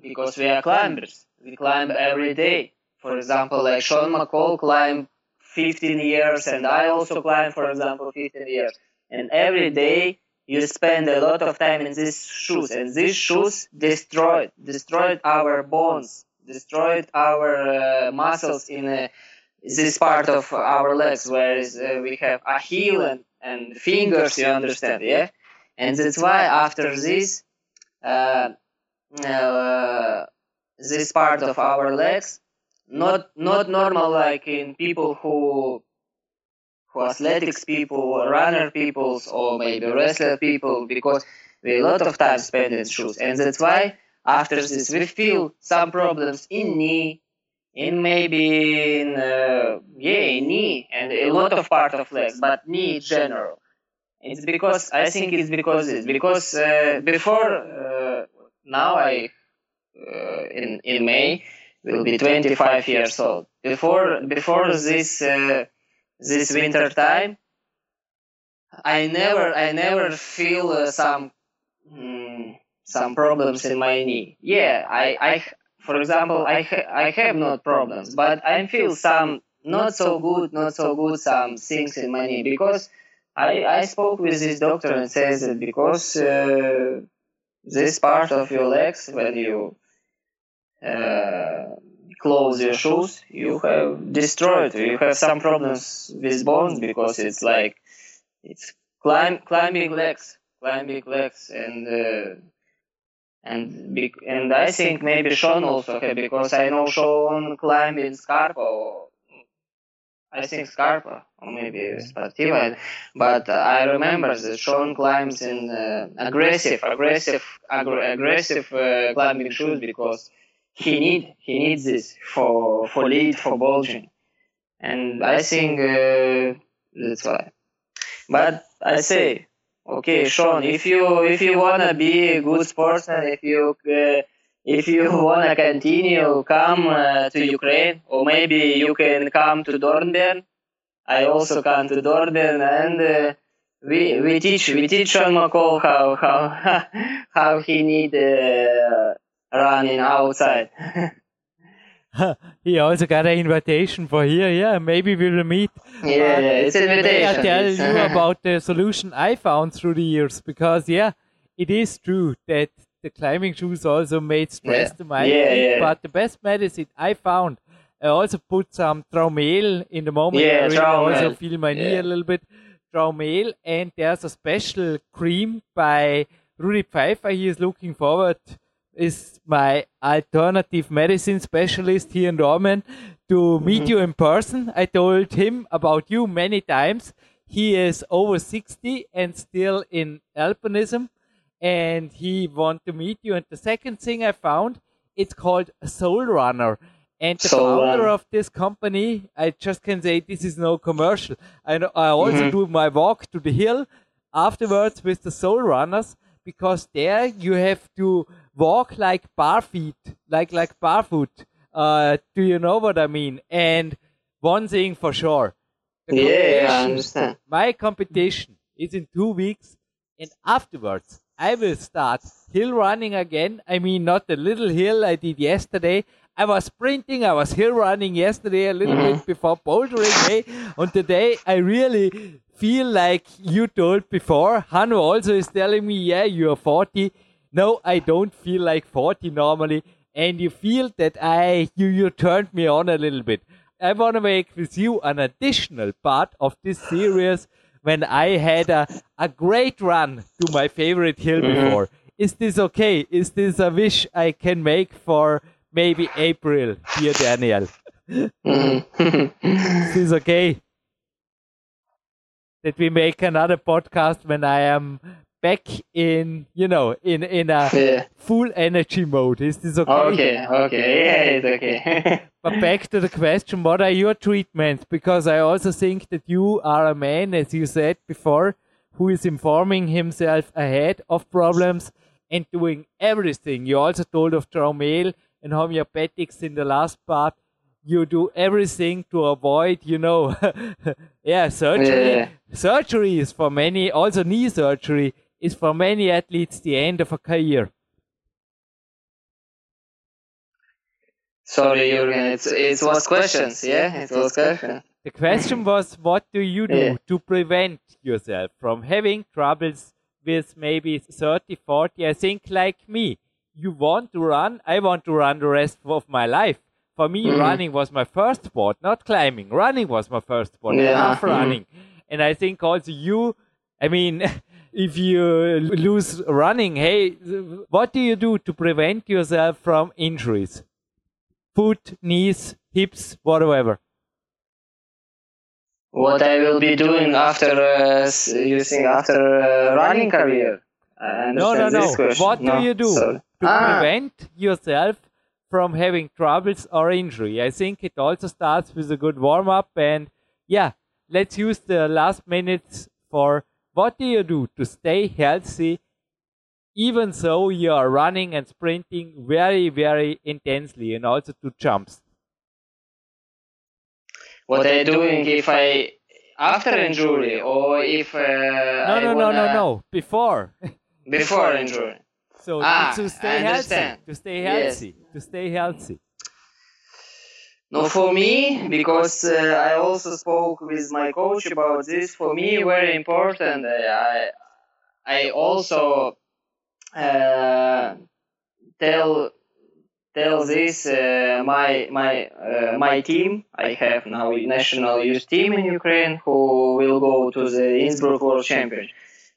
because 0.00 0.36
we 0.36 0.48
are 0.48 0.62
climbers, 0.62 1.24
we 1.44 1.54
climb 1.56 1.92
every 1.96 2.34
day. 2.34 2.72
For 2.98 3.16
example, 3.16 3.62
like 3.62 3.82
Sean 3.82 4.12
McColl 4.12 4.58
climbed 4.58 5.08
15 5.40 5.98
years, 5.98 6.46
and 6.46 6.66
I 6.66 6.88
also 6.88 7.20
climb, 7.22 7.52
for 7.52 7.70
example, 7.70 8.10
15 8.12 8.46
years. 8.46 8.72
And 9.10 9.30
every 9.30 9.70
day 9.70 10.18
you 10.46 10.66
spend 10.66 11.08
a 11.08 11.20
lot 11.20 11.42
of 11.42 11.58
time 11.58 11.82
in 11.82 11.94
these 11.94 12.24
shoes, 12.26 12.70
and 12.70 12.94
these 12.94 13.14
shoes 13.14 13.68
destroyed, 13.76 14.50
destroyed 14.62 15.20
our 15.24 15.62
bones, 15.62 16.24
destroyed 16.46 17.06
our 17.14 18.08
uh, 18.08 18.12
muscles 18.12 18.68
in 18.68 18.86
uh, 18.88 19.08
this 19.62 19.98
part 19.98 20.28
of 20.28 20.52
our 20.52 20.96
legs, 20.96 21.26
whereas 21.28 21.76
uh, 21.76 22.00
we 22.02 22.16
have 22.16 22.40
a 22.46 22.58
heel 22.58 23.02
and, 23.02 23.24
and 23.40 23.76
fingers, 23.76 24.38
you 24.38 24.46
understand, 24.46 25.02
yeah? 25.02 25.30
And 25.78 25.96
that's 25.96 26.18
why 26.18 26.44
after 26.44 26.94
this, 26.94 27.44
uh, 28.04 28.50
uh, 29.24 30.26
this 30.78 31.12
part 31.12 31.42
of 31.42 31.58
our 31.58 31.94
legs 31.94 32.40
not 32.92 33.30
not 33.36 33.68
normal 33.68 34.10
like 34.10 34.46
in 34.46 34.74
people 34.74 35.14
who 35.14 35.82
who 36.92 37.02
athletics 37.02 37.64
people, 37.64 38.26
runner 38.26 38.70
peoples, 38.70 39.26
or 39.26 39.58
maybe 39.58 39.86
wrestler 39.86 40.36
people, 40.36 40.86
because 40.86 41.24
we 41.62 41.80
a 41.80 41.82
lot 41.82 42.02
of 42.02 42.18
time 42.18 42.38
spent 42.38 42.74
in 42.74 42.84
shoes, 42.84 43.16
and 43.16 43.38
that's 43.38 43.58
why 43.58 43.96
after 44.24 44.56
this 44.56 44.90
we 44.90 45.06
feel 45.06 45.54
some 45.60 45.90
problems 45.90 46.46
in 46.50 46.78
knee, 46.78 47.22
in 47.74 48.02
maybe 48.02 49.00
in 49.00 49.16
uh, 49.16 49.80
yeah 49.96 50.40
knee, 50.40 50.88
and 50.92 51.12
a 51.12 51.30
lot 51.32 51.52
of 51.52 51.68
part 51.68 51.94
of 51.94 52.10
legs, 52.12 52.40
but 52.40 52.66
knee 52.68 52.96
in 52.96 53.00
general. 53.02 53.60
It's 54.20 54.44
because 54.44 54.90
I 54.92 55.10
think 55.10 55.32
it's 55.32 55.50
because 55.50 55.88
it's 55.88 56.06
because 56.06 56.54
uh, 56.54 57.00
before 57.04 57.52
uh, 57.54 58.26
now 58.64 58.96
I 58.96 59.30
uh, 59.96 60.44
in 60.50 60.80
in 60.84 61.04
May 61.04 61.44
will 61.84 62.04
be 62.04 62.18
25 62.18 62.88
years 62.88 63.18
old. 63.20 63.46
Before 63.62 64.22
before 64.26 64.68
this 64.72 65.22
uh, 65.22 65.64
this 66.20 66.52
winter 66.52 66.88
time, 66.90 67.38
I 68.84 69.06
never 69.08 69.54
I 69.54 69.72
never 69.72 70.10
feel 70.12 70.70
uh, 70.70 70.90
some 70.90 71.32
mm, 71.92 72.58
some 72.92 73.14
problems 73.14 73.64
in 73.64 73.78
my 73.78 74.04
knee. 74.04 74.36
Yeah, 74.40 74.86
I 74.88 75.06
I 75.30 75.44
for 75.80 76.00
example 76.00 76.46
I 76.46 76.62
ha- 76.62 76.88
I 77.04 77.10
have 77.10 77.36
not 77.36 77.64
problems, 77.64 78.14
but 78.14 78.44
I 78.46 78.66
feel 78.66 78.94
some 78.96 79.42
not 79.64 79.94
so 79.94 80.18
good, 80.18 80.52
not 80.52 80.74
so 80.74 80.94
good 80.94 81.18
some 81.20 81.56
things 81.56 81.96
in 81.96 82.10
my 82.12 82.26
knee 82.26 82.42
because 82.42 82.88
I 83.36 83.64
I 83.64 83.84
spoke 83.86 84.18
with 84.20 84.38
this 84.38 84.58
doctor 84.60 84.92
and 84.94 85.10
says 85.10 85.40
that 85.42 85.58
because 85.58 86.16
uh, 86.16 87.00
this 87.64 87.98
part 87.98 88.32
of 88.32 88.50
your 88.50 88.66
legs 88.68 89.08
when 89.12 89.36
you 89.36 89.76
uh, 90.84 91.76
close 92.20 92.60
your 92.60 92.74
shoes, 92.74 93.22
you 93.28 93.58
have 93.60 94.12
destroyed. 94.12 94.74
You 94.74 94.98
have 94.98 95.16
some 95.16 95.40
problems 95.40 96.10
with 96.14 96.44
bones 96.44 96.80
because 96.80 97.18
it's 97.18 97.42
like 97.42 97.76
it's 98.42 98.72
climb 99.02 99.38
climbing 99.38 99.92
legs, 99.92 100.38
climbing 100.60 101.02
legs, 101.06 101.50
and 101.54 101.86
uh, 101.88 102.34
and 103.44 103.98
and 104.26 104.52
I 104.52 104.70
think 104.70 105.02
maybe 105.02 105.34
Sean 105.34 105.64
also 105.64 106.00
had 106.00 106.16
because 106.16 106.52
I 106.52 106.68
know 106.68 106.86
Sean 106.86 107.56
climbed 107.56 107.98
in 107.98 108.14
Scarpa. 108.14 109.06
I 110.34 110.46
think 110.46 110.66
Scarpa 110.68 111.26
or 111.38 111.52
maybe 111.52 111.80
Sportiva, 112.00 112.78
but 113.14 113.48
uh, 113.50 113.52
I 113.52 113.84
remember 113.84 114.34
that 114.34 114.58
Sean 114.58 114.94
climbs 114.94 115.42
in 115.42 115.68
uh, 115.68 116.08
aggressive, 116.16 116.80
aggressive, 116.82 117.44
aggressive 117.70 118.72
uh, 118.72 119.12
climbing 119.12 119.50
shoes 119.50 119.78
because 119.78 120.30
he 120.72 121.00
need 121.00 121.34
he 121.38 121.58
needs 121.58 121.84
this 121.84 122.16
for 122.24 122.88
for 122.88 123.06
lead 123.08 123.38
for 123.38 123.58
bulging, 123.58 124.08
and 124.80 125.22
I 125.22 125.42
think 125.42 125.80
uh, 125.80 126.58
that's 126.94 127.24
why. 127.24 127.50
But 128.28 128.64
I 128.80 129.00
say, 129.02 129.48
okay, 129.86 130.28
Sean, 130.28 130.62
if 130.64 130.86
you 130.86 131.22
if 131.24 131.40
you 131.42 131.58
wanna 131.58 131.94
be 131.94 132.28
a 132.36 132.42
good 132.42 132.66
sportsman, 132.66 133.24
if 133.24 133.42
you 133.42 133.76
uh, 133.86 134.22
if 134.64 134.88
you 134.88 135.04
wanna 135.28 135.54
continue, 135.56 136.42
come 136.44 136.86
uh, 136.88 137.30
to 137.30 137.44
Ukraine, 137.44 138.02
or 138.06 138.24
maybe 138.24 138.74
you 138.84 138.94
can 138.94 139.30
come 139.30 139.64
to 139.64 139.78
Dornbirn. 139.78 140.44
I 141.06 141.26
also 141.26 141.62
come 141.62 141.88
to 141.88 142.02
Dornbirn, 142.02 142.60
and 142.60 143.00
uh, 143.00 143.34
we 143.82 144.20
we 144.20 144.40
teach 144.40 144.68
we 144.68 144.86
teach 144.88 145.08
Sean 145.08 145.34
McColl 145.34 145.82
how 145.82 146.16
how 146.16 146.86
how 147.34 147.60
he 147.60 147.82
need. 147.82 148.14
Uh, 148.14 149.14
running 149.52 149.98
outside. 149.98 150.70
he 152.64 152.78
also 152.78 153.06
got 153.06 153.26
an 153.26 153.38
invitation 153.38 154.08
for 154.08 154.24
here. 154.24 154.50
Yeah, 154.50 154.78
maybe 154.78 155.16
we'll 155.16 155.44
meet. 155.44 155.70
Yeah, 156.02 156.38
yeah 156.38 156.66
it's 156.66 156.76
an 156.76 156.88
invitation. 156.88 157.40
I 157.40 157.42
tell 157.42 157.68
you 157.68 157.98
about 158.12 158.42
the 158.42 158.60
solution 158.60 159.12
I 159.12 159.36
found 159.36 159.74
through 159.74 159.94
the 159.94 160.02
years 160.02 160.40
because 160.40 160.88
yeah, 160.88 161.12
it 161.56 161.70
is 161.70 161.98
true 161.98 162.34
that 162.46 162.70
the 163.02 163.10
climbing 163.10 163.54
shoes 163.54 163.84
also 163.84 164.20
made 164.20 164.52
stress 164.52 164.90
yeah. 164.90 164.94
to 164.94 165.04
my 165.04 165.24
yeah, 165.24 165.48
feet, 165.48 165.70
yeah. 165.70 165.78
but 165.80 166.02
the 166.02 166.08
best 166.08 166.38
medicine 166.42 166.86
I 166.96 167.14
found. 167.14 167.58
I 168.00 168.08
also 168.08 168.38
put 168.38 168.74
some 168.74 169.04
Traumeel 169.12 169.86
in 169.90 170.04
the 170.04 170.12
moment. 170.12 170.44
Yeah, 170.44 170.60
I 170.62 170.66
really 170.66 170.78
also 170.78 171.34
feel 171.34 171.58
my 171.58 171.72
knee 171.72 171.96
a 171.96 172.02
little 172.02 172.24
bit. 172.24 172.42
Traumeel, 172.92 173.54
and 173.64 173.92
there's 173.96 174.24
a 174.24 174.28
special 174.28 174.98
cream 175.12 175.62
by 175.74 176.26
Rudy 176.58 176.82
Pfeiffer. 176.82 177.30
He 177.30 177.48
is 177.48 177.58
looking 177.58 177.94
forward 177.94 178.38
is 178.94 179.40
my 179.46 179.86
alternative 180.02 180.90
medicine 180.90 181.40
specialist 181.40 182.12
here 182.12 182.28
in 182.28 182.36
Dortmund 182.36 182.82
to 183.28 183.60
meet 183.60 183.88
you 183.88 183.98
in 183.98 184.12
person. 184.12 184.72
I 184.76 184.86
told 184.86 185.32
him 185.32 185.66
about 185.70 186.10
you 186.10 186.26
many 186.26 186.60
times. 186.60 187.12
He 187.46 187.76
is 187.76 188.04
over 188.10 188.38
60 188.38 189.06
and 189.12 189.36
still 189.36 189.84
in 189.90 190.20
alpinism 190.36 191.08
and 191.60 192.12
he 192.12 192.48
want 192.48 192.84
to 192.86 192.92
meet 192.92 193.18
you. 193.22 193.34
And 193.34 193.46
the 193.48 193.56
second 193.56 194.00
thing 194.00 194.24
I 194.24 194.32
found, 194.32 194.80
it's 195.16 195.32
called 195.32 195.70
Sole 195.84 196.26
Runner. 196.26 196.78
And 197.20 197.38
the 197.38 197.48
Sole 197.48 197.78
founder 197.78 198.02
Runner. 198.02 198.08
of 198.08 198.26
this 198.32 198.48
company, 198.48 199.30
I 199.36 199.50
just 199.50 199.82
can 199.82 200.02
say 200.02 200.20
this 200.20 200.44
is 200.44 200.58
no 200.58 200.76
commercial. 200.76 201.36
I, 201.64 201.76
I 201.76 202.08
also 202.08 202.36
mm-hmm. 202.36 202.50
do 202.50 202.66
my 202.66 202.88
walk 202.88 203.30
to 203.30 203.38
the 203.38 203.52
hill 203.52 203.86
afterwards 204.34 205.04
with 205.04 205.22
the 205.22 205.30
Sole 205.30 205.62
Runners 205.62 206.16
because 206.44 206.88
there 206.92 207.26
you 207.26 207.52
have 207.52 207.88
to 207.96 208.26
walk 208.56 208.98
like 208.98 209.24
barefeet, 209.36 209.94
like 210.28 210.52
like 210.52 210.78
barefoot. 210.80 211.30
Uh, 211.72 212.18
do 212.34 212.42
you 212.42 212.58
know 212.58 212.78
what 212.78 212.98
I 212.98 213.06
mean? 213.06 213.40
And 213.50 213.96
one 214.40 214.68
thing 214.68 214.94
for 214.94 215.12
sure, 215.12 215.54
Yeah, 216.08 216.66
I 216.70 216.84
understand. 216.84 217.36
My 217.48 217.72
competition 217.72 218.56
is 218.76 218.94
in 218.94 219.06
two 219.14 219.30
weeks, 219.30 219.76
and 220.18 220.30
afterwards 220.44 221.20
I 221.38 221.54
will 221.54 221.76
start 221.76 222.22
hill 222.52 222.72
running 222.72 223.14
again. 223.14 223.62
I 223.66 223.78
mean, 223.78 224.04
not 224.04 224.26
the 224.26 224.36
little 224.36 224.68
hill 224.68 225.04
I 225.04 225.16
did 225.16 225.38
yesterday. 225.38 226.04
I 226.36 226.44
was 226.46 226.64
sprinting, 226.66 227.24
I 227.24 227.32
was 227.32 227.52
hill 227.52 227.72
running 227.72 228.14
yesterday 228.14 228.68
a 228.68 228.72
little 228.74 228.96
bit 228.96 229.26
before 229.26 229.56
bouldering. 229.56 230.28
Hey, 230.28 230.44
and 230.78 230.92
today 230.92 231.36
I 231.46 231.54
really 231.56 232.40
feel 232.54 232.86
like 232.86 233.26
you 233.38 233.66
told 233.66 234.08
before. 234.08 234.60
Hanu 234.60 234.96
also 234.96 235.34
is 235.34 235.48
telling 235.48 235.86
me, 235.86 235.96
yeah, 235.96 236.24
you're 236.24 236.56
40. 236.56 237.12
No, 237.52 237.80
I 237.84 237.98
don't 237.98 238.34
feel 238.34 238.62
like 238.62 238.86
40 238.86 239.30
normally. 239.30 239.82
And 240.14 240.40
you 240.40 240.50
feel 240.50 240.90
that 240.96 241.16
I 241.20 241.68
you 241.74 241.86
you 241.86 242.10
turned 242.10 242.52
me 242.52 242.66
on 242.66 242.88
a 242.88 242.98
little 242.98 243.22
bit. 243.22 243.42
I 243.80 243.92
want 243.92 244.14
to 244.14 244.20
make 244.20 244.48
with 244.54 244.78
you 244.78 245.00
an 245.00 245.18
additional 245.18 245.92
part 246.02 246.34
of 246.38 246.56
this 246.62 246.78
series 246.78 247.48
when 247.82 248.04
I 248.04 248.36
had 248.36 248.70
a, 248.70 248.86
a 249.18 249.28
great 249.28 249.80
run 249.80 250.24
to 250.40 250.52
my 250.52 250.68
favorite 250.68 251.18
hill 251.18 251.40
mm-hmm. 251.40 251.64
before. 251.64 251.88
Is 252.16 252.34
this 252.34 252.58
okay? 252.58 253.06
Is 253.10 253.30
this 253.30 253.58
a 253.58 253.70
wish 253.70 254.06
I 254.14 254.32
can 254.32 254.62
make 254.62 254.92
for 254.92 255.42
maybe 255.72 256.08
April, 256.16 256.76
dear 256.98 257.12
Daniel? 257.14 257.68
Mm-hmm. 258.08 259.46
Is 259.46 259.94
this 259.94 260.12
okay? 260.12 260.60
That 262.62 262.78
we 262.78 262.90
make 262.90 263.20
another 263.22 263.56
podcast 263.56 264.24
when 264.24 264.44
I 264.44 264.60
am 264.60 265.00
back 265.42 265.62
in, 265.92 266.46
you 266.54 266.68
know, 266.68 266.94
in 267.02 267.22
in 267.22 267.50
a 267.50 267.68
Yeah. 267.72 268.04
full 268.16 268.50
energy 268.56 269.04
mode. 269.04 269.40
Is 269.40 269.58
this 269.58 269.78
okay? 269.78 269.92
Okay, 269.92 270.46
okay, 270.64 271.04
yeah, 271.04 271.22
it's 271.36 271.46
okay. 271.56 272.22
But 272.42 272.60
back 272.60 272.88
to 272.90 273.00
the 273.00 273.08
question, 273.08 273.62
what 273.62 273.80
are 273.80 273.90
your 274.02 274.14
treatments? 274.14 274.84
Because 274.88 275.26
I 275.26 275.38
also 275.40 275.70
think 275.72 276.08
that 276.10 276.22
you 276.26 276.60
are 276.64 276.86
a 276.88 276.94
man, 276.94 277.34
as 277.34 277.52
you 277.54 277.66
said 277.66 277.96
before, 278.08 278.56
who 278.96 279.08
is 279.10 279.24
informing 279.26 279.88
himself 279.88 280.50
ahead 280.56 281.02
of 281.08 281.28
problems 281.30 281.92
and 282.30 282.46
doing 282.52 282.86
everything. 282.98 283.66
You 283.66 283.78
also 283.78 284.04
told 284.04 284.34
of 284.34 284.48
Traumeel 284.50 285.14
and 285.42 285.52
homeopathics 285.52 286.42
in 286.42 286.54
the 286.54 286.64
last 286.64 286.98
part. 287.06 287.34
You 287.84 288.06
do 288.06 288.30
everything 288.34 289.04
to 289.10 289.24
avoid, 289.26 289.78
you 289.84 289.98
know, 289.98 290.36
yeah, 291.24 291.48
surgery. 291.48 292.10
Yeah. 292.10 292.28
Surgery 292.52 293.18
is 293.18 293.32
for 293.32 293.50
many, 293.50 293.90
also 293.90 294.22
knee 294.24 294.48
surgery 294.48 295.14
is 295.42 295.54
for 295.54 295.74
many 295.74 296.10
athletes 296.10 296.60
the 296.60 296.76
end 296.76 297.00
of 297.00 297.12
a 297.12 297.18
career. 297.18 297.70
Sorry, 301.44 301.90
Jürgen, 301.90 302.32
it's, 302.32 302.46
it 302.46 302.80
was 302.82 303.06
questions, 303.06 303.62
yeah? 303.64 303.92
It 304.04 304.10
was 304.10 304.32
questions. 304.32 304.82
The 305.04 305.10
question 305.10 305.64
was, 305.64 305.98
what 306.00 306.24
do 306.32 306.40
you 306.40 306.66
do 306.68 306.78
Yeah. 306.78 306.96
to 307.08 307.18
prevent 307.18 307.80
yourself 308.02 308.52
from 308.60 308.82
having 308.84 309.24
troubles 309.34 309.92
with 310.24 310.56
maybe 310.56 310.98
30, 310.98 311.56
40? 311.56 312.06
I 312.06 312.12
think, 312.14 312.42
like 312.48 312.88
me, 312.88 313.18
you 313.54 313.72
want 313.72 314.12
to 314.12 314.20
run, 314.20 314.60
I 314.64 314.78
want 314.78 315.04
to 315.06 315.12
run 315.12 315.40
the 315.40 315.48
rest 315.48 315.78
of 315.84 316.08
my 316.08 316.26
life. 316.26 316.60
For 316.96 317.08
me, 317.08 317.24
Mhm. 317.26 317.38
running 317.38 317.72
was 317.72 317.90
my 317.90 318.04
first 318.04 318.44
sport, 318.44 318.76
not 318.80 319.04
climbing. 319.04 319.48
Running 319.50 319.88
was 319.88 320.08
my 320.08 320.20
first 320.20 320.54
sport. 320.54 320.76
I 320.76 320.82
Yeah. 320.82 321.08
love 321.08 321.20
Mhm. 321.20 321.28
running. 321.28 321.66
And 322.08 322.22
I 322.22 322.34
think 322.34 322.62
also 322.62 322.92
you, 322.92 323.34
I 323.80 323.88
mean, 323.88 324.22
if 324.72 324.96
you 324.96 325.22
lose 325.60 326.22
running, 326.26 326.76
hey, 326.76 327.10
what 327.68 327.92
do 327.92 328.00
you 328.00 328.16
do 328.16 328.38
to 328.38 328.52
prevent 328.52 329.08
yourself 329.08 329.58
from 329.58 329.92
injuries? 329.96 330.62
Foot, 331.54 331.98
knees, 332.02 332.56
hips, 332.72 333.16
whatever. 333.22 333.78
What 335.90 336.22
I 336.22 336.38
will 336.38 336.58
be 336.58 336.74
doing 336.74 337.14
after 337.14 337.50
uh, 337.60 338.10
using 338.34 338.84
after 338.86 339.12
uh, 339.42 339.76
running 339.76 340.10
career? 340.10 340.62
No, 341.00 341.54
no, 341.54 341.68
no. 341.68 341.94
question. 341.94 342.24
What 342.24 342.38
do 342.38 342.44
No, 342.46 342.58
you 342.58 342.74
do 342.74 342.88
sorry. 342.88 343.20
to 343.40 343.46
Ah. 343.48 343.58
prevent 343.80 344.28
yourself 344.36 344.96
from 345.50 345.74
having 345.74 346.08
troubles 346.16 346.66
or 346.72 346.90
injury? 346.90 347.42
I 347.42 347.50
think 347.50 347.84
it 347.84 347.98
also 347.98 348.26
starts 348.28 348.74
with 348.74 348.90
a 348.90 348.96
good 348.96 349.18
warm 349.18 349.48
up. 349.48 349.70
And 349.76 350.08
yeah, 350.46 350.72
let's 351.10 351.36
use 351.36 351.58
the 351.58 351.88
last 351.88 352.26
minutes 352.26 352.88
for 353.10 353.44
what 353.74 353.98
do 353.98 354.04
you 354.06 354.22
do 354.22 354.46
to 354.56 354.64
stay 354.64 355.06
healthy, 355.08 355.80
even 356.76 357.10
though 357.12 357.48
you 357.50 357.72
are 357.72 357.90
running 357.90 358.34
and 358.34 358.48
sprinting 358.48 359.26
very, 359.26 359.68
very 359.70 360.20
intensely 360.24 360.94
and 360.94 361.06
also 361.06 361.32
to 361.42 361.52
jumps? 361.58 362.02
What 364.46 364.66
I 364.66 364.84
doing 364.84 365.26
if 365.26 365.48
I 365.48 365.92
after 366.38 366.76
injury 366.76 367.40
or 367.40 367.82
if 367.82 368.14
uh, 368.14 368.18
No, 368.82 369.00
no, 369.00 369.14
no, 369.14 369.32
no, 369.32 369.46
no. 369.48 369.82
Before. 369.90 370.54
before 371.08 371.54
injury? 371.56 372.00
So 372.34 372.60
Ah, 372.60 372.94
to 372.94 373.08
stay 373.08 373.40
healthy, 373.40 373.98
to 374.06 374.14
stay 374.14 374.42
Yes. 374.42 374.82
healthy, 374.82 374.96
to 375.12 375.20
stay 375.20 375.50
healthy. 375.50 376.00
No, 377.72 377.88
for 377.88 378.12
me, 378.12 378.68
because 378.68 379.24
uh, 379.24 379.32
I 379.70 379.76
also 379.76 380.14
spoke 380.16 380.60
with 380.60 380.92
my 380.92 381.10
coach 381.10 381.46
about 381.46 381.86
this. 381.86 382.14
For 382.14 382.34
me, 382.34 382.62
very 382.62 382.94
important. 382.94 383.64
uh, 383.64 383.70
I 383.70 384.30
I 385.06 385.30
also 385.30 386.18
uh, 386.94 387.94
tell 388.78 389.30
tell 390.14 390.44
this 390.44 390.84
uh, 390.84 391.42
my 391.46 391.88
my 391.90 392.26
uh, 392.26 392.76
my 392.76 393.00
team. 393.00 393.46
I 393.54 393.72
have 393.84 394.04
now 394.04 394.32
a 394.34 394.46
national 394.46 395.02
youth 395.02 395.26
team 395.26 395.54
in 395.54 395.64
Ukraine 395.64 396.20
who 396.22 396.76
will 396.76 397.00
go 397.00 397.30
to 397.30 397.48
the 397.48 397.68
Innsbruck 397.86 398.20
World 398.20 398.44
Championship. 398.44 398.94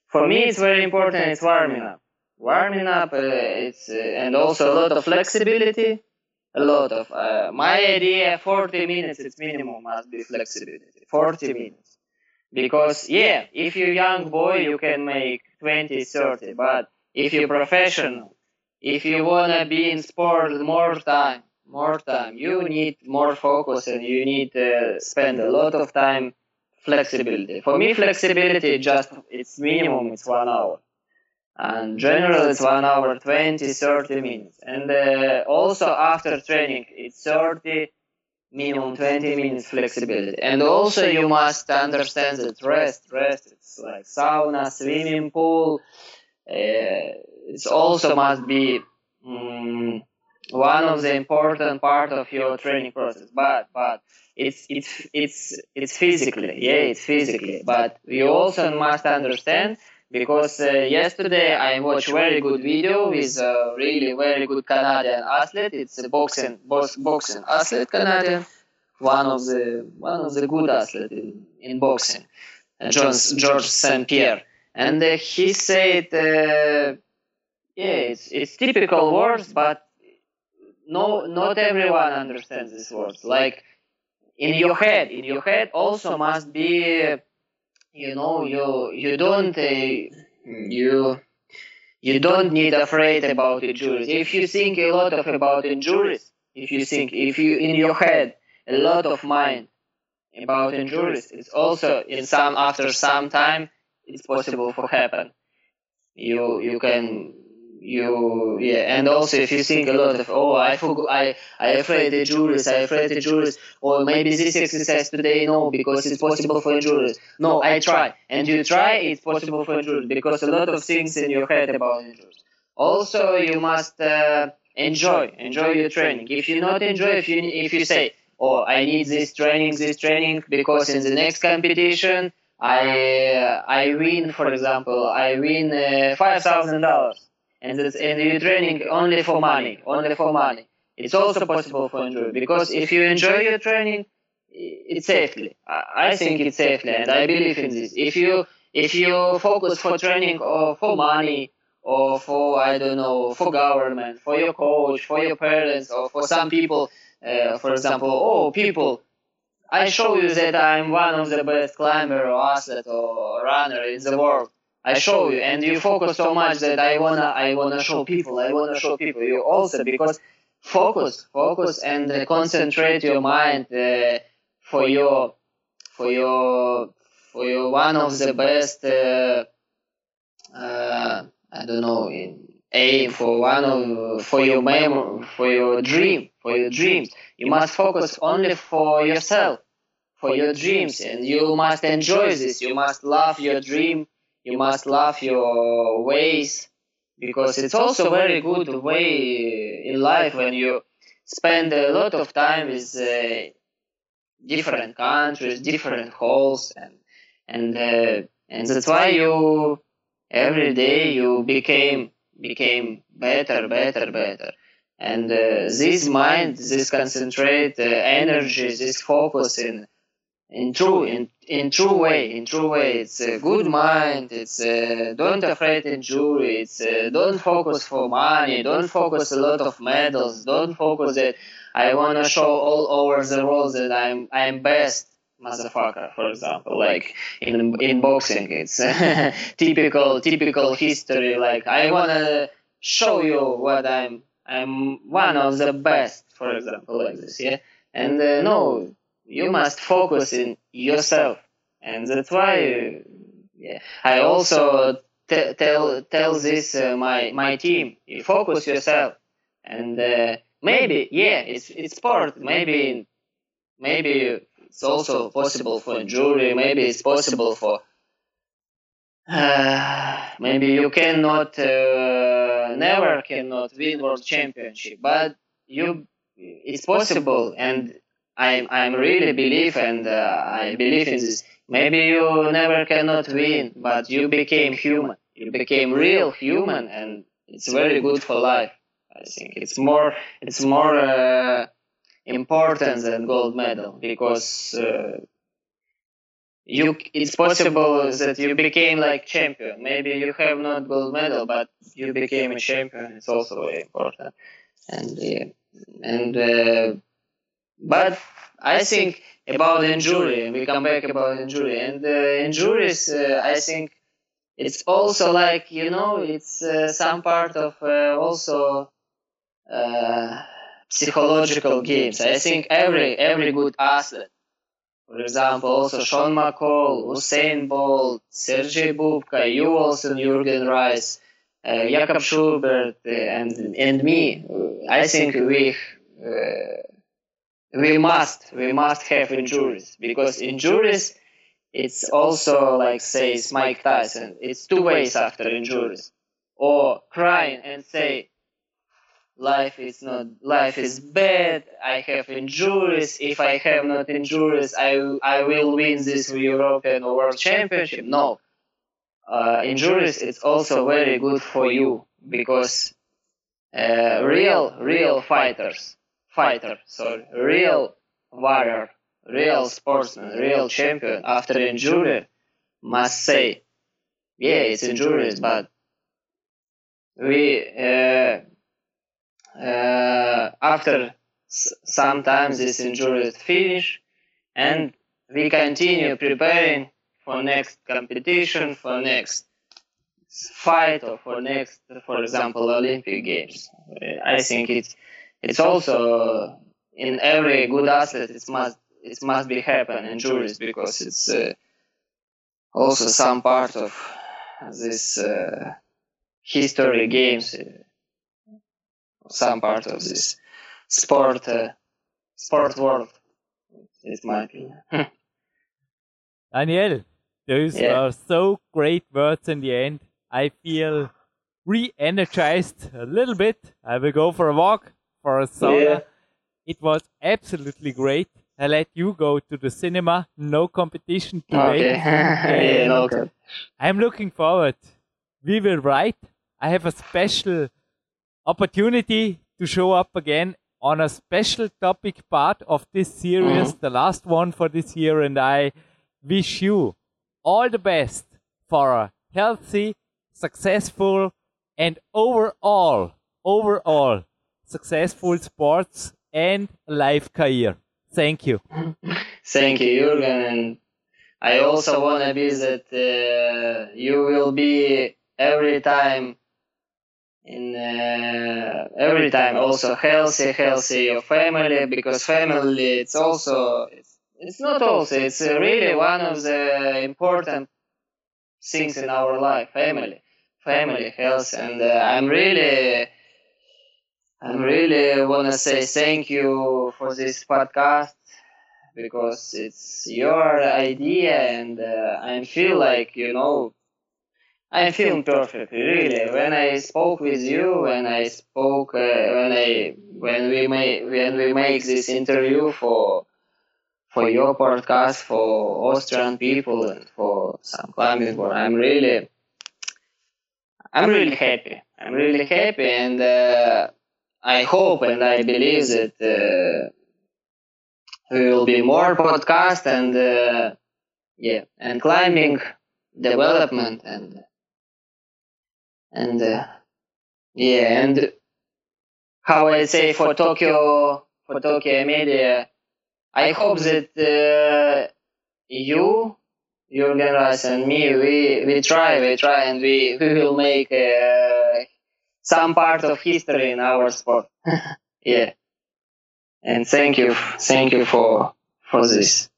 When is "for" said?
0.08-0.28, 27.62-27.78, 104.74-104.88, 116.62-116.74, 119.66-119.80, 134.34-134.52, 139.30-139.38, 140.22-140.30, 141.90-142.06, 149.86-149.94, 150.82-150.96, 152.20-152.60, 153.34-153.52, 154.20-154.36, 155.06-155.20, 156.10-156.24, 157.58-157.72, 174.62-174.88, 175.90-176.12, 177.32-177.46, 183.12-183.40, 184.24-184.42, 185.36-185.50, 186.42-186.56, 188.54-189.04, 190.18-190.36, 227.88-228.08, 236.16-236.30, 246.34-246.56, 265.80-266.00, 267.56-267.80, 288.24-288.36, 325.08-325.20, 361.42-361.70, 387.24-387.42, 388.76-389.02, 391.18-391.42, 392.06-392.22, 424.32-424.50, 425.26-425.42, 444.52-444.70, 448.70-448.94, 486.98-487.16, 502.72-503.26, 504.10-504.30, 505.22-505.94, 507.16-507.60, 530.14-530.34, 531.48-531.60, 548.06-548.54, 548.92-549.08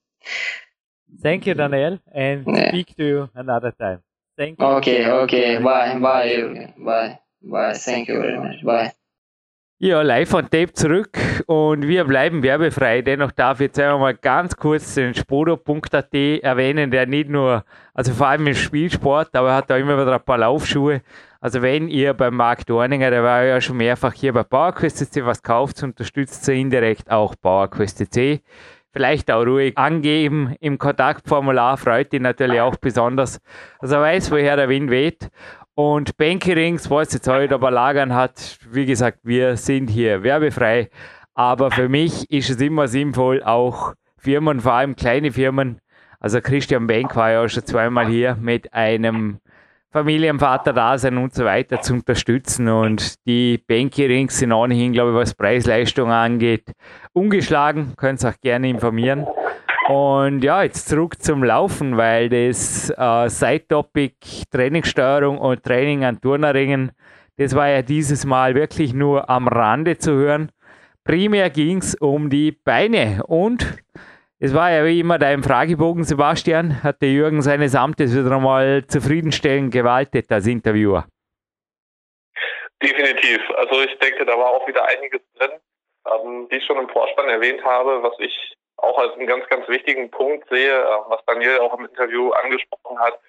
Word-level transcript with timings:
Thank 1.21 1.45
you 1.45 1.55
daniel. 1.55 1.99
And 2.13 2.45
Yeah. 2.47 2.69
speak 2.69 2.95
to 2.95 3.03
you 3.03 3.29
another 3.35 3.71
time. 3.71 3.99
Thank 4.37 4.59
you. 4.59 4.65
Okay 4.77 5.05
okay. 5.23 5.57
Bye 5.59 5.99
bye 5.99 6.73
bye 6.77 7.19
bye. 7.41 7.73
Thank 7.73 8.07
you 8.07 8.21
very 8.21 8.39
much. 8.39 8.63
Bye. 8.63 8.93
Ja, 9.79 10.01
live 10.01 10.33
on 10.33 10.49
Tape 10.49 10.73
zurück. 10.73 11.19
Und 11.47 11.87
wir 11.87 12.03
bleiben 12.05 12.41
werbefrei. 12.41 13.01
Dennoch 13.03 13.31
darf 13.31 13.59
ich 13.59 13.67
jetzt 13.67 13.79
einmal 13.79 13.99
mal 13.99 14.15
ganz 14.15 14.55
kurz 14.55 14.95
den 14.95 15.13
Spodo.at 15.13 16.13
erwähnen, 16.13 16.89
der 16.89 17.05
nicht 17.05 17.29
nur, 17.29 17.63
also 17.93 18.11
vor 18.13 18.27
allem 18.27 18.47
im 18.47 18.55
Spielsport, 18.55 19.35
aber 19.35 19.49
er 19.49 19.55
hat 19.57 19.69
da 19.69 19.77
immer 19.77 20.01
wieder 20.01 20.15
ein 20.15 20.23
paar 20.23 20.39
Laufschuhe. 20.39 21.01
Also 21.39 21.61
wenn 21.61 21.87
ihr 21.87 22.13
beim 22.13 22.35
Marc 22.35 22.65
Dorninger, 22.65 23.09
der 23.09 23.23
war 23.23 23.43
ja 23.43 23.61
schon 23.61 23.77
mehrfach 23.77 24.13
hier 24.13 24.33
bei 24.33 24.43
PowerQuest 24.43 24.97
CC 24.97 25.25
was 25.25 25.43
kauft, 25.43 25.81
unterstützt 25.83 26.47
ihr 26.47 26.55
indirekt 26.55 27.11
auch 27.11 27.35
PowerQuest 27.39 27.97
CC. 27.97 28.41
Vielleicht 28.91 29.29
auch 29.29 29.45
ruhig 29.45 29.77
angeben 29.77 30.55
im 30.59 30.77
Kontaktformular, 30.77 31.77
freut 31.77 32.13
ihn 32.13 32.23
natürlich 32.23 32.61
auch 32.61 32.77
besonders. 32.77 33.39
Also 33.79 33.95
er 33.95 34.01
weiß, 34.01 34.31
woher 34.31 34.55
der 34.55 34.69
Wind 34.69 34.89
weht. 34.89 35.29
Und 35.75 36.17
Bankerings, 36.17 36.89
was 36.89 37.13
jetzt 37.13 37.27
heute 37.27 37.53
aber 37.53 37.69
lagern 37.69 38.15
hat, 38.15 38.57
wie 38.71 38.87
gesagt, 38.87 39.19
wir 39.21 39.57
sind 39.57 39.89
hier 39.91 40.23
werbefrei. 40.23 40.89
Aber 41.35 41.69
für 41.69 41.87
mich 41.87 42.31
ist 42.31 42.49
es 42.49 42.59
immer 42.59 42.87
sinnvoll, 42.87 43.43
auch 43.43 43.93
Firmen, 44.17 44.59
vor 44.61 44.73
allem 44.73 44.95
kleine 44.95 45.31
Firmen, 45.31 45.79
also 46.19 46.41
Christian 46.41 46.87
Bank 46.87 47.15
war 47.15 47.31
ja 47.31 47.43
auch 47.43 47.47
schon 47.47 47.63
zweimal 47.63 48.07
hier, 48.07 48.35
mit 48.41 48.73
einem 48.73 49.37
Familienvater 49.91 50.73
da 50.73 50.97
sein 50.97 51.17
und 51.17 51.33
so 51.33 51.45
weiter 51.45 51.81
zu 51.81 51.93
unterstützen. 51.93 52.67
Und 52.67 53.15
die 53.25 53.57
Bankerings 53.57 54.39
sind 54.39 54.51
ohnehin, 54.51 54.93
glaube 54.93 55.11
ich, 55.11 55.17
was 55.17 55.35
Preis-Leistung 55.35 56.11
angeht, 56.11 56.71
ungeschlagen. 57.13 57.93
Könnt 57.97 58.23
ihr 58.23 58.29
auch 58.29 58.39
gerne 58.41 58.69
informieren. 58.69 59.25
Und 59.87 60.43
ja, 60.43 60.63
jetzt 60.63 60.89
zurück 60.89 61.21
zum 61.23 61.43
Laufen, 61.43 61.95
weil 61.95 62.27
das 62.27 62.89
äh, 62.89 63.29
Side-Topic 63.29 64.15
Trainingssteuerung 64.51 65.37
und 65.37 65.63
Training 65.63 66.03
an 66.03 66.19
Turneringen, 66.19 66.91
das 67.37 67.55
war 67.55 67.69
ja 67.69 67.81
dieses 67.81 68.25
Mal 68.25 68.53
wirklich 68.53 68.93
nur 68.93 69.29
am 69.29 69.47
Rande 69.47 69.97
zu 69.97 70.11
hören. 70.11 70.51
Primär 71.05 71.49
ging 71.49 71.77
es 71.77 71.95
um 71.95 72.29
die 72.29 72.51
Beine 72.51 73.23
und 73.27 73.77
es 74.39 74.53
war 74.53 74.71
ja 74.71 74.85
wie 74.85 74.99
immer 74.99 75.17
dein 75.17 75.41
Fragebogen, 75.41 76.03
Sebastian. 76.03 76.83
Hat 76.83 77.01
der 77.01 77.09
Jürgen 77.09 77.41
seines 77.41 77.73
Amtes 77.73 78.15
wieder 78.15 78.35
einmal 78.35 78.85
zufriedenstellend 78.85 79.73
gewaltet 79.73 80.31
als 80.31 80.45
Interviewer? 80.45 81.05
Definitiv. 82.81 83.41
Also 83.55 83.81
ich 83.81 83.97
denke, 83.97 84.25
da 84.25 84.37
war 84.37 84.51
auch 84.51 84.67
wieder 84.67 84.87
einiges 84.87 85.21
drin, 85.39 85.51
ähm, 86.05 86.47
wie 86.49 86.57
ich 86.57 86.65
schon 86.65 86.77
im 86.77 86.89
Vorspann 86.89 87.29
erwähnt 87.29 87.63
habe, 87.65 88.03
was 88.03 88.13
ich 88.19 88.55
auch 88.77 88.99
als 88.99 89.13
einen 89.13 89.25
ganz, 89.25 89.47
ganz 89.47 89.67
wichtigen 89.67 90.11
Punkt 90.11 90.47
sehe, 90.49 90.81
äh, 90.81 90.97
was 91.07 91.25
Daniel 91.25 91.59
auch 91.59 91.77
im 91.77 91.85
Interview 91.85 92.29
angesprochen 92.31 92.99
hat, 92.99 93.19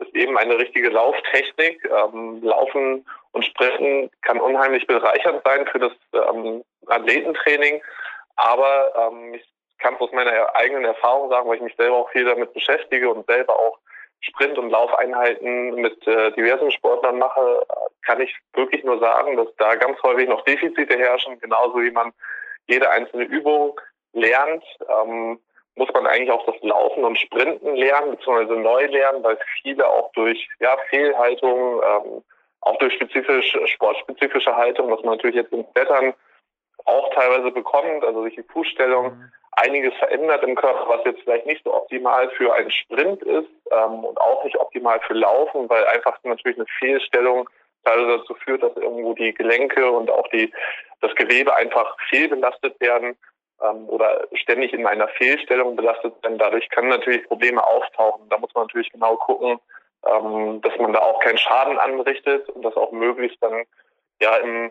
ist 0.00 0.14
eben 0.16 0.36
eine 0.36 0.58
richtige 0.58 0.88
Lauftechnik. 0.88 1.80
Ähm, 1.84 2.42
Laufen 2.42 3.06
und 3.30 3.44
Sprinten 3.44 4.10
kann 4.22 4.40
unheimlich 4.40 4.84
bereichernd 4.88 5.42
sein 5.44 5.66
für 5.68 5.78
das 5.78 5.92
ähm, 6.12 6.64
Athletentraining, 6.86 7.80
aber 8.34 8.92
ähm, 8.96 9.34
ich 9.34 9.46
kann 9.78 9.96
aus 9.96 10.12
meiner 10.12 10.54
eigenen 10.54 10.84
Erfahrung 10.84 11.30
sagen, 11.30 11.48
weil 11.48 11.56
ich 11.56 11.62
mich 11.62 11.76
selber 11.76 11.96
auch 11.96 12.10
viel 12.10 12.24
damit 12.24 12.52
beschäftige 12.52 13.10
und 13.10 13.26
selber 13.26 13.58
auch 13.58 13.78
Sprint- 14.20 14.58
und 14.58 14.70
Laufeinheiten 14.70 15.74
mit 15.74 16.06
äh, 16.06 16.32
diversen 16.32 16.70
Sportlern 16.70 17.18
mache, 17.18 17.64
kann 18.04 18.20
ich 18.20 18.34
wirklich 18.54 18.82
nur 18.84 18.98
sagen, 18.98 19.36
dass 19.36 19.48
da 19.56 19.74
ganz 19.76 20.02
häufig 20.02 20.28
noch 20.28 20.42
Defizite 20.44 20.98
herrschen, 20.98 21.38
genauso 21.40 21.80
wie 21.80 21.90
man 21.90 22.12
jede 22.66 22.90
einzelne 22.90 23.24
Übung 23.24 23.78
lernt, 24.12 24.64
ähm, 24.88 25.38
muss 25.76 25.92
man 25.92 26.06
eigentlich 26.06 26.30
auch 26.30 26.46
das 26.46 26.56
Laufen 26.62 27.04
und 27.04 27.18
Sprinten 27.18 27.76
lernen, 27.76 28.12
beziehungsweise 28.12 28.58
neu 28.58 28.86
lernen, 28.86 29.22
weil 29.22 29.38
viele 29.62 29.86
auch 29.86 30.10
durch 30.12 30.48
ja, 30.58 30.76
Fehlhaltung, 30.88 31.82
ähm, 31.82 32.22
auch 32.62 32.78
durch 32.78 32.94
spezifisch, 32.94 33.56
sportspezifische 33.66 34.56
Haltung, 34.56 34.90
was 34.90 35.02
man 35.02 35.16
natürlich 35.16 35.36
jetzt 35.36 35.52
in 35.52 35.66
Wettern 35.74 36.14
auch 36.86 37.12
teilweise 37.14 37.50
bekommt, 37.50 38.04
also 38.04 38.24
sich 38.24 38.36
die 38.36 38.42
Fußstellung, 38.42 39.30
einiges 39.56 39.94
verändert 39.94 40.42
im 40.44 40.54
Körper, 40.54 40.86
was 40.88 41.04
jetzt 41.04 41.22
vielleicht 41.22 41.46
nicht 41.46 41.64
so 41.64 41.74
optimal 41.74 42.28
für 42.30 42.54
einen 42.54 42.70
Sprint 42.70 43.22
ist 43.22 43.48
ähm, 43.70 44.04
und 44.04 44.20
auch 44.20 44.44
nicht 44.44 44.56
optimal 44.56 45.00
für 45.00 45.14
Laufen, 45.14 45.68
weil 45.68 45.84
einfach 45.86 46.18
natürlich 46.24 46.58
eine 46.58 46.66
Fehlstellung 46.78 47.48
teilweise 47.84 48.18
dazu 48.18 48.34
führt, 48.34 48.62
dass 48.62 48.76
irgendwo 48.76 49.14
die 49.14 49.32
Gelenke 49.32 49.90
und 49.90 50.10
auch 50.10 50.28
die 50.28 50.52
das 51.00 51.14
Gewebe 51.14 51.54
einfach 51.54 51.96
fehlbelastet 52.08 52.78
werden 52.80 53.16
ähm, 53.62 53.88
oder 53.88 54.26
ständig 54.32 54.72
in 54.72 54.86
einer 54.86 55.08
Fehlstellung 55.08 55.76
belastet 55.76 56.14
werden. 56.22 56.38
Dadurch 56.38 56.68
können 56.70 56.88
natürlich 56.88 57.26
Probleme 57.26 57.64
auftauchen. 57.64 58.28
Da 58.28 58.38
muss 58.38 58.54
man 58.54 58.64
natürlich 58.64 58.92
genau 58.92 59.16
gucken, 59.16 59.58
ähm, 60.06 60.60
dass 60.62 60.76
man 60.78 60.92
da 60.92 61.00
auch 61.00 61.20
keinen 61.20 61.38
Schaden 61.38 61.78
anrichtet 61.78 62.48
und 62.50 62.62
das 62.62 62.76
auch 62.76 62.92
möglichst 62.92 63.42
dann 63.42 63.64
ja 64.20 64.36
im 64.36 64.70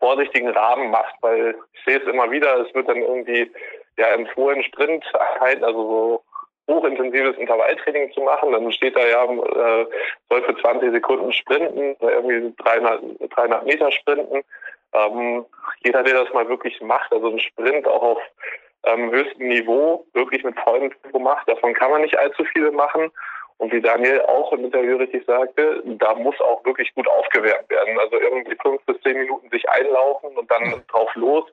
vorsichtigen 0.00 0.48
Rahmen 0.48 0.90
macht, 0.90 1.14
weil 1.20 1.54
ich 1.72 1.84
sehe 1.84 1.98
es 1.98 2.08
immer 2.08 2.30
wieder, 2.30 2.66
es 2.66 2.74
wird 2.74 2.88
dann 2.88 2.96
irgendwie 2.96 3.50
ja 3.98 4.08
empfohlen, 4.08 4.62
Sprinteinheiten, 4.62 5.62
also 5.62 6.22
so 6.66 6.74
hochintensives 6.74 7.36
Intervalltraining 7.36 8.12
zu 8.12 8.20
machen. 8.22 8.52
Dann 8.52 8.72
steht 8.72 8.96
da 8.96 9.06
ja, 9.06 9.24
äh, 9.24 9.86
soll 10.28 10.42
für 10.42 10.56
20 10.56 10.92
Sekunden 10.92 11.32
sprinten, 11.32 11.94
oder 12.00 12.12
irgendwie 12.14 12.54
300, 12.62 13.02
300 13.30 13.66
Meter 13.66 13.92
sprinten. 13.92 14.42
Ähm, 14.92 15.44
jeder, 15.84 16.02
der 16.02 16.24
das 16.24 16.32
mal 16.32 16.48
wirklich 16.48 16.80
macht, 16.80 17.12
also 17.12 17.28
einen 17.28 17.38
Sprint 17.38 17.86
auch 17.86 18.02
auf 18.02 18.18
ähm, 18.84 19.10
höchstem 19.10 19.48
Niveau, 19.48 20.04
wirklich 20.14 20.42
mit 20.42 20.58
vollem 20.60 20.90
Tempo 21.02 21.18
macht, 21.18 21.48
davon 21.48 21.74
kann 21.74 21.90
man 21.90 22.02
nicht 22.02 22.18
allzu 22.18 22.44
viele 22.44 22.72
machen. 22.72 23.10
Und 23.60 23.74
wie 23.74 23.82
Daniel 23.82 24.22
auch 24.22 24.54
im 24.54 24.64
Interview 24.64 24.96
richtig 24.96 25.26
sagte, 25.26 25.82
da 25.84 26.14
muss 26.14 26.40
auch 26.40 26.64
wirklich 26.64 26.94
gut 26.94 27.06
aufgewärmt 27.06 27.68
werden. 27.68 27.98
Also 28.00 28.18
irgendwie 28.18 28.56
fünf 28.62 28.82
bis 28.86 28.98
zehn 29.02 29.18
Minuten 29.18 29.50
sich 29.50 29.68
einlaufen 29.68 30.30
und 30.30 30.50
dann 30.50 30.82
drauf 30.88 31.14
los. 31.14 31.44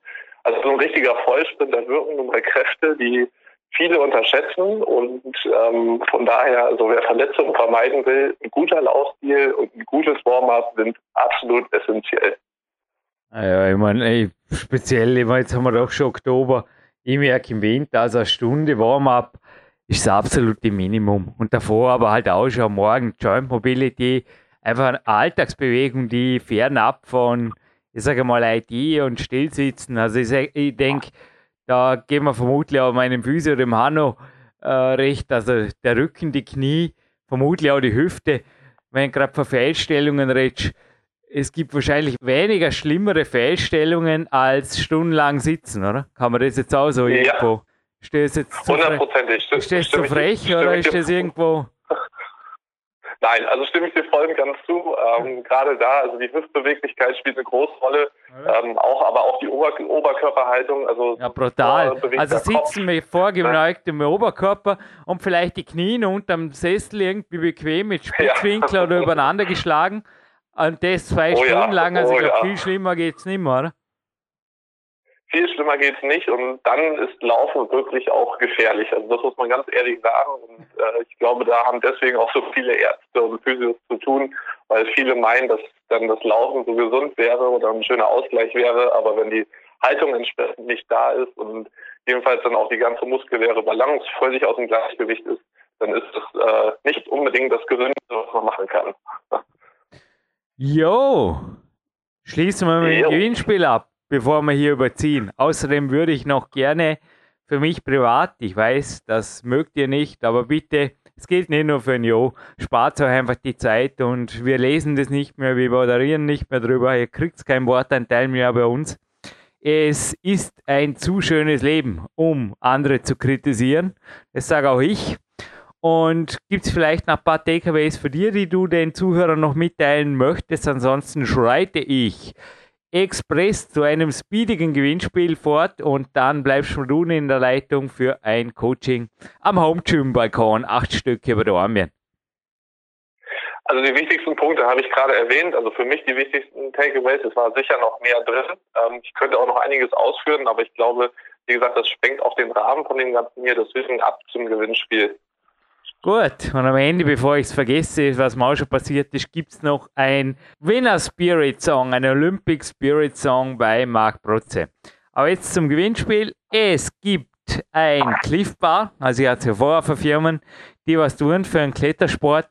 Also 0.43 0.61
so 0.61 0.69
ein 0.69 0.79
richtiger 0.79 1.13
Vollsprint, 1.25 1.73
da 1.73 1.85
wirken 1.85 2.15
nun 2.15 2.27
mal 2.27 2.41
Kräfte, 2.41 2.95
die 2.95 3.27
viele 3.75 3.99
unterschätzen 3.99 4.83
und 4.83 5.21
ähm, 5.45 6.01
von 6.09 6.25
daher, 6.25 6.67
also 6.67 6.89
wer 6.89 7.01
Verletzungen 7.01 7.53
vermeiden 7.53 8.05
will, 8.05 8.37
ein 8.41 8.51
guter 8.51 8.81
Laufstil 8.81 9.51
und 9.51 9.75
ein 9.75 9.83
gutes 9.83 10.17
Warm-up 10.23 10.75
sind 10.77 10.97
absolut 11.13 11.65
essentiell. 11.73 12.37
Ja, 13.33 13.69
ich 13.69 13.75
meine, 13.75 14.31
speziell, 14.49 15.17
ich 15.17 15.25
mein, 15.25 15.41
jetzt 15.41 15.53
haben 15.53 15.65
wir 15.65 15.73
doch 15.73 15.91
schon 15.91 16.07
Oktober, 16.07 16.63
ich 17.03 17.17
merke 17.17 17.51
im 17.51 17.61
Winter, 17.61 17.99
also 17.99 18.19
eine 18.19 18.25
Stunde 18.25 18.79
Warm-up 18.79 19.33
ist 19.87 20.05
das 20.05 20.13
absolute 20.13 20.71
Minimum. 20.71 21.33
Und 21.37 21.53
davor 21.53 21.91
aber 21.91 22.11
halt 22.11 22.27
auch 22.29 22.49
schon 22.49 22.73
morgen 22.73 23.13
Joint 23.19 23.49
Mobility, 23.49 24.25
einfach 24.61 24.87
eine 24.87 25.07
Alltagsbewegung, 25.07 26.09
die 26.09 26.39
fernab 26.39 27.07
von, 27.07 27.53
ich 27.93 28.03
sage 28.03 28.23
mal, 28.23 28.43
IT 28.43 29.01
und 29.01 29.19
Stillsitzen. 29.19 29.97
Also 29.97 30.19
ich, 30.19 30.31
ich 30.53 30.75
denke, 30.75 31.09
da 31.65 31.95
gehen 31.95 32.23
wir 32.23 32.33
vermutlich 32.33 32.81
auch 32.81 32.93
meinem 32.93 33.23
Physio, 33.23 33.55
dem 33.55 33.75
Hanno, 33.75 34.17
äh, 34.61 34.69
recht. 34.69 35.31
Also 35.31 35.67
der 35.83 35.95
Rücken, 35.95 36.31
die 36.31 36.43
Knie, 36.43 36.93
vermutlich 37.27 37.71
auch 37.71 37.79
die 37.79 37.93
Hüfte. 37.93 38.41
Wenn 38.91 39.11
gerade 39.11 39.33
von 39.33 39.45
Fehlstellungen 39.45 40.29
redest, 40.29 40.71
es 41.29 41.51
gibt 41.51 41.73
wahrscheinlich 41.73 42.15
weniger 42.21 42.71
schlimmere 42.71 43.25
Fehlstellungen 43.25 44.27
als 44.31 44.79
stundenlang 44.79 45.39
sitzen, 45.39 45.83
oder? 45.83 46.07
Kann 46.15 46.31
man 46.31 46.41
das 46.41 46.55
jetzt 46.55 46.73
auch 46.73 46.91
so 46.91 47.07
ja. 47.07 47.17
irgendwo? 47.17 47.61
Ist 48.01 48.13
das 48.13 48.35
jetzt 48.35 48.67
Hundertprozentig. 48.67 49.51
Ist 49.51 49.71
das 49.71 49.89
zu 49.89 50.03
frech 50.03 50.47
oder 50.53 50.75
ist 50.75 50.93
das 50.93 51.09
irgendwo? 51.09 51.65
Nein, 53.19 53.45
also 53.49 53.65
stimme 53.65 53.87
ich 53.87 53.93
dir 53.93 54.03
voll 54.05 54.27
und 54.27 54.37
ganz 54.37 54.57
zu. 54.65 54.95
Ähm, 55.19 55.43
Gerade 55.43 55.75
da, 55.77 56.01
also 56.01 56.19
die 56.19 56.31
Hüftbeweglichkeit 56.31 57.17
spielt 57.17 57.35
eine 57.35 57.45
große 57.45 57.73
Rolle, 57.81 58.11
ähm, 58.45 58.77
auch 58.77 59.07
aber 59.07 59.23
auch 59.23 59.39
die 59.39 59.47
Ober 59.47 59.71
Oberkörperhaltung. 59.79 60.87
Also 60.87 61.17
ja, 61.19 61.29
brutal. 61.29 61.99
Also 62.17 62.37
sitzen 62.37 62.85
mit 62.85 63.05
vorgeneigtem 63.05 63.99
ja. 64.01 64.07
Oberkörper 64.07 64.77
und 65.05 65.23
vielleicht 65.23 65.57
die 65.57 65.65
Knie 65.65 66.03
unterm 66.05 66.51
Sessel 66.51 67.01
irgendwie 67.01 67.39
bequem 67.39 67.87
mit 67.87 68.05
Spitzwinkel 68.05 68.75
ja. 68.75 68.83
oder 68.83 68.99
übereinander 68.99 69.45
geschlagen. 69.45 70.03
Und 70.55 70.83
das 70.83 71.07
zwei 71.07 71.33
oh, 71.33 71.43
Stunden 71.43 71.71
lang, 71.71 71.97
also 71.97 72.13
oh, 72.13 72.19
ich 72.19 72.31
viel 72.41 72.57
schlimmer 72.57 72.95
geht 72.95 73.17
es 73.17 73.25
nicht 73.25 73.39
mehr, 73.39 73.59
oder? 73.59 73.73
Viel 75.29 75.49
schlimmer 75.49 75.77
geht 75.77 75.95
es 75.97 76.03
nicht 76.03 76.29
und 76.29 76.59
dann 76.63 76.97
ist 76.99 77.21
Laufen 77.21 77.69
wirklich 77.69 78.09
auch 78.09 78.37
gefährlich. 78.37 78.91
Also 78.93 79.07
das 79.09 79.21
muss 79.21 79.35
man 79.37 79.49
ganz 79.49 79.65
ehrlich 79.73 79.99
sagen. 80.01 80.41
Und 80.47 80.59
äh, 80.61 81.03
ich 81.07 81.17
glaube, 81.19 81.43
da 81.43 81.65
haben 81.65 81.81
deswegen 81.81 82.15
auch 82.17 82.31
so 82.33 82.41
viele 82.53 82.73
Ärzte 82.73 83.21
und 83.21 83.43
Physios 83.43 83.75
zu 83.89 83.97
tun, 83.97 84.33
weil 84.69 84.85
viele 84.93 85.15
meinen, 85.15 85.49
dass 85.49 85.59
dann 85.89 86.07
das 86.07 86.23
Laufen 86.23 86.63
so 86.65 86.73
gesund 86.75 87.17
wäre 87.17 87.49
oder 87.49 87.69
ein 87.69 87.83
schöner 87.83 88.07
Ausgleich 88.07 88.55
wäre. 88.55 88.93
Aber 88.93 89.17
wenn 89.17 89.29
die 89.29 89.45
Haltung 89.81 90.15
entsprechend 90.15 90.65
nicht 90.65 90.89
da 90.89 91.11
ist 91.11 91.37
und 91.37 91.69
jedenfalls 92.07 92.41
dann 92.43 92.55
auch 92.55 92.69
die 92.69 92.77
ganze 92.77 93.05
muskuläre 93.05 93.61
Balance 93.63 94.05
völlig 94.19 94.45
aus 94.45 94.55
dem 94.55 94.67
Gleichgewicht 94.67 95.25
ist, 95.25 95.41
dann 95.79 95.93
ist 95.93 96.07
das 96.13 96.41
äh, 96.41 96.71
nicht 96.85 97.05
unbedingt 97.09 97.51
das 97.51 97.65
Gesündeste, 97.67 98.09
was 98.09 98.33
man 98.33 98.45
machen 98.45 98.67
kann. 98.67 98.93
Jo, 100.55 101.37
schließen 102.23 102.67
wir 102.67 102.79
mit 102.79 103.03
dem 103.03 103.11
Gewinnspiel 103.11 103.65
ab 103.65 103.89
bevor 104.09 104.41
wir 104.41 104.53
hier 104.53 104.73
überziehen. 104.73 105.31
Außerdem 105.37 105.89
würde 105.89 106.11
ich 106.11 106.25
noch 106.25 106.49
gerne 106.49 106.99
für 107.47 107.59
mich 107.59 107.83
privat, 107.83 108.35
ich 108.39 108.55
weiß, 108.55 109.05
das 109.05 109.43
mögt 109.43 109.77
ihr 109.77 109.87
nicht, 109.87 110.23
aber 110.25 110.45
bitte, 110.45 110.91
es 111.15 111.27
gilt 111.27 111.49
nicht 111.49 111.65
nur 111.65 111.79
für 111.79 111.93
ein 111.93 112.03
Jo, 112.03 112.33
spart 112.59 112.99
euch 112.99 113.07
einfach 113.07 113.35
die 113.35 113.55
Zeit 113.55 114.01
und 114.01 114.43
wir 114.43 114.57
lesen 114.57 114.95
das 114.95 115.09
nicht 115.09 115.37
mehr, 115.37 115.55
wir 115.55 115.69
moderieren 115.69 116.25
nicht 116.25 116.51
mehr 116.51 116.59
drüber, 116.59 116.97
ihr 116.97 117.07
kriegt 117.07 117.45
kein 117.45 117.65
Wortanteil 117.65 118.27
mehr 118.27 118.51
bei 118.53 118.65
uns. 118.65 118.97
Es 119.61 120.13
ist 120.21 120.61
ein 120.65 120.95
zu 120.95 121.21
schönes 121.21 121.61
Leben, 121.61 122.05
um 122.15 122.53
andere 122.59 123.01
zu 123.01 123.15
kritisieren. 123.15 123.95
Das 124.33 124.47
sage 124.47 124.69
auch 124.69 124.81
ich. 124.81 125.17
Und 125.79 126.37
gibt 126.49 126.65
es 126.65 126.71
vielleicht 126.71 127.07
noch 127.07 127.17
ein 127.17 127.23
paar 127.23 127.43
Takeaways 127.43 127.97
für 127.97 128.09
dir, 128.09 128.31
die 128.31 128.47
du 128.47 128.67
den 128.67 128.93
Zuhörern 128.93 129.39
noch 129.39 129.55
mitteilen 129.55 130.15
möchtest? 130.15 130.67
Ansonsten 130.67 131.25
schreite 131.25 131.79
ich 131.79 132.33
Express 132.91 133.69
zu 133.69 133.83
einem 133.83 134.11
speedigen 134.11 134.73
Gewinnspiel 134.73 135.35
fort 135.35 135.81
und 135.81 136.07
dann 136.13 136.43
bleibst 136.43 136.77
du 136.77 137.03
in 137.03 137.27
der 137.27 137.39
Leitung 137.39 137.89
für 137.89 138.19
ein 138.23 138.53
Coaching 138.53 139.09
am 139.41 139.59
Home 139.59 139.81
Gym 139.83 140.13
Balkon, 140.13 140.63
acht 140.65 140.93
Stücke 140.93 141.33
über 141.33 141.43
der 141.43 141.55
Armien. 141.55 141.91
Also 143.65 143.83
die 143.83 143.93
wichtigsten 143.93 144.35
Punkte 144.37 144.65
habe 144.65 144.79
ich 144.79 144.89
gerade 144.91 145.13
erwähnt. 145.13 145.53
Also 145.53 145.71
für 145.71 145.83
mich 145.83 146.03
die 146.05 146.15
wichtigsten 146.15 146.71
Takeaways, 146.71 147.19
es 147.25 147.35
war 147.35 147.51
sicher 147.53 147.77
noch 147.79 147.99
mehr 147.99 148.21
drin. 148.23 148.57
Ähm, 148.75 149.01
ich 149.03 149.13
könnte 149.13 149.37
auch 149.37 149.47
noch 149.47 149.57
einiges 149.57 149.91
ausführen, 149.91 150.47
aber 150.47 150.61
ich 150.61 150.73
glaube, 150.73 151.11
wie 151.47 151.55
gesagt, 151.55 151.77
das 151.77 151.89
sprengt 151.89 152.21
auch 152.21 152.35
den 152.35 152.51
Rahmen 152.51 152.85
von 152.85 152.97
dem 152.97 153.11
Ganzen 153.11 153.43
hier. 153.43 153.55
Deswegen 153.55 153.99
ab 153.99 154.19
zum 154.31 154.45
Gewinnspiel. 154.45 155.19
Gut, 156.03 156.53
und 156.53 156.65
am 156.65 156.75
Ende, 156.75 157.03
bevor 157.03 157.37
ich 157.37 157.47
es 157.47 157.53
vergesse, 157.53 158.15
was 158.19 158.35
mir 158.35 158.45
auch 158.45 158.55
schon 158.55 158.67
passiert 158.67 159.13
ist, 159.15 159.31
gibt 159.31 159.51
es 159.51 159.63
noch 159.63 159.89
ein 159.95 160.37
Winner 160.59 160.99
Spirit 160.99 161.59
Song, 161.59 161.91
ein 161.93 162.05
Olympic 162.05 162.63
Spirit 162.63 163.17
Song 163.17 163.57
bei 163.57 163.83
Marc 163.85 164.21
Protze. 164.21 164.69
Aber 165.11 165.27
jetzt 165.29 165.51
zum 165.53 165.67
Gewinnspiel. 165.67 166.33
Es 166.51 166.89
gibt 167.01 167.63
ein 167.71 168.15
Cliff 168.21 168.55
Bar, 168.57 168.93
also 168.99 169.23
ich 169.23 169.27
hatte 169.27 169.47
ja 169.47 169.55
vorher 169.55 169.81
für 169.81 169.97
Firmen, 169.97 170.39
die 170.87 170.99
was 170.99 171.17
tun 171.17 171.43
für 171.43 171.61
einen 171.61 171.73
Klettersport. 171.73 172.47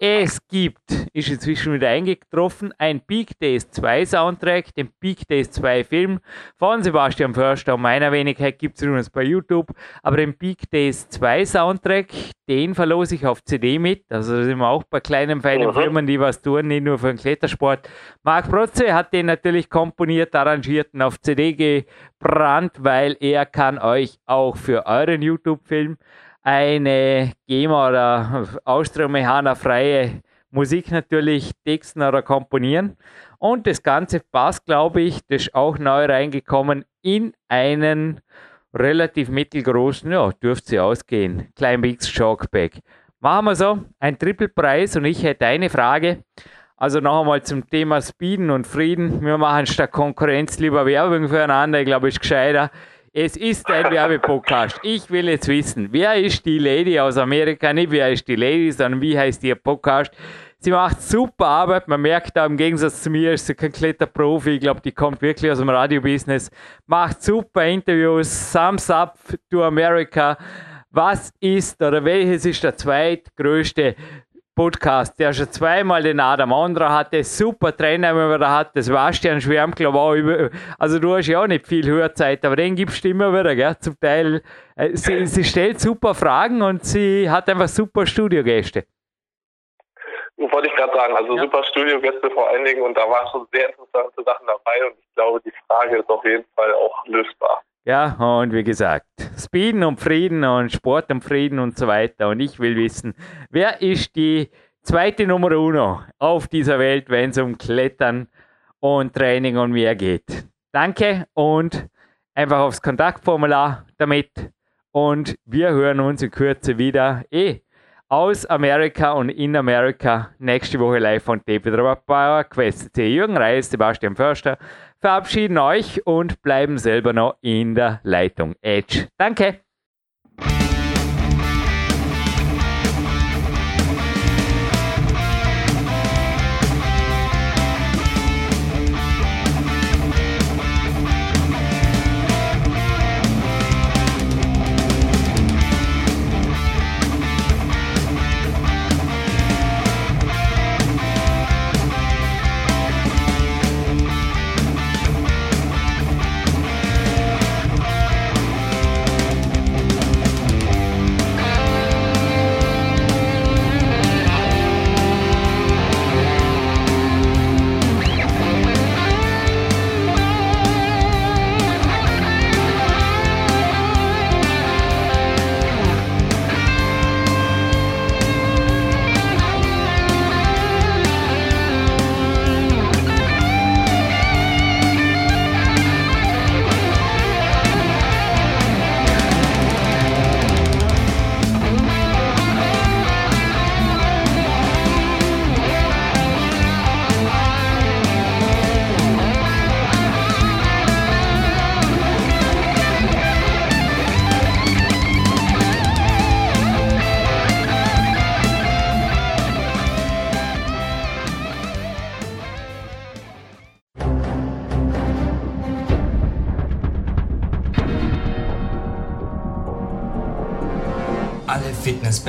Es 0.00 0.46
gibt, 0.46 0.92
ist 1.12 1.28
inzwischen 1.28 1.72
wieder 1.72 1.88
eingetroffen, 1.88 2.72
ein 2.78 3.00
Peak 3.00 3.36
Days 3.40 3.68
2 3.72 4.06
Soundtrack, 4.06 4.72
den 4.76 4.92
Peak 5.00 5.26
Days 5.26 5.50
2 5.50 5.82
Film 5.82 6.20
von 6.56 6.84
Sebastian 6.84 7.34
Förster 7.34 7.74
und 7.74 7.80
meiner 7.80 8.12
Wenigkeit 8.12 8.60
gibt 8.60 8.76
es 8.76 8.82
übrigens 8.82 9.10
bei 9.10 9.24
YouTube. 9.24 9.72
Aber 10.04 10.18
den 10.18 10.38
Peak 10.38 10.70
Days 10.70 11.08
2 11.08 11.44
Soundtrack, 11.46 12.12
den 12.48 12.76
verlose 12.76 13.16
ich 13.16 13.26
auf 13.26 13.42
CD 13.42 13.80
mit. 13.80 14.04
Also 14.08 14.36
da 14.36 14.44
sind 14.44 14.58
wir 14.58 14.68
auch 14.68 14.84
bei 14.84 15.00
kleinen, 15.00 15.40
feinen 15.40 15.66
mhm. 15.66 15.74
Firmen, 15.74 16.06
die 16.06 16.20
was 16.20 16.42
tun, 16.42 16.68
nicht 16.68 16.84
nur 16.84 17.00
für 17.00 17.08
den 17.08 17.16
Klettersport. 17.16 17.90
Marc 18.22 18.48
Protze 18.48 18.94
hat 18.94 19.12
den 19.12 19.26
natürlich 19.26 19.68
komponiert, 19.68 20.32
arrangiert 20.36 20.94
und 20.94 21.02
auf 21.02 21.20
CD 21.20 21.54
gebrannt, 21.54 22.74
weil 22.78 23.16
er 23.18 23.46
kann 23.46 23.78
euch 23.78 24.20
auch 24.26 24.56
für 24.56 24.86
euren 24.86 25.22
YouTube-Film 25.22 25.98
eine 26.48 27.32
GEMA 27.46 27.88
oder 27.88 28.48
Austro-Mechana 28.64 29.54
freie 29.54 30.22
Musik 30.50 30.90
natürlich 30.90 31.52
texten 31.62 32.02
oder 32.02 32.22
komponieren. 32.22 32.96
Und 33.38 33.66
das 33.66 33.82
Ganze 33.82 34.20
passt, 34.20 34.64
glaube 34.64 35.02
ich, 35.02 35.20
das 35.28 35.42
ist 35.42 35.54
auch 35.54 35.78
neu 35.78 36.06
reingekommen 36.06 36.86
in 37.02 37.34
einen 37.48 38.22
relativ 38.72 39.28
mittelgroßen, 39.28 40.10
ja, 40.10 40.30
dürfte 40.42 40.68
sie 40.68 40.80
ausgehen, 40.80 41.48
Climbx 41.54 42.08
Shockback. 42.08 42.80
Machen 43.20 43.44
wir 43.44 43.54
so, 43.54 43.80
ein 43.98 44.18
Triple-Preis 44.18 44.96
und 44.96 45.04
ich 45.04 45.22
hätte 45.22 45.46
eine 45.46 45.68
Frage. 45.68 46.24
Also 46.76 47.00
noch 47.00 47.20
einmal 47.20 47.42
zum 47.42 47.68
Thema 47.68 48.00
Speeden 48.00 48.50
und 48.50 48.66
Frieden. 48.66 49.20
Wir 49.20 49.36
machen 49.36 49.66
statt 49.66 49.92
Konkurrenz 49.92 50.58
lieber 50.58 50.86
Werbung 50.86 51.28
füreinander. 51.28 51.80
Ich 51.80 51.86
glaube, 51.86 52.08
ist 52.08 52.20
gescheiter. 52.20 52.70
Es 53.20 53.36
ist 53.36 53.68
ein 53.68 53.90
Werbepodcast. 53.90 54.78
Ich 54.84 55.10
will 55.10 55.28
jetzt 55.28 55.48
wissen, 55.48 55.88
wer 55.90 56.14
ist 56.14 56.46
die 56.46 56.60
Lady 56.60 57.00
aus 57.00 57.16
Amerika? 57.16 57.72
Nicht 57.72 57.90
wer 57.90 58.12
ist 58.12 58.28
die 58.28 58.36
Lady, 58.36 58.70
sondern 58.70 59.00
wie 59.00 59.18
heißt 59.18 59.42
ihr 59.42 59.56
Podcast? 59.56 60.12
Sie 60.60 60.70
macht 60.70 61.02
super 61.02 61.46
Arbeit. 61.46 61.88
Man 61.88 62.00
merkt 62.00 62.36
da 62.36 62.46
im 62.46 62.56
Gegensatz 62.56 63.02
zu 63.02 63.10
mir, 63.10 63.32
ist 63.32 63.46
sie 63.46 63.56
kein 63.56 63.72
Kletterprofi. 63.72 64.50
Ich 64.50 64.60
glaube, 64.60 64.82
die 64.82 64.92
kommt 64.92 65.20
wirklich 65.20 65.50
aus 65.50 65.58
dem 65.58 65.68
Radiobusiness. 65.68 66.48
Macht 66.86 67.20
super 67.20 67.66
Interviews. 67.66 68.52
Thumbs 68.52 68.88
up 68.88 69.18
to 69.50 69.64
America. 69.64 70.38
Was 70.92 71.32
ist 71.40 71.82
oder 71.82 72.04
welches 72.04 72.44
ist 72.44 72.62
der 72.62 72.76
zweitgrößte 72.76 73.96
Podcast, 74.58 75.16
der 75.20 75.32
schon 75.32 75.52
zweimal 75.52 76.02
den 76.02 76.18
Adam 76.18 76.52
Andra 76.52 76.92
hatte, 76.92 77.22
super 77.22 77.76
Trainer, 77.76 78.08
wenn 78.16 78.28
man 78.28 78.40
da 78.40 78.56
hat, 78.58 78.74
das 78.74 78.86
Schwärm, 78.86 79.70
glaube 79.70 79.96
auch 79.96 80.14
über, 80.14 80.50
also 80.80 80.98
du 80.98 81.14
hast 81.14 81.28
ja 81.28 81.40
auch 81.40 81.46
nicht 81.46 81.64
viel 81.64 81.86
Hörzeit, 81.86 82.44
aber 82.44 82.56
den 82.56 82.74
gibst 82.74 83.04
du 83.04 83.10
immer 83.10 83.32
wieder, 83.32 83.54
gell? 83.54 83.76
zum 83.78 83.94
Teil, 84.00 84.42
äh, 84.74 84.88
sie, 84.94 85.26
sie 85.26 85.44
stellt 85.44 85.78
super 85.78 86.12
Fragen 86.12 86.60
und 86.60 86.84
sie 86.84 87.30
hat 87.30 87.48
einfach 87.48 87.68
super 87.68 88.04
Studiogäste. 88.04 88.82
Wollte 90.38 90.68
ich 90.68 90.74
gerade 90.74 90.92
sagen, 90.92 91.14
also 91.14 91.36
ja. 91.36 91.42
super 91.42 91.62
Studiogäste 91.62 92.28
vor 92.30 92.48
allen 92.48 92.64
Dingen 92.64 92.82
und 92.82 92.96
da 92.96 93.08
waren 93.08 93.28
schon 93.30 93.46
sehr 93.52 93.68
interessante 93.68 94.24
Sachen 94.24 94.44
dabei 94.48 94.86
und 94.88 94.98
ich 94.98 95.14
glaube, 95.14 95.40
die 95.40 95.52
Frage 95.68 95.98
ist 95.98 96.10
auf 96.10 96.24
jeden 96.24 96.44
Fall 96.56 96.74
auch 96.74 97.06
lösbar. 97.06 97.62
Ja, 97.88 98.40
und 98.40 98.52
wie 98.52 98.64
gesagt, 98.64 99.06
Speeden 99.38 99.82
und 99.82 99.98
Frieden 99.98 100.44
und 100.44 100.70
Sport 100.70 101.10
und 101.10 101.24
Frieden 101.24 101.58
und 101.58 101.78
so 101.78 101.86
weiter. 101.86 102.28
Und 102.28 102.38
ich 102.38 102.60
will 102.60 102.76
wissen, 102.76 103.14
wer 103.48 103.80
ist 103.80 104.14
die 104.14 104.50
zweite 104.82 105.26
Nummer 105.26 105.56
uno 105.56 106.02
auf 106.18 106.48
dieser 106.48 106.78
Welt, 106.78 107.08
wenn 107.08 107.30
es 107.30 107.38
um 107.38 107.56
Klettern 107.56 108.28
und 108.80 109.14
Training 109.14 109.56
und 109.56 109.72
mehr 109.72 109.96
geht? 109.96 110.46
Danke 110.70 111.28
und 111.32 111.88
einfach 112.34 112.58
aufs 112.58 112.82
Kontaktformular 112.82 113.86
damit. 113.96 114.32
Und 114.90 115.36
wir 115.46 115.70
hören 115.70 116.00
uns 116.00 116.20
in 116.20 116.30
Kürze 116.30 116.76
wieder. 116.76 117.24
Eh, 117.30 117.60
aus 118.08 118.46
Amerika 118.46 119.12
und 119.12 119.28
in 119.28 119.56
Amerika. 119.56 120.30
Nächste 120.38 120.78
Woche 120.80 120.98
live 120.98 121.22
von 121.22 121.40
David 121.46 121.74
Power 122.06 122.44
Quest. 122.44 122.96
Jürgen 122.96 123.36
Reis, 123.36 123.70
Sebastian 123.70 124.16
Förster 124.16 124.58
verabschieden 125.00 125.58
euch 125.58 126.06
und 126.06 126.42
bleiben 126.42 126.78
selber 126.78 127.12
noch 127.12 127.36
in 127.40 127.74
der 127.74 128.00
Leitung 128.02 128.54
Edge. 128.62 129.08
Danke! 129.16 129.67